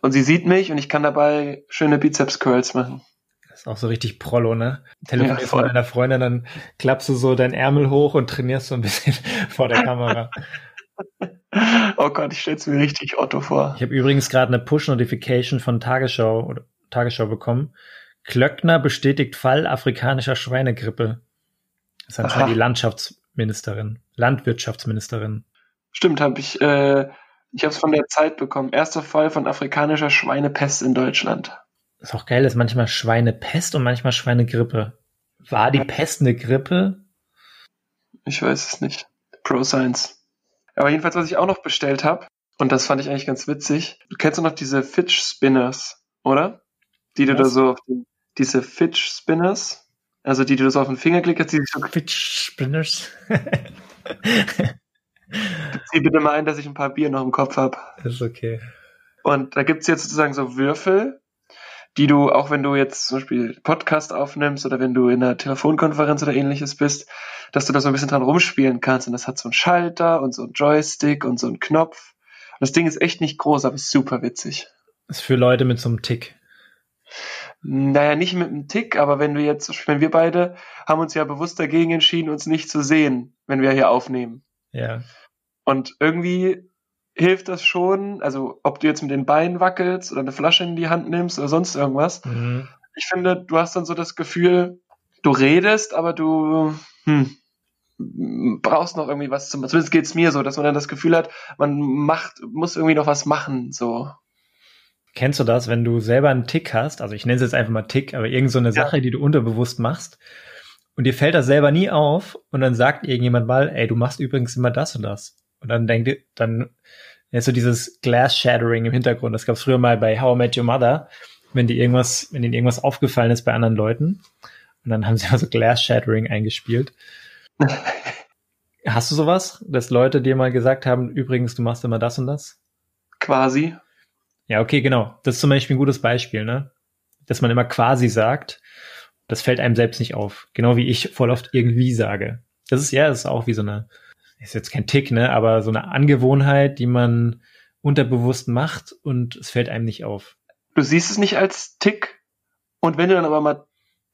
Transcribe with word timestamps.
und 0.00 0.12
sie 0.12 0.22
sieht 0.22 0.46
mich 0.46 0.70
und 0.70 0.78
ich 0.78 0.88
kann 0.88 1.02
dabei 1.02 1.64
schöne 1.68 1.98
Bizeps-Curls 1.98 2.74
machen. 2.74 3.02
Das 3.50 3.60
ist 3.60 3.66
auch 3.68 3.76
so 3.76 3.86
richtig 3.86 4.18
Prollo, 4.18 4.54
ne? 4.54 4.84
Telefonierst 5.06 5.52
ja, 5.52 5.58
mit 5.58 5.68
deiner 5.68 5.84
Freundin, 5.84 6.20
dann 6.20 6.46
klappst 6.78 7.08
du 7.08 7.14
so 7.14 7.34
deinen 7.34 7.54
Ärmel 7.54 7.88
hoch 7.88 8.14
und 8.14 8.28
trainierst 8.28 8.66
so 8.66 8.74
ein 8.74 8.80
bisschen 8.80 9.14
vor 9.48 9.68
der 9.68 9.84
Kamera. 9.84 10.30
oh 11.96 12.10
Gott, 12.10 12.32
ich 12.32 12.40
stell's 12.40 12.66
mir 12.66 12.80
richtig 12.80 13.16
Otto 13.18 13.40
vor. 13.40 13.74
Ich 13.76 13.82
habe 13.82 13.94
übrigens 13.94 14.28
gerade 14.28 14.52
eine 14.52 14.62
Push-Notification 14.62 15.60
von 15.60 15.80
Tagesschau 15.80 16.44
oder 16.44 16.64
Tagesschau 16.90 17.26
bekommen. 17.26 17.74
Klöckner 18.24 18.78
bestätigt 18.78 19.36
Fall 19.36 19.66
afrikanischer 19.66 20.34
Schweinegrippe. 20.34 21.20
Das 22.06 22.18
ist 22.18 22.20
anscheinend 22.20 22.50
die 22.50 22.58
Landschaftsministerin, 22.58 24.00
Landwirtschaftsministerin. 24.16 25.44
Stimmt, 25.94 26.20
habe 26.20 26.40
ich. 26.40 26.60
Äh, 26.60 27.08
ich 27.52 27.62
habe 27.62 27.72
es 27.72 27.78
von 27.78 27.92
der 27.92 28.06
Zeit 28.08 28.36
bekommen. 28.36 28.70
Erster 28.72 29.02
Fall 29.02 29.30
von 29.30 29.46
afrikanischer 29.46 30.10
Schweinepest 30.10 30.82
in 30.82 30.92
Deutschland. 30.92 31.56
Das 31.98 32.10
ist 32.10 32.14
auch 32.14 32.26
geil, 32.26 32.42
dass 32.42 32.56
manchmal 32.56 32.88
Schweinepest 32.88 33.74
und 33.76 33.84
manchmal 33.84 34.12
Schweinegrippe. 34.12 34.98
War 35.48 35.70
die 35.70 35.84
Pest 35.84 36.20
eine 36.20 36.34
Grippe? 36.34 37.04
Ich 38.24 38.42
weiß 38.42 38.74
es 38.74 38.80
nicht. 38.80 39.06
Pro 39.44 39.62
Science. 39.62 40.26
Aber 40.74 40.90
jedenfalls, 40.90 41.14
was 41.14 41.26
ich 41.26 41.36
auch 41.36 41.46
noch 41.46 41.62
bestellt 41.62 42.02
habe, 42.02 42.26
und 42.58 42.72
das 42.72 42.86
fand 42.86 43.00
ich 43.00 43.08
eigentlich 43.08 43.26
ganz 43.26 43.46
witzig. 43.46 44.00
Du 44.10 44.16
kennst 44.16 44.38
doch 44.38 44.42
noch 44.42 44.52
diese 44.52 44.82
Fidge 44.82 45.12
Spinners, 45.12 46.04
oder? 46.22 46.62
Die 47.16 47.26
du 47.26 47.34
was? 47.34 47.40
da 47.40 47.44
so 47.46 47.70
auf 47.70 47.78
den, 47.86 48.04
diese 48.38 48.62
Fidge 48.62 48.98
Spinners, 48.98 49.88
also 50.22 50.44
die 50.44 50.56
du 50.56 50.68
so 50.70 50.80
auf 50.80 50.88
den 50.88 50.96
Finger 50.96 51.20
klickst, 51.20 51.52
die 51.52 51.58
sich 51.58 51.70
so. 51.72 51.80
Fidge 51.86 52.12
Spinners. 52.12 53.10
Zieh 55.90 56.00
bitte 56.00 56.20
mal 56.20 56.32
ein, 56.32 56.44
dass 56.44 56.58
ich 56.58 56.66
ein 56.66 56.74
paar 56.74 56.90
Bier 56.90 57.10
noch 57.10 57.22
im 57.22 57.30
Kopf 57.30 57.56
habe. 57.56 57.78
Ist 58.04 58.22
okay. 58.22 58.60
Und 59.22 59.56
da 59.56 59.62
gibt's 59.62 59.86
jetzt 59.86 60.02
sozusagen 60.02 60.34
so 60.34 60.56
Würfel, 60.56 61.20
die 61.96 62.06
du, 62.06 62.30
auch 62.30 62.50
wenn 62.50 62.62
du 62.62 62.74
jetzt 62.74 63.06
zum 63.06 63.18
Beispiel 63.18 63.58
Podcast 63.62 64.12
aufnimmst 64.12 64.66
oder 64.66 64.80
wenn 64.80 64.94
du 64.94 65.08
in 65.08 65.22
einer 65.22 65.36
Telefonkonferenz 65.36 66.22
oder 66.22 66.34
ähnliches 66.34 66.76
bist, 66.76 67.08
dass 67.52 67.66
du 67.66 67.72
da 67.72 67.80
so 67.80 67.88
ein 67.88 67.92
bisschen 67.92 68.08
dran 68.08 68.22
rumspielen 68.22 68.80
kannst. 68.80 69.06
Und 69.06 69.12
das 69.12 69.26
hat 69.26 69.38
so 69.38 69.48
einen 69.48 69.52
Schalter 69.52 70.20
und 70.20 70.34
so 70.34 70.42
einen 70.42 70.52
Joystick 70.52 71.24
und 71.24 71.38
so 71.38 71.46
einen 71.46 71.60
Knopf. 71.60 72.14
Und 72.52 72.60
das 72.60 72.72
Ding 72.72 72.86
ist 72.86 73.00
echt 73.00 73.20
nicht 73.20 73.38
groß, 73.38 73.64
aber 73.64 73.76
ist 73.76 73.90
super 73.90 74.22
witzig. 74.22 74.66
Ist 75.08 75.20
für 75.20 75.36
Leute 75.36 75.64
mit 75.64 75.78
so 75.78 75.88
einem 75.88 76.02
Tick. 76.02 76.34
Naja, 77.62 78.14
nicht 78.16 78.34
mit 78.34 78.48
einem 78.48 78.68
Tick, 78.68 78.96
aber 78.96 79.18
wenn 79.18 79.34
du 79.34 79.40
jetzt, 79.40 79.88
wenn 79.88 80.00
wir 80.00 80.10
beide 80.10 80.56
haben 80.86 81.00
uns 81.00 81.14
ja 81.14 81.24
bewusst 81.24 81.58
dagegen 81.58 81.92
entschieden, 81.92 82.28
uns 82.28 82.46
nicht 82.46 82.68
zu 82.68 82.82
sehen, 82.82 83.36
wenn 83.46 83.62
wir 83.62 83.70
hier 83.72 83.88
aufnehmen. 83.88 84.42
Ja. 84.74 85.02
Und 85.64 85.96
irgendwie 86.00 86.68
hilft 87.14 87.48
das 87.48 87.64
schon, 87.64 88.20
also 88.22 88.60
ob 88.64 88.80
du 88.80 88.88
jetzt 88.88 89.00
mit 89.00 89.10
den 89.10 89.24
Beinen 89.24 89.60
wackelst 89.60 90.10
oder 90.12 90.20
eine 90.20 90.32
Flasche 90.32 90.64
in 90.64 90.76
die 90.76 90.88
Hand 90.88 91.08
nimmst 91.08 91.38
oder 91.38 91.48
sonst 91.48 91.76
irgendwas. 91.76 92.24
Mhm. 92.24 92.68
Ich 92.96 93.06
finde, 93.06 93.36
du 93.36 93.56
hast 93.56 93.74
dann 93.76 93.86
so 93.86 93.94
das 93.94 94.16
Gefühl, 94.16 94.80
du 95.22 95.30
redest, 95.30 95.94
aber 95.94 96.12
du 96.12 96.74
hm, 97.04 97.30
brauchst 98.62 98.96
noch 98.96 99.08
irgendwie 99.08 99.30
was 99.30 99.48
zum. 99.48 99.66
Zumindest 99.66 99.92
geht's 99.92 100.14
mir 100.14 100.32
so, 100.32 100.42
dass 100.42 100.56
man 100.56 100.64
dann 100.64 100.74
das 100.74 100.88
Gefühl 100.88 101.16
hat, 101.16 101.30
man 101.56 101.80
macht, 101.80 102.40
muss 102.52 102.76
irgendwie 102.76 102.94
noch 102.94 103.06
was 103.06 103.26
machen. 103.26 103.72
So. 103.72 104.10
Kennst 105.14 105.38
du 105.38 105.44
das, 105.44 105.68
wenn 105.68 105.84
du 105.84 106.00
selber 106.00 106.30
einen 106.30 106.48
Tick 106.48 106.74
hast? 106.74 107.00
Also 107.00 107.14
ich 107.14 107.24
nenne 107.26 107.36
es 107.36 107.42
jetzt 107.42 107.54
einfach 107.54 107.72
mal 107.72 107.82
Tick, 107.82 108.14
aber 108.14 108.26
irgend 108.26 108.50
so 108.50 108.58
eine 108.58 108.72
Sache, 108.72 108.96
ja. 108.96 109.02
die 109.02 109.12
du 109.12 109.20
unterbewusst 109.20 109.78
machst 109.78 110.18
und 110.96 111.04
dir 111.04 111.14
fällt 111.14 111.34
das 111.34 111.46
selber 111.46 111.70
nie 111.70 111.90
auf 111.90 112.38
und 112.50 112.60
dann 112.60 112.74
sagt 112.74 113.06
irgendjemand 113.06 113.46
mal, 113.46 113.68
ey, 113.68 113.86
du 113.86 113.96
machst 113.96 114.20
übrigens 114.20 114.56
immer 114.56 114.70
das 114.70 114.94
und 114.94 115.02
das. 115.02 115.36
Und 115.60 115.68
dann 115.68 115.86
denkt, 115.86 116.24
dann 116.34 116.70
ist 117.30 117.46
so 117.46 117.52
dieses 117.52 118.00
Glass 118.00 118.38
Shattering 118.38 118.84
im 118.84 118.92
Hintergrund. 118.92 119.34
Das 119.34 119.44
gab 119.44 119.56
es 119.56 119.62
früher 119.62 119.78
mal 119.78 119.96
bei 119.96 120.20
How 120.20 120.36
I 120.36 120.38
Met 120.38 120.56
Your 120.56 120.64
Mother, 120.64 121.08
wenn 121.52 121.66
die 121.66 121.78
irgendwas, 121.78 122.28
wenn 122.30 122.44
ihnen 122.44 122.54
irgendwas 122.54 122.82
aufgefallen 122.82 123.32
ist 123.32 123.42
bei 123.42 123.52
anderen 123.52 123.74
Leuten. 123.74 124.20
Und 124.84 124.90
dann 124.90 125.06
haben 125.06 125.16
sie 125.16 125.26
also 125.28 125.48
Glass 125.48 125.82
Shattering 125.82 126.28
eingespielt. 126.28 126.92
Hast 128.86 129.10
du 129.10 129.14
sowas, 129.14 129.64
dass 129.66 129.90
Leute 129.90 130.20
dir 130.20 130.36
mal 130.36 130.52
gesagt 130.52 130.86
haben, 130.86 131.10
übrigens, 131.10 131.54
du 131.54 131.62
machst 131.62 131.84
immer 131.84 131.98
das 131.98 132.18
und 132.18 132.26
das? 132.26 132.60
Quasi. 133.18 133.74
Ja, 134.46 134.60
okay, 134.60 134.82
genau. 134.82 135.18
Das 135.24 135.36
ist 135.36 135.40
zum 135.40 135.50
Beispiel 135.50 135.74
ein 135.74 135.78
gutes 135.78 136.00
Beispiel, 136.00 136.44
ne? 136.44 136.70
Dass 137.26 137.40
man 137.40 137.50
immer 137.50 137.64
quasi 137.64 138.08
sagt 138.08 138.60
das 139.28 139.42
fällt 139.42 139.60
einem 139.60 139.76
selbst 139.76 140.00
nicht 140.00 140.14
auf. 140.14 140.48
Genau 140.54 140.76
wie 140.76 140.88
ich 140.88 141.10
voll 141.12 141.30
oft 141.30 141.50
irgendwie 141.52 141.92
sage. 141.92 142.42
Das 142.68 142.80
ist 142.80 142.90
ja, 142.90 143.08
das 143.08 143.20
ist 143.20 143.26
auch 143.26 143.46
wie 143.46 143.54
so 143.54 143.62
eine, 143.62 143.88
ist 144.38 144.54
jetzt 144.54 144.70
kein 144.70 144.86
Tick, 144.86 145.10
ne, 145.10 145.30
aber 145.30 145.62
so 145.62 145.70
eine 145.70 145.88
Angewohnheit, 145.88 146.78
die 146.78 146.86
man 146.86 147.42
unterbewusst 147.80 148.48
macht 148.48 148.92
und 149.02 149.36
es 149.36 149.50
fällt 149.50 149.68
einem 149.68 149.84
nicht 149.84 150.04
auf. 150.04 150.36
Du 150.74 150.82
siehst 150.82 151.10
es 151.10 151.18
nicht 151.18 151.36
als 151.36 151.78
Tick 151.78 152.22
und 152.80 152.96
wenn 152.96 153.08
du 153.08 153.14
dann 153.14 153.24
aber 153.24 153.40
mal 153.40 153.66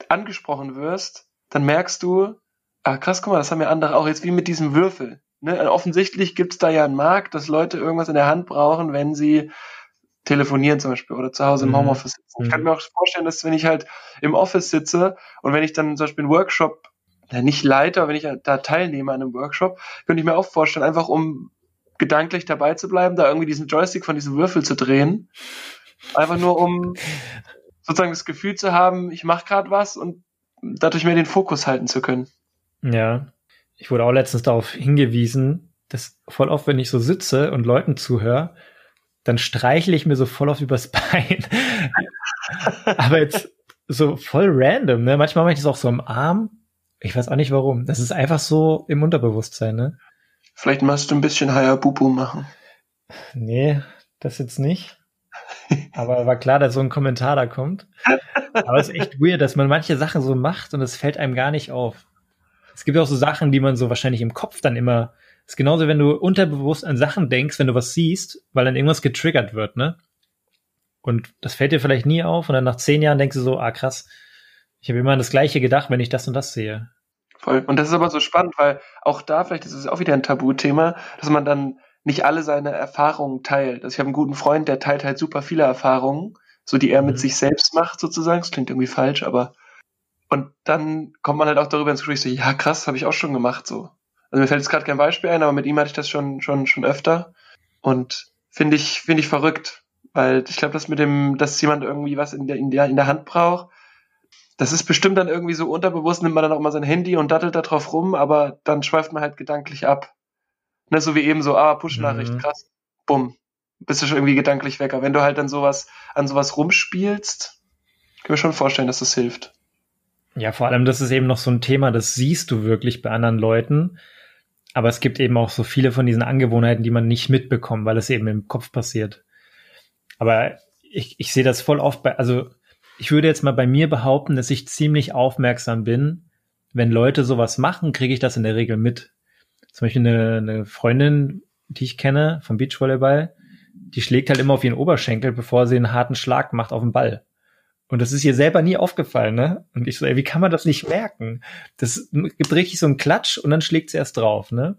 angesprochen 0.08 0.76
wirst, 0.76 1.28
dann 1.50 1.64
merkst 1.64 2.02
du, 2.02 2.34
ah 2.82 2.96
krass, 2.96 3.22
guck 3.22 3.32
mal, 3.32 3.38
das 3.38 3.50
haben 3.50 3.60
ja 3.60 3.68
andere 3.68 3.96
auch 3.96 4.06
jetzt 4.06 4.24
wie 4.24 4.30
mit 4.30 4.48
diesem 4.48 4.74
Würfel. 4.74 5.22
Ne? 5.40 5.70
Offensichtlich 5.70 6.34
gibt's 6.34 6.58
da 6.58 6.70
ja 6.70 6.84
einen 6.84 6.94
Markt, 6.94 7.34
dass 7.34 7.48
Leute 7.48 7.78
irgendwas 7.78 8.08
in 8.08 8.14
der 8.14 8.26
Hand 8.26 8.46
brauchen, 8.46 8.92
wenn 8.92 9.14
sie 9.14 9.50
telefonieren 10.24 10.80
zum 10.80 10.92
Beispiel 10.92 11.16
oder 11.16 11.32
zu 11.32 11.44
Hause 11.44 11.64
im 11.64 11.70
mhm. 11.70 11.76
Homeoffice 11.76 12.12
sitzen. 12.12 12.44
Ich 12.44 12.50
kann 12.50 12.60
mhm. 12.60 12.64
mir 12.64 12.72
auch 12.72 12.80
vorstellen, 12.80 13.24
dass 13.24 13.44
wenn 13.44 13.52
ich 13.52 13.64
halt 13.66 13.86
im 14.20 14.34
Office 14.34 14.70
sitze 14.70 15.16
und 15.42 15.52
wenn 15.52 15.62
ich 15.62 15.72
dann 15.72 15.96
zum 15.96 16.04
Beispiel 16.04 16.24
einen 16.24 16.32
Workshop, 16.32 16.88
ja 17.32 17.42
nicht 17.42 17.62
leite, 17.62 18.00
aber 18.00 18.08
wenn 18.08 18.16
ich 18.16 18.26
da 18.42 18.58
teilnehme 18.58 19.12
an 19.12 19.22
einem 19.22 19.34
Workshop, 19.34 19.78
könnte 20.06 20.20
ich 20.20 20.26
mir 20.26 20.36
auch 20.36 20.46
vorstellen, 20.46 20.84
einfach 20.84 21.08
um 21.08 21.50
gedanklich 21.98 22.44
dabei 22.44 22.74
zu 22.74 22.88
bleiben, 22.88 23.16
da 23.16 23.28
irgendwie 23.28 23.46
diesen 23.46 23.66
Joystick 23.66 24.04
von 24.04 24.14
diesem 24.14 24.36
Würfel 24.36 24.64
zu 24.64 24.74
drehen. 24.74 25.28
Einfach 26.14 26.38
nur 26.38 26.58
um 26.58 26.94
sozusagen 27.82 28.10
das 28.10 28.24
Gefühl 28.24 28.54
zu 28.54 28.72
haben, 28.72 29.10
ich 29.10 29.22
mache 29.22 29.44
gerade 29.46 29.70
was 29.70 29.96
und 29.96 30.24
dadurch 30.62 31.04
mehr 31.04 31.14
den 31.14 31.26
Fokus 31.26 31.66
halten 31.66 31.86
zu 31.86 32.00
können. 32.00 32.26
Ja, 32.82 33.32
ich 33.76 33.90
wurde 33.90 34.04
auch 34.04 34.12
letztens 34.12 34.42
darauf 34.42 34.72
hingewiesen, 34.72 35.72
dass 35.88 36.18
voll 36.28 36.48
oft, 36.48 36.66
wenn 36.66 36.78
ich 36.78 36.90
so 36.90 36.98
sitze 36.98 37.50
und 37.52 37.66
Leuten 37.66 37.96
zuhöre, 37.96 38.54
dann 39.24 39.38
streichle 39.38 39.96
ich 39.96 40.06
mir 40.06 40.16
so 40.16 40.26
voll 40.26 40.48
auf 40.48 40.60
übers 40.60 40.88
Bein. 40.92 41.44
Aber 42.84 43.18
jetzt 43.18 43.50
so 43.88 44.16
voll 44.16 44.48
random, 44.50 45.04
ne? 45.04 45.16
Manchmal 45.16 45.44
mache 45.44 45.52
ich 45.52 45.58
das 45.58 45.66
auch 45.66 45.76
so 45.76 45.88
am 45.88 46.00
Arm. 46.00 46.50
Ich 47.00 47.16
weiß 47.16 47.28
auch 47.28 47.36
nicht 47.36 47.50
warum. 47.50 47.86
Das 47.86 47.98
ist 47.98 48.12
einfach 48.12 48.38
so 48.38 48.84
im 48.88 49.02
Unterbewusstsein, 49.02 49.74
ne? 49.74 49.98
Vielleicht 50.54 50.82
machst 50.82 51.10
du 51.10 51.14
ein 51.14 51.20
bisschen 51.20 51.54
Hayabubu 51.54 52.08
machen. 52.08 52.46
Nee, 53.34 53.80
das 54.20 54.38
jetzt 54.38 54.58
nicht. 54.58 54.98
Aber 55.92 56.26
war 56.26 56.36
klar, 56.36 56.58
dass 56.58 56.74
so 56.74 56.80
ein 56.80 56.88
Kommentar 56.88 57.36
da 57.36 57.46
kommt. 57.46 57.86
Aber 58.52 58.78
es 58.78 58.88
ist 58.88 58.94
echt 58.94 59.20
weird, 59.20 59.40
dass 59.40 59.56
man 59.56 59.68
manche 59.68 59.96
Sachen 59.96 60.22
so 60.22 60.34
macht 60.34 60.74
und 60.74 60.82
es 60.82 60.96
fällt 60.96 61.16
einem 61.16 61.34
gar 61.34 61.50
nicht 61.50 61.70
auf. 61.70 62.06
Es 62.74 62.84
gibt 62.84 62.98
auch 62.98 63.06
so 63.06 63.16
Sachen, 63.16 63.52
die 63.52 63.60
man 63.60 63.76
so 63.76 63.88
wahrscheinlich 63.88 64.20
im 64.20 64.34
Kopf 64.34 64.60
dann 64.60 64.76
immer. 64.76 65.14
Ist 65.50 65.56
genauso, 65.56 65.88
wenn 65.88 65.98
du 65.98 66.12
unterbewusst 66.12 66.84
an 66.84 66.96
Sachen 66.96 67.28
denkst, 67.28 67.58
wenn 67.58 67.66
du 67.66 67.74
was 67.74 67.92
siehst, 67.92 68.40
weil 68.52 68.64
dann 68.64 68.76
irgendwas 68.76 69.02
getriggert 69.02 69.52
wird, 69.52 69.76
ne? 69.76 69.98
Und 71.00 71.34
das 71.40 71.54
fällt 71.54 71.72
dir 71.72 71.80
vielleicht 71.80 72.06
nie 72.06 72.22
auf 72.22 72.48
und 72.48 72.52
dann 72.52 72.62
nach 72.62 72.76
zehn 72.76 73.02
Jahren 73.02 73.18
denkst 73.18 73.34
du 73.34 73.42
so, 73.42 73.58
ah 73.58 73.72
krass, 73.72 74.06
ich 74.78 74.88
habe 74.88 75.00
immer 75.00 75.10
an 75.10 75.18
das 75.18 75.30
Gleiche 75.30 75.60
gedacht, 75.60 75.90
wenn 75.90 75.98
ich 75.98 76.08
das 76.08 76.28
und 76.28 76.34
das 76.34 76.52
sehe. 76.52 76.88
Voll. 77.36 77.64
Und 77.66 77.80
das 77.80 77.88
ist 77.88 77.94
aber 77.94 78.10
so 78.10 78.20
spannend, 78.20 78.54
weil 78.58 78.80
auch 79.02 79.22
da, 79.22 79.42
vielleicht 79.42 79.66
ist 79.66 79.72
es 79.72 79.88
auch 79.88 79.98
wieder 79.98 80.14
ein 80.14 80.22
Tabuthema, 80.22 80.94
dass 81.18 81.30
man 81.30 81.44
dann 81.44 81.80
nicht 82.04 82.24
alle 82.24 82.44
seine 82.44 82.70
Erfahrungen 82.70 83.42
teilt. 83.42 83.82
Also 83.82 83.94
ich 83.94 83.98
habe 83.98 84.06
einen 84.06 84.14
guten 84.14 84.34
Freund, 84.34 84.68
der 84.68 84.78
teilt 84.78 85.02
halt 85.02 85.18
super 85.18 85.42
viele 85.42 85.64
Erfahrungen, 85.64 86.34
so 86.64 86.78
die 86.78 86.92
er 86.92 87.02
mit 87.02 87.16
mhm. 87.16 87.18
sich 87.18 87.34
selbst 87.34 87.74
macht 87.74 87.98
sozusagen. 87.98 88.42
Das 88.42 88.52
klingt 88.52 88.70
irgendwie 88.70 88.86
falsch, 88.86 89.24
aber 89.24 89.54
und 90.28 90.52
dann 90.62 91.12
kommt 91.22 91.40
man 91.40 91.48
halt 91.48 91.58
auch 91.58 91.66
darüber 91.66 91.90
ins 91.90 92.02
Gespräch 92.02 92.20
so, 92.20 92.28
ja 92.28 92.54
krass, 92.54 92.86
habe 92.86 92.96
ich 92.96 93.04
auch 93.04 93.12
schon 93.12 93.32
gemacht 93.32 93.66
so. 93.66 93.90
Also 94.30 94.40
mir 94.40 94.48
fällt 94.48 94.60
jetzt 94.60 94.70
gerade 94.70 94.84
kein 94.84 94.96
Beispiel 94.96 95.30
ein, 95.30 95.42
aber 95.42 95.52
mit 95.52 95.66
ihm 95.66 95.78
hatte 95.78 95.88
ich 95.88 95.92
das 95.92 96.08
schon 96.08 96.40
schon 96.40 96.66
schon 96.66 96.84
öfter 96.84 97.32
und 97.80 98.28
finde 98.50 98.76
ich 98.76 99.00
finde 99.00 99.20
ich 99.20 99.28
verrückt, 99.28 99.82
weil 100.12 100.44
ich 100.48 100.56
glaube, 100.56 100.72
dass 100.72 100.88
mit 100.88 100.98
dem, 100.98 101.36
dass 101.38 101.60
jemand 101.60 101.84
irgendwie 101.84 102.16
was 102.16 102.32
in 102.32 102.46
der 102.46 102.56
in 102.56 102.70
der 102.70 102.86
in 102.86 102.96
der 102.96 103.06
Hand 103.06 103.24
braucht, 103.24 103.68
das 104.60 104.72
ist 104.72 104.84
bestimmt 104.84 105.16
dann 105.16 105.28
irgendwie 105.28 105.54
so 105.54 105.70
unterbewusst, 105.70 106.22
nimmt 106.22 106.34
man 106.34 106.42
dann 106.42 106.52
auch 106.52 106.60
mal 106.60 106.70
sein 106.70 106.82
Handy 106.82 107.16
und 107.16 107.30
dattelt 107.30 107.54
da 107.54 107.62
drauf 107.62 107.94
rum, 107.94 108.14
aber 108.14 108.60
dann 108.64 108.82
schweift 108.82 109.12
man 109.12 109.22
halt 109.22 109.38
gedanklich 109.38 109.86
ab. 109.86 110.12
Ne, 110.90 111.00
so 111.00 111.14
wie 111.14 111.22
eben 111.22 111.42
so, 111.42 111.56
ah, 111.56 111.76
Push-Nachricht, 111.76 112.34
mhm. 112.34 112.38
krass, 112.38 112.68
bumm, 113.06 113.36
bist 113.78 114.02
du 114.02 114.06
schon 114.06 114.18
irgendwie 114.18 114.34
gedanklich 114.34 114.78
weg. 114.78 114.92
Aber 114.92 115.02
wenn 115.02 115.14
du 115.14 115.22
halt 115.22 115.38
dann 115.38 115.48
sowas, 115.48 115.88
an 116.14 116.28
sowas 116.28 116.58
rumspielst, 116.58 117.60
kann 118.18 118.24
ich 118.24 118.28
mir 118.28 118.36
schon 118.36 118.52
vorstellen, 118.52 118.86
dass 118.86 118.98
das 118.98 119.14
hilft. 119.14 119.54
Ja, 120.36 120.52
vor 120.52 120.68
allem, 120.68 120.84
das 120.84 121.00
ist 121.00 121.10
eben 121.10 121.26
noch 121.26 121.38
so 121.38 121.50
ein 121.50 121.62
Thema, 121.62 121.90
das 121.90 122.14
siehst 122.14 122.50
du 122.50 122.62
wirklich 122.62 123.00
bei 123.00 123.10
anderen 123.10 123.38
Leuten. 123.38 123.98
Aber 124.74 124.88
es 124.88 125.00
gibt 125.00 125.18
eben 125.20 125.36
auch 125.36 125.50
so 125.50 125.64
viele 125.64 125.92
von 125.92 126.06
diesen 126.06 126.22
Angewohnheiten, 126.22 126.84
die 126.84 126.90
man 126.90 127.08
nicht 127.08 127.28
mitbekommt, 127.28 127.84
weil 127.84 127.96
es 127.96 128.10
eben 128.10 128.28
im 128.28 128.46
Kopf 128.46 128.70
passiert. 128.70 129.24
Aber 130.18 130.58
ich, 130.82 131.16
ich 131.18 131.32
sehe 131.32 131.44
das 131.44 131.60
voll 131.60 131.80
oft 131.80 132.02
bei, 132.02 132.16
also 132.16 132.50
ich 132.98 133.10
würde 133.10 133.28
jetzt 133.28 133.42
mal 133.42 133.52
bei 133.52 133.66
mir 133.66 133.88
behaupten, 133.88 134.36
dass 134.36 134.50
ich 134.50 134.68
ziemlich 134.68 135.14
aufmerksam 135.14 135.84
bin. 135.84 136.30
Wenn 136.72 136.92
Leute 136.92 137.24
sowas 137.24 137.58
machen, 137.58 137.92
kriege 137.92 138.14
ich 138.14 138.20
das 138.20 138.36
in 138.36 138.42
der 138.42 138.54
Regel 138.54 138.76
mit. 138.76 139.12
Zum 139.72 139.86
Beispiel 139.86 140.06
eine, 140.06 140.36
eine 140.36 140.66
Freundin, 140.66 141.42
die 141.68 141.84
ich 141.84 141.96
kenne 141.96 142.40
vom 142.42 142.58
Beachvolleyball, 142.58 143.34
die 143.72 144.02
schlägt 144.02 144.28
halt 144.28 144.38
immer 144.38 144.54
auf 144.54 144.64
ihren 144.64 144.76
Oberschenkel, 144.76 145.32
bevor 145.32 145.66
sie 145.66 145.76
einen 145.76 145.92
harten 145.92 146.14
Schlag 146.14 146.52
macht 146.52 146.72
auf 146.72 146.82
den 146.82 146.92
Ball. 146.92 147.24
Und 147.90 148.00
das 148.00 148.12
ist 148.12 148.24
ihr 148.24 148.34
selber 148.34 148.62
nie 148.62 148.76
aufgefallen, 148.76 149.34
ne? 149.34 149.64
Und 149.74 149.88
ich 149.88 149.98
so, 149.98 150.06
ey, 150.06 150.14
wie 150.14 150.22
kann 150.22 150.40
man 150.40 150.52
das 150.52 150.64
nicht 150.64 150.88
merken? 150.88 151.42
Das 151.76 152.08
gibt 152.12 152.52
richtig 152.52 152.78
so 152.78 152.86
einen 152.86 152.98
Klatsch 152.98 153.36
und 153.36 153.50
dann 153.50 153.62
schlägt 153.62 153.90
sie 153.90 153.96
erst 153.96 154.16
drauf, 154.16 154.52
ne? 154.52 154.78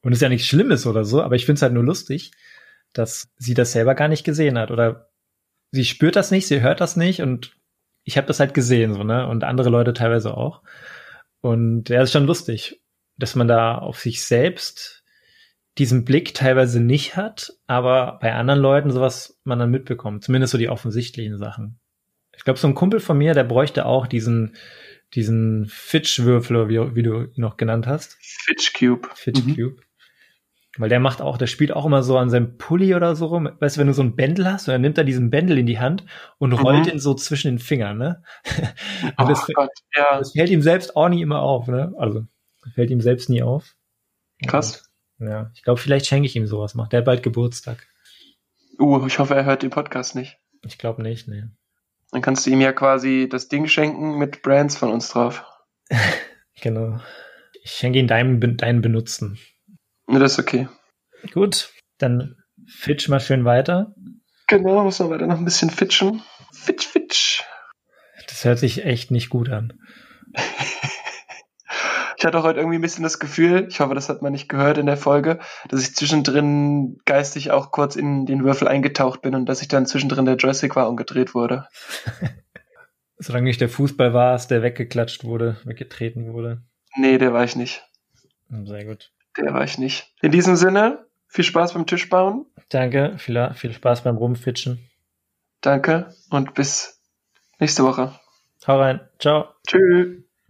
Und 0.00 0.12
ist 0.12 0.22
ja 0.22 0.28
nichts 0.28 0.46
Schlimmes 0.46 0.86
oder 0.86 1.04
so, 1.04 1.22
aber 1.22 1.34
ich 1.34 1.44
finde 1.44 1.58
es 1.58 1.62
halt 1.62 1.72
nur 1.72 1.82
lustig, 1.82 2.30
dass 2.92 3.28
sie 3.36 3.54
das 3.54 3.72
selber 3.72 3.96
gar 3.96 4.06
nicht 4.06 4.22
gesehen 4.22 4.58
hat. 4.58 4.70
Oder 4.70 5.10
sie 5.72 5.84
spürt 5.84 6.14
das 6.14 6.30
nicht, 6.30 6.46
sie 6.46 6.60
hört 6.60 6.80
das 6.80 6.94
nicht 6.96 7.20
und 7.20 7.56
ich 8.04 8.16
habe 8.16 8.28
das 8.28 8.38
halt 8.38 8.54
gesehen, 8.54 8.94
so, 8.94 9.02
ne? 9.02 9.26
Und 9.26 9.42
andere 9.42 9.70
Leute 9.70 9.92
teilweise 9.92 10.36
auch. 10.36 10.62
Und 11.40 11.88
ja, 11.88 12.00
ist 12.00 12.12
schon 12.12 12.26
lustig, 12.26 12.80
dass 13.16 13.34
man 13.34 13.48
da 13.48 13.76
auf 13.76 13.98
sich 13.98 14.22
selbst 14.22 15.02
diesen 15.78 16.04
Blick 16.04 16.32
teilweise 16.32 16.78
nicht 16.78 17.16
hat, 17.16 17.54
aber 17.66 18.20
bei 18.20 18.34
anderen 18.34 18.60
Leuten 18.60 18.92
sowas 18.92 19.40
man 19.42 19.58
dann 19.58 19.72
mitbekommt. 19.72 20.22
Zumindest 20.22 20.52
so 20.52 20.58
die 20.58 20.68
offensichtlichen 20.68 21.38
Sachen. 21.38 21.80
Ich 22.36 22.44
glaube, 22.44 22.58
so 22.58 22.68
ein 22.68 22.74
Kumpel 22.74 23.00
von 23.00 23.18
mir, 23.18 23.34
der 23.34 23.44
bräuchte 23.44 23.86
auch 23.86 24.06
diesen, 24.06 24.56
diesen 25.14 25.66
Fitch-Würfel, 25.66 26.68
wie, 26.68 26.94
wie, 26.94 27.02
du 27.02 27.22
ihn 27.22 27.32
noch 27.36 27.56
genannt 27.56 27.86
hast. 27.86 28.16
Fitch 28.20 28.72
Cube. 28.72 29.08
Fitch 29.14 29.44
mhm. 29.44 29.54
Cube. 29.54 29.76
Weil 30.76 30.88
der 30.88 30.98
macht 30.98 31.22
auch, 31.22 31.38
der 31.38 31.46
spielt 31.46 31.72
auch 31.72 31.86
immer 31.86 32.02
so 32.02 32.18
an 32.18 32.30
seinem 32.30 32.58
Pulli 32.58 32.94
oder 32.96 33.14
so 33.14 33.26
rum. 33.26 33.48
Weißt 33.60 33.76
du, 33.76 33.80
wenn 33.80 33.86
du 33.86 33.92
so 33.92 34.02
ein 34.02 34.16
Bändel 34.16 34.50
hast, 34.50 34.66
und 34.66 34.72
dann 34.72 34.80
nimmt 34.80 34.98
er 34.98 35.04
diesen 35.04 35.30
Bändel 35.30 35.58
in 35.58 35.66
die 35.66 35.78
Hand 35.78 36.04
und 36.38 36.50
mhm. 36.50 36.58
rollt 36.58 36.86
ihn 36.88 36.98
so 36.98 37.14
zwischen 37.14 37.52
den 37.52 37.58
Fingern, 37.60 37.96
ne? 37.96 38.22
und 39.16 39.30
das, 39.30 39.46
Gott, 39.54 39.70
ja. 39.94 40.18
das 40.18 40.32
fällt 40.32 40.50
ihm 40.50 40.62
selbst 40.62 40.96
auch 40.96 41.08
nie 41.08 41.22
immer 41.22 41.42
auf, 41.42 41.68
ne? 41.68 41.94
Also, 41.96 42.26
fällt 42.74 42.90
ihm 42.90 43.00
selbst 43.00 43.28
nie 43.28 43.42
auf. 43.42 43.76
Krass. 44.46 44.90
Und, 45.20 45.28
ja, 45.28 45.52
ich 45.54 45.62
glaube, 45.62 45.80
vielleicht 45.80 46.06
schenke 46.06 46.26
ich 46.26 46.34
ihm 46.34 46.46
sowas 46.46 46.74
mal. 46.74 46.88
Der 46.88 46.98
hat 46.98 47.04
bald 47.04 47.22
Geburtstag. 47.22 47.86
Uh, 48.80 49.06
ich 49.06 49.20
hoffe, 49.20 49.34
er 49.34 49.44
hört 49.44 49.62
den 49.62 49.70
Podcast 49.70 50.16
nicht. 50.16 50.38
Ich 50.64 50.78
glaube 50.78 51.02
nicht, 51.02 51.28
ne. 51.28 51.54
Dann 52.14 52.22
kannst 52.22 52.46
du 52.46 52.50
ihm 52.50 52.60
ja 52.60 52.72
quasi 52.72 53.28
das 53.28 53.48
Ding 53.48 53.66
schenken 53.66 54.18
mit 54.18 54.42
Brands 54.42 54.76
von 54.76 54.92
uns 54.92 55.08
drauf. 55.08 55.42
genau. 56.62 57.00
Ich 57.64 57.72
schenke 57.72 57.98
ihn 57.98 58.06
deinen, 58.06 58.56
deinen 58.56 58.82
Benutzen. 58.82 59.36
Ja, 60.06 60.20
das 60.20 60.34
ist 60.34 60.38
okay. 60.38 60.68
Gut, 61.32 61.72
dann 61.98 62.36
fitch 62.68 63.08
mal 63.08 63.18
schön 63.18 63.44
weiter. 63.44 63.96
Genau, 64.46 64.84
muss 64.84 65.00
man 65.00 65.10
weiter 65.10 65.26
noch 65.26 65.38
ein 65.38 65.44
bisschen 65.44 65.70
fitchen. 65.70 66.22
Fitch, 66.52 66.86
fitch. 66.86 67.42
Das 68.28 68.44
hört 68.44 68.60
sich 68.60 68.84
echt 68.84 69.10
nicht 69.10 69.28
gut 69.28 69.48
an. 69.48 69.72
Ich 72.24 72.26
hatte 72.26 72.42
heute 72.42 72.58
irgendwie 72.58 72.78
ein 72.78 72.80
bisschen 72.80 73.02
das 73.02 73.18
Gefühl, 73.18 73.66
ich 73.68 73.80
hoffe, 73.80 73.94
das 73.94 74.08
hat 74.08 74.22
man 74.22 74.32
nicht 74.32 74.48
gehört 74.48 74.78
in 74.78 74.86
der 74.86 74.96
Folge, 74.96 75.40
dass 75.68 75.82
ich 75.82 75.94
zwischendrin 75.94 76.98
geistig 77.04 77.50
auch 77.50 77.70
kurz 77.70 77.96
in 77.96 78.24
den 78.24 78.44
Würfel 78.44 78.66
eingetaucht 78.66 79.20
bin 79.20 79.34
und 79.34 79.46
dass 79.46 79.60
ich 79.60 79.68
dann 79.68 79.84
zwischendrin 79.84 80.24
der 80.24 80.36
Joystick 80.36 80.74
war 80.74 80.88
und 80.88 80.96
gedreht 80.96 81.34
wurde. 81.34 81.68
Solange 83.18 83.44
nicht 83.44 83.60
der 83.60 83.68
Fußball 83.68 84.14
war, 84.14 84.38
der 84.38 84.62
weggeklatscht 84.62 85.24
wurde, 85.24 85.58
weggetreten 85.66 86.32
wurde. 86.32 86.62
Nee, 86.96 87.18
der 87.18 87.34
war 87.34 87.44
ich 87.44 87.56
nicht. 87.56 87.86
Sehr 88.48 88.86
gut. 88.86 89.12
Der 89.36 89.52
war 89.52 89.64
ich 89.64 89.76
nicht. 89.76 90.10
In 90.22 90.32
diesem 90.32 90.56
Sinne, 90.56 91.04
viel 91.28 91.44
Spaß 91.44 91.74
beim 91.74 91.84
Tischbauen. 91.84 92.46
Danke, 92.70 93.18
viel, 93.18 93.50
viel 93.52 93.74
Spaß 93.74 94.02
beim 94.02 94.16
Rumfitschen. 94.16 94.78
Danke 95.60 96.14
und 96.30 96.54
bis 96.54 97.02
nächste 97.58 97.84
Woche. 97.84 98.18
Hau 98.66 98.80
rein. 98.80 99.00
Ciao. 99.18 99.48
Tschüss. 99.66 100.24